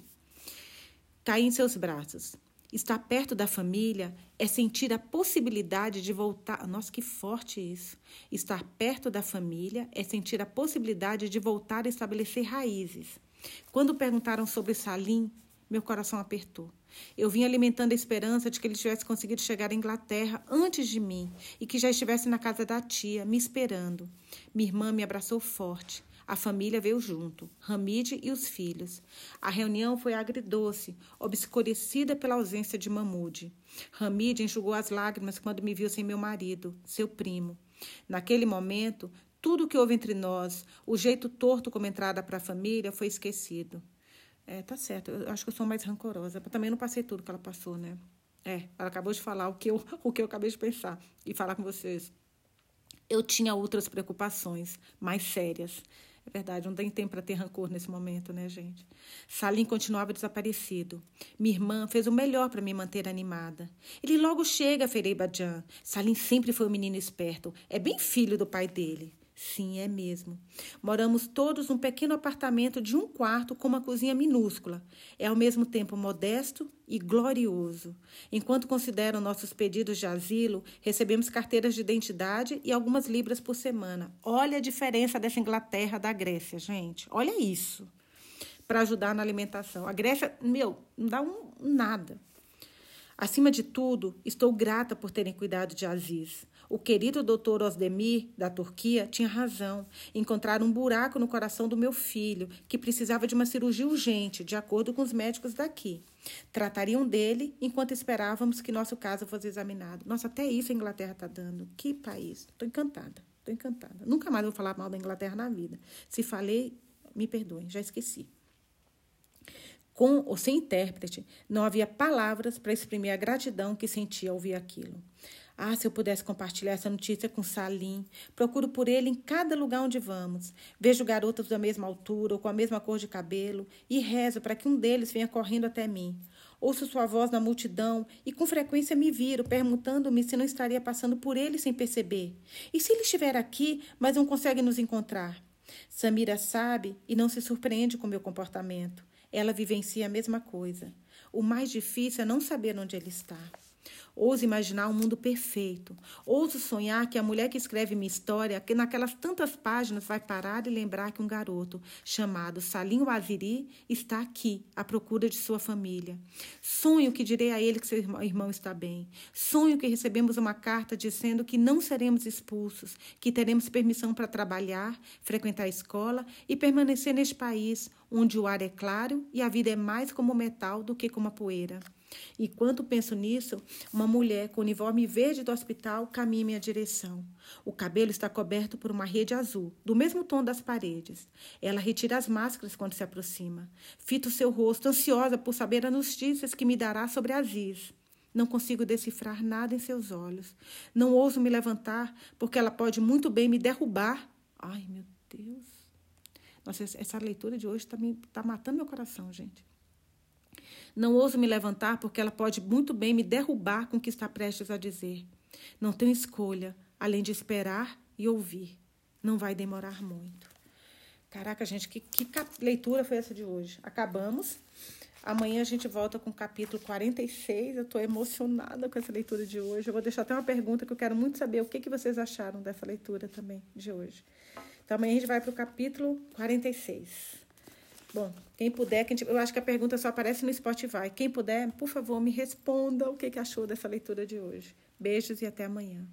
Caí 1.24 1.44
em 1.44 1.52
seus 1.52 1.76
braços. 1.76 2.36
Estar 2.72 3.00
perto 3.00 3.34
da 3.34 3.48
família 3.48 4.14
é 4.38 4.46
sentir 4.46 4.92
a 4.92 5.00
possibilidade 5.00 6.02
de 6.02 6.12
voltar. 6.12 6.68
Nossa, 6.68 6.92
que 6.92 7.02
forte 7.02 7.62
isso! 7.62 7.98
Estar 8.30 8.64
perto 8.78 9.10
da 9.10 9.22
família 9.22 9.88
é 9.94 10.04
sentir 10.04 10.42
a 10.42 10.46
possibilidade 10.46 11.30
de 11.30 11.40
voltar 11.40 11.86
a 11.86 11.90
estabelecer 11.90 12.44
raízes. 12.44 13.20
Quando 13.72 13.96
perguntaram 13.96 14.46
sobre 14.46 14.74
Salim, 14.74 15.32
meu 15.70 15.82
coração 15.82 16.20
apertou. 16.20 16.70
Eu 17.18 17.30
vim 17.30 17.44
alimentando 17.44 17.92
a 17.92 17.96
esperança 17.96 18.50
de 18.50 18.60
que 18.60 18.68
ele 18.68 18.76
tivesse 18.76 19.06
conseguido 19.06 19.42
chegar 19.42 19.72
à 19.72 19.74
Inglaterra 19.74 20.44
antes 20.50 20.88
de 20.88 21.00
mim 21.00 21.32
e 21.60 21.66
que 21.66 21.78
já 21.78 21.90
estivesse 21.90 22.28
na 22.28 22.40
casa 22.40 22.66
da 22.66 22.82
tia, 22.82 23.26
me 23.26 23.38
esperando. 23.38 24.10
Minha 24.54 24.70
irmã 24.70 24.92
me 24.92 25.04
abraçou 25.04 25.40
forte. 25.40 26.04
A 26.28 26.36
família 26.36 26.82
veio 26.82 27.00
junto, 27.00 27.50
Hamid 27.66 28.20
e 28.22 28.32
os 28.32 28.50
filhos. 28.50 29.02
A 29.42 29.50
reunião 29.50 29.98
foi 29.98 30.14
agridoce, 30.14 30.98
obscurecida 31.18 32.18
pela 32.18 32.36
ausência 32.36 32.78
de 32.78 32.90
Mahmoud. 32.90 33.54
Hamid 33.98 34.44
enxugou 34.44 34.74
as 34.74 34.90
lágrimas 34.90 35.40
quando 35.40 35.64
me 35.64 35.74
viu 35.74 35.90
sem 35.90 36.04
meu 36.04 36.18
marido, 36.18 36.76
seu 36.84 37.08
primo. 37.08 37.58
Naquele 38.10 38.46
momento, 38.46 39.10
tudo 39.42 39.64
o 39.64 39.68
que 39.70 39.78
houve 39.78 39.94
entre 39.94 40.14
nós, 40.14 40.66
o 40.86 40.98
jeito 40.98 41.30
torto 41.30 41.72
como 41.72 41.86
entrada 41.86 42.22
para 42.22 42.38
a 42.38 42.42
família, 42.42 42.92
foi 42.92 43.08
esquecido. 43.08 43.82
É, 44.46 44.62
tá 44.62 44.76
certo. 44.76 45.12
Eu 45.12 45.30
acho 45.30 45.46
que 45.46 45.50
eu 45.50 45.56
sou 45.56 45.66
mais 45.66 45.84
rancorosa. 45.84 46.42
Eu 46.44 46.50
também 46.50 46.70
não 46.70 46.78
passei 46.78 47.04
tudo 47.04 47.24
que 47.24 47.32
ela 47.32 47.40
passou, 47.40 47.78
né? 47.78 47.98
É, 48.44 48.68
ela 48.78 48.90
acabou 48.90 49.14
de 49.14 49.22
falar 49.22 49.48
o 49.48 49.56
que 49.56 49.72
eu, 49.72 49.84
o 50.04 50.12
que 50.12 50.22
eu 50.22 50.26
acabei 50.26 50.50
de 50.50 50.58
pensar 50.58 51.00
e 51.26 51.34
falar 51.34 51.56
com 51.56 51.64
vocês. 51.64 52.12
Eu 53.10 53.24
tinha 53.24 53.56
outras 53.56 53.88
preocupações 53.88 54.78
mais 55.00 55.24
sérias. 55.24 55.82
É 56.28 56.30
verdade, 56.30 56.68
não 56.68 56.76
tem 56.76 56.90
tempo 56.90 57.12
para 57.12 57.22
ter 57.22 57.36
rancor 57.36 57.70
nesse 57.70 57.90
momento, 57.90 58.34
né, 58.34 58.50
gente? 58.50 58.86
Salim 59.30 59.64
continuava 59.64 60.12
desaparecido. 60.12 61.02
Minha 61.40 61.56
irmã 61.56 61.88
fez 61.88 62.06
o 62.06 62.12
melhor 62.12 62.50
para 62.50 62.62
me 62.62 62.74
manter 62.74 63.08
animada. 63.08 63.70
Ele 64.04 64.18
logo 64.18 64.44
chega, 64.44 64.90
Fereibajan. 64.90 65.64
Salim 65.82 66.14
sempre 66.14 66.52
foi 66.52 66.68
um 66.68 66.70
menino 66.70 66.98
esperto. 66.98 67.54
É 67.70 67.80
bem 67.80 67.98
filho 67.98 68.38
do 68.38 68.46
pai 68.46 68.68
dele. 68.68 69.14
Sim, 69.40 69.78
é 69.78 69.88
mesmo. 69.88 70.36
Moramos 70.82 71.28
todos 71.28 71.70
num 71.70 71.78
pequeno 71.78 72.16
apartamento 72.16 72.82
de 72.82 72.98
um 72.98 73.08
quarto 73.08 73.54
com 73.54 73.68
uma 73.68 73.80
cozinha 73.80 74.16
minúscula. 74.16 74.84
É 75.20 75.28
ao 75.28 75.36
mesmo 75.36 75.64
tempo 75.64 75.96
modesto 75.96 76.68
e 76.88 76.98
glorioso. 76.98 77.96
Enquanto 78.32 78.68
consideram 78.68 79.22
nossos 79.22 79.54
pedidos 79.54 80.00
de 80.00 80.08
asilo, 80.08 80.64
recebemos 80.82 81.30
carteiras 81.30 81.76
de 81.76 81.82
identidade 81.82 82.60
e 82.64 82.72
algumas 82.72 83.06
libras 83.06 83.40
por 83.40 83.56
semana. 83.56 84.12
Olha 84.24 84.58
a 84.58 84.62
diferença 84.62 85.20
dessa 85.20 85.40
Inglaterra 85.40 86.00
da 86.00 86.12
Grécia, 86.12 86.58
gente. 86.58 87.06
Olha 87.12 87.40
isso. 87.40 87.88
Para 88.68 88.82
ajudar 88.82 89.14
na 89.14 89.22
alimentação. 89.22 89.88
A 89.88 89.94
Grécia, 89.94 90.36
meu, 90.42 90.80
não 90.98 91.08
dá 91.10 91.22
um 91.22 91.52
nada. 91.60 92.20
Acima 93.16 93.52
de 93.52 93.62
tudo, 93.62 94.16
estou 94.26 94.52
grata 94.52 94.96
por 94.96 95.12
terem 95.12 95.34
cuidado 95.34 95.76
de 95.76 95.86
Aziz. 95.86 96.48
O 96.70 96.78
querido 96.78 97.24
doutor 97.24 97.62
Osdemir, 97.62 98.28
da 98.38 98.50
Turquia, 98.50 99.08
tinha 99.08 99.28
razão. 99.28 99.86
Encontraram 100.14 100.66
um 100.66 100.72
buraco 100.72 101.18
no 101.18 101.28
coração 101.28 101.68
do 101.68 101.78
meu 101.78 101.92
filho, 101.92 102.50
que 102.68 102.78
precisava 102.78 103.26
de 103.26 103.34
uma 103.34 103.46
cirurgia 103.46 103.88
urgente, 103.88 104.44
de 104.44 104.56
acordo 104.56 104.94
com 104.94 105.02
os 105.02 105.14
médicos 105.14 105.54
daqui. 105.54 106.04
Tratariam 106.52 107.08
dele 107.08 107.56
enquanto 107.62 107.94
esperávamos 107.94 108.62
que 108.62 108.72
nosso 108.72 108.98
caso 108.98 109.26
fosse 109.26 109.48
examinado. 109.48 110.04
Nossa, 110.06 110.28
até 110.28 110.46
isso 110.46 110.72
a 110.72 110.76
Inglaterra 110.76 111.14
está 111.14 111.28
dando. 111.28 111.68
Que 111.78 111.94
país. 111.94 112.40
Estou 112.40 112.68
encantada. 112.68 113.24
Estou 113.40 113.54
encantada. 113.54 114.06
Nunca 114.06 114.30
mais 114.30 114.44
vou 114.44 114.52
falar 114.52 114.78
mal 114.78 114.90
da 114.90 114.98
Inglaterra 114.98 115.36
na 115.36 115.48
vida. 115.48 115.80
Se 116.10 116.22
falei, 116.22 116.78
me 117.16 117.28
perdoem, 117.28 117.70
já 117.70 117.80
esqueci. 117.80 118.28
Com 119.94 120.24
ou 120.28 120.38
sem 120.38 120.58
intérprete, 120.58 121.26
não 121.50 121.64
havia 121.64 121.88
palavras 121.88 122.60
para 122.60 122.72
exprimir 122.72 123.12
a 123.12 123.16
gratidão 123.16 123.76
que 123.76 123.88
sentia 123.88 124.30
ao 124.30 124.36
ouvir 124.36 124.54
aquilo. 124.54 125.02
Ah, 125.60 125.76
se 125.76 125.88
eu 125.88 125.92
pudesse 125.92 126.24
compartilhar 126.24 126.74
essa 126.74 126.88
notícia 126.88 127.28
com 127.28 127.42
Salim. 127.42 128.06
Procuro 128.36 128.70
por 128.70 128.88
ele 128.88 129.10
em 129.10 129.16
cada 129.16 129.56
lugar 129.56 129.82
onde 129.82 129.98
vamos. 129.98 130.54
Vejo 130.80 131.04
garotas 131.04 131.48
da 131.48 131.58
mesma 131.58 131.88
altura 131.88 132.36
ou 132.36 132.40
com 132.40 132.48
a 132.48 132.54
mesma 132.54 132.80
cor 132.80 133.00
de 133.00 133.08
cabelo 133.08 133.66
e 133.90 133.98
rezo 133.98 134.40
para 134.40 134.56
que 134.56 134.68
um 134.68 134.76
deles 134.76 135.12
venha 135.12 135.28
correndo 135.28 135.66
até 135.66 135.88
mim. 135.88 136.16
Ouço 136.62 136.86
sua 136.86 137.08
voz 137.08 137.32
na 137.32 137.40
multidão 137.40 138.06
e 138.24 138.32
com 138.32 138.46
frequência 138.46 138.96
me 138.96 139.10
viro, 139.10 139.44
perguntando-me 139.44 140.24
se 140.24 140.38
não 140.38 140.46
estaria 140.46 140.80
passando 140.80 141.18
por 141.18 141.36
ele 141.36 141.58
sem 141.58 141.74
perceber. 141.74 142.36
E 142.72 142.80
se 142.80 142.94
ele 142.94 143.02
estiver 143.02 143.36
aqui, 143.36 143.82
mas 143.98 144.16
não 144.16 144.28
consegue 144.28 144.62
nos 144.62 144.78
encontrar? 144.78 145.44
Samira 145.90 146.38
sabe 146.38 146.96
e 147.08 147.16
não 147.16 147.28
se 147.28 147.42
surpreende 147.42 147.98
com 147.98 148.06
meu 148.06 148.20
comportamento. 148.20 149.04
Ela 149.32 149.52
vivencia 149.52 150.06
a 150.06 150.10
mesma 150.10 150.40
coisa. 150.40 150.94
O 151.34 151.42
mais 151.42 151.72
difícil 151.72 152.22
é 152.22 152.26
não 152.26 152.40
saber 152.40 152.78
onde 152.78 152.96
ele 152.96 153.10
está. 153.10 153.40
Ouso 154.16 154.44
imaginar 154.44 154.88
um 154.88 154.94
mundo 154.94 155.16
perfeito. 155.16 155.96
Ouso 156.26 156.60
sonhar 156.60 157.08
que 157.08 157.18
a 157.18 157.24
mulher 157.24 157.50
que 157.50 157.58
escreve 157.58 157.96
minha 157.96 158.08
história, 158.08 158.60
que 158.60 158.74
naquelas 158.74 159.14
tantas 159.14 159.56
páginas 159.56 160.06
vai 160.06 160.20
parar 160.20 160.66
e 160.66 160.70
lembrar 160.70 161.12
que 161.12 161.22
um 161.22 161.28
garoto 161.28 161.82
chamado 162.04 162.60
Salim 162.60 163.02
Waziri 163.02 163.70
está 163.88 164.22
aqui 164.22 164.66
à 164.76 164.84
procura 164.84 165.30
de 165.30 165.36
sua 165.36 165.60
família. 165.60 166.18
Sonho 166.62 167.12
que 167.12 167.24
direi 167.24 167.52
a 167.52 167.62
ele 167.62 167.80
que 167.80 167.88
seu 167.88 168.00
irmão 168.00 168.50
está 168.50 168.74
bem. 168.74 169.08
Sonho 169.34 169.78
que 169.78 169.88
recebemos 169.88 170.38
uma 170.38 170.54
carta 170.54 170.98
dizendo 170.98 171.46
que 171.46 171.58
não 171.58 171.80
seremos 171.80 172.26
expulsos, 172.26 172.96
que 173.20 173.32
teremos 173.32 173.70
permissão 173.70 174.14
para 174.14 174.28
trabalhar, 174.28 175.00
frequentar 175.22 175.64
a 175.64 175.68
escola 175.68 176.26
e 176.50 176.56
permanecer 176.56 177.14
neste 177.14 177.36
país 177.36 177.90
onde 178.10 178.40
o 178.40 178.48
ar 178.48 178.62
é 178.62 178.70
claro 178.70 179.26
e 179.34 179.42
a 179.42 179.50
vida 179.50 179.70
é 179.70 179.76
mais 179.76 180.12
como 180.12 180.34
metal 180.34 180.82
do 180.82 180.96
que 180.96 181.10
como 181.10 181.28
a 181.28 181.32
poeira. 181.32 181.80
E 182.40 182.48
quando 182.48 182.84
penso 182.84 183.16
nisso, 183.16 183.62
uma 183.92 184.08
mulher 184.08 184.50
com 184.50 184.62
uniforme 184.62 185.06
verde 185.06 185.44
do 185.44 185.52
hospital 185.52 186.08
caminha 186.08 186.42
em 186.42 186.46
minha 186.46 186.60
direção. 186.60 187.26
O 187.66 187.74
cabelo 187.74 188.12
está 188.12 188.30
coberto 188.30 188.78
por 188.78 188.92
uma 188.92 189.06
rede 189.06 189.34
azul, 189.34 189.74
do 189.84 189.96
mesmo 189.96 190.24
tom 190.24 190.44
das 190.44 190.62
paredes. 190.62 191.28
Ela 191.62 191.82
retira 191.82 192.18
as 192.18 192.28
máscaras 192.28 192.76
quando 192.76 192.94
se 192.94 193.04
aproxima. 193.04 193.70
Fito 193.98 194.30
seu 194.30 194.50
rosto, 194.50 194.88
ansiosa 194.88 195.38
por 195.38 195.54
saber 195.54 195.86
as 195.86 195.92
notícias 195.92 196.54
que 196.54 196.66
me 196.66 196.78
dará 196.78 197.08
sobre 197.08 197.34
Aziz. 197.34 197.94
Não 198.34 198.46
consigo 198.46 198.86
decifrar 198.86 199.44
nada 199.44 199.74
em 199.74 199.80
seus 199.80 200.12
olhos. 200.12 200.56
Não 200.94 201.14
ouso 201.14 201.42
me 201.42 201.50
levantar, 201.50 202.16
porque 202.38 202.60
ela 202.60 202.70
pode 202.70 203.02
muito 203.02 203.30
bem 203.30 203.50
me 203.50 203.58
derrubar. 203.58 204.30
Ai, 204.60 204.86
meu 204.88 205.04
Deus. 205.30 205.66
Nossa, 206.64 206.84
essa 206.84 207.18
leitura 207.18 207.58
de 207.58 207.66
hoje 207.68 207.86
está 207.86 207.98
tá 208.32 208.44
matando 208.44 208.78
meu 208.78 208.86
coração, 208.86 209.32
gente. 209.34 209.66
Não 210.98 211.14
ouso 211.14 211.38
me 211.38 211.46
levantar 211.46 212.00
porque 212.00 212.20
ela 212.20 212.32
pode 212.32 212.60
muito 212.60 212.92
bem 212.92 213.14
me 213.14 213.22
derrubar 213.22 213.86
com 213.86 213.98
o 213.98 214.00
que 214.00 214.10
está 214.10 214.28
prestes 214.28 214.72
a 214.72 214.78
dizer. 214.78 215.24
Não 215.80 215.94
tenho 215.94 216.12
escolha 216.12 216.76
além 217.00 217.22
de 217.22 217.32
esperar 217.32 218.00
e 218.18 218.28
ouvir. 218.28 218.76
Não 219.22 219.38
vai 219.38 219.54
demorar 219.54 220.02
muito. 220.02 220.50
Caraca, 221.30 221.64
gente, 221.66 221.88
que, 221.88 222.00
que 222.00 222.28
leitura 222.60 223.04
foi 223.04 223.18
essa 223.18 223.32
de 223.32 223.44
hoje? 223.44 223.78
Acabamos. 223.84 224.58
Amanhã 225.22 225.62
a 225.62 225.66
gente 225.66 225.88
volta 225.88 226.18
com 226.18 226.32
o 226.32 226.34
capítulo 226.34 226.82
46. 226.82 227.78
Eu 227.78 227.84
estou 227.84 228.02
emocionada 228.02 228.90
com 228.90 228.98
essa 228.98 229.12
leitura 229.12 229.46
de 229.46 229.60
hoje. 229.60 229.88
Eu 229.88 229.94
vou 229.94 230.02
deixar 230.02 230.24
até 230.24 230.34
uma 230.34 230.42
pergunta 230.42 230.84
que 230.84 230.92
eu 230.92 230.98
quero 230.98 231.16
muito 231.16 231.38
saber 231.38 231.62
o 231.62 231.66
que, 231.66 231.80
que 231.80 231.92
vocês 231.92 232.18
acharam 232.18 232.60
dessa 232.60 232.88
leitura 232.88 233.28
também 233.28 233.62
de 233.76 233.92
hoje. 233.92 234.26
Então 234.84 234.98
amanhã 234.98 235.12
a 235.12 235.20
gente 235.20 235.28
vai 235.28 235.40
para 235.40 235.52
o 235.52 235.54
capítulo 235.54 236.20
46. 236.34 237.46
Bom, 238.14 238.34
quem 238.56 238.72
puder, 238.72 239.04
quem 239.04 239.18
eu 239.28 239.38
acho 239.38 239.52
que 239.52 239.60
a 239.60 239.62
pergunta 239.62 239.98
só 239.98 240.08
aparece 240.08 240.46
no 240.46 240.54
Spotify. 240.54 241.10
Quem 241.14 241.30
puder, 241.30 241.72
por 241.74 241.88
favor, 241.88 242.20
me 242.20 242.32
responda 242.32 243.10
o 243.10 243.16
que 243.16 243.38
achou 243.38 243.68
dessa 243.68 243.88
leitura 243.88 244.26
de 244.26 244.40
hoje. 244.40 244.76
Beijos 245.00 245.42
e 245.42 245.46
até 245.46 245.66
amanhã. 245.66 246.08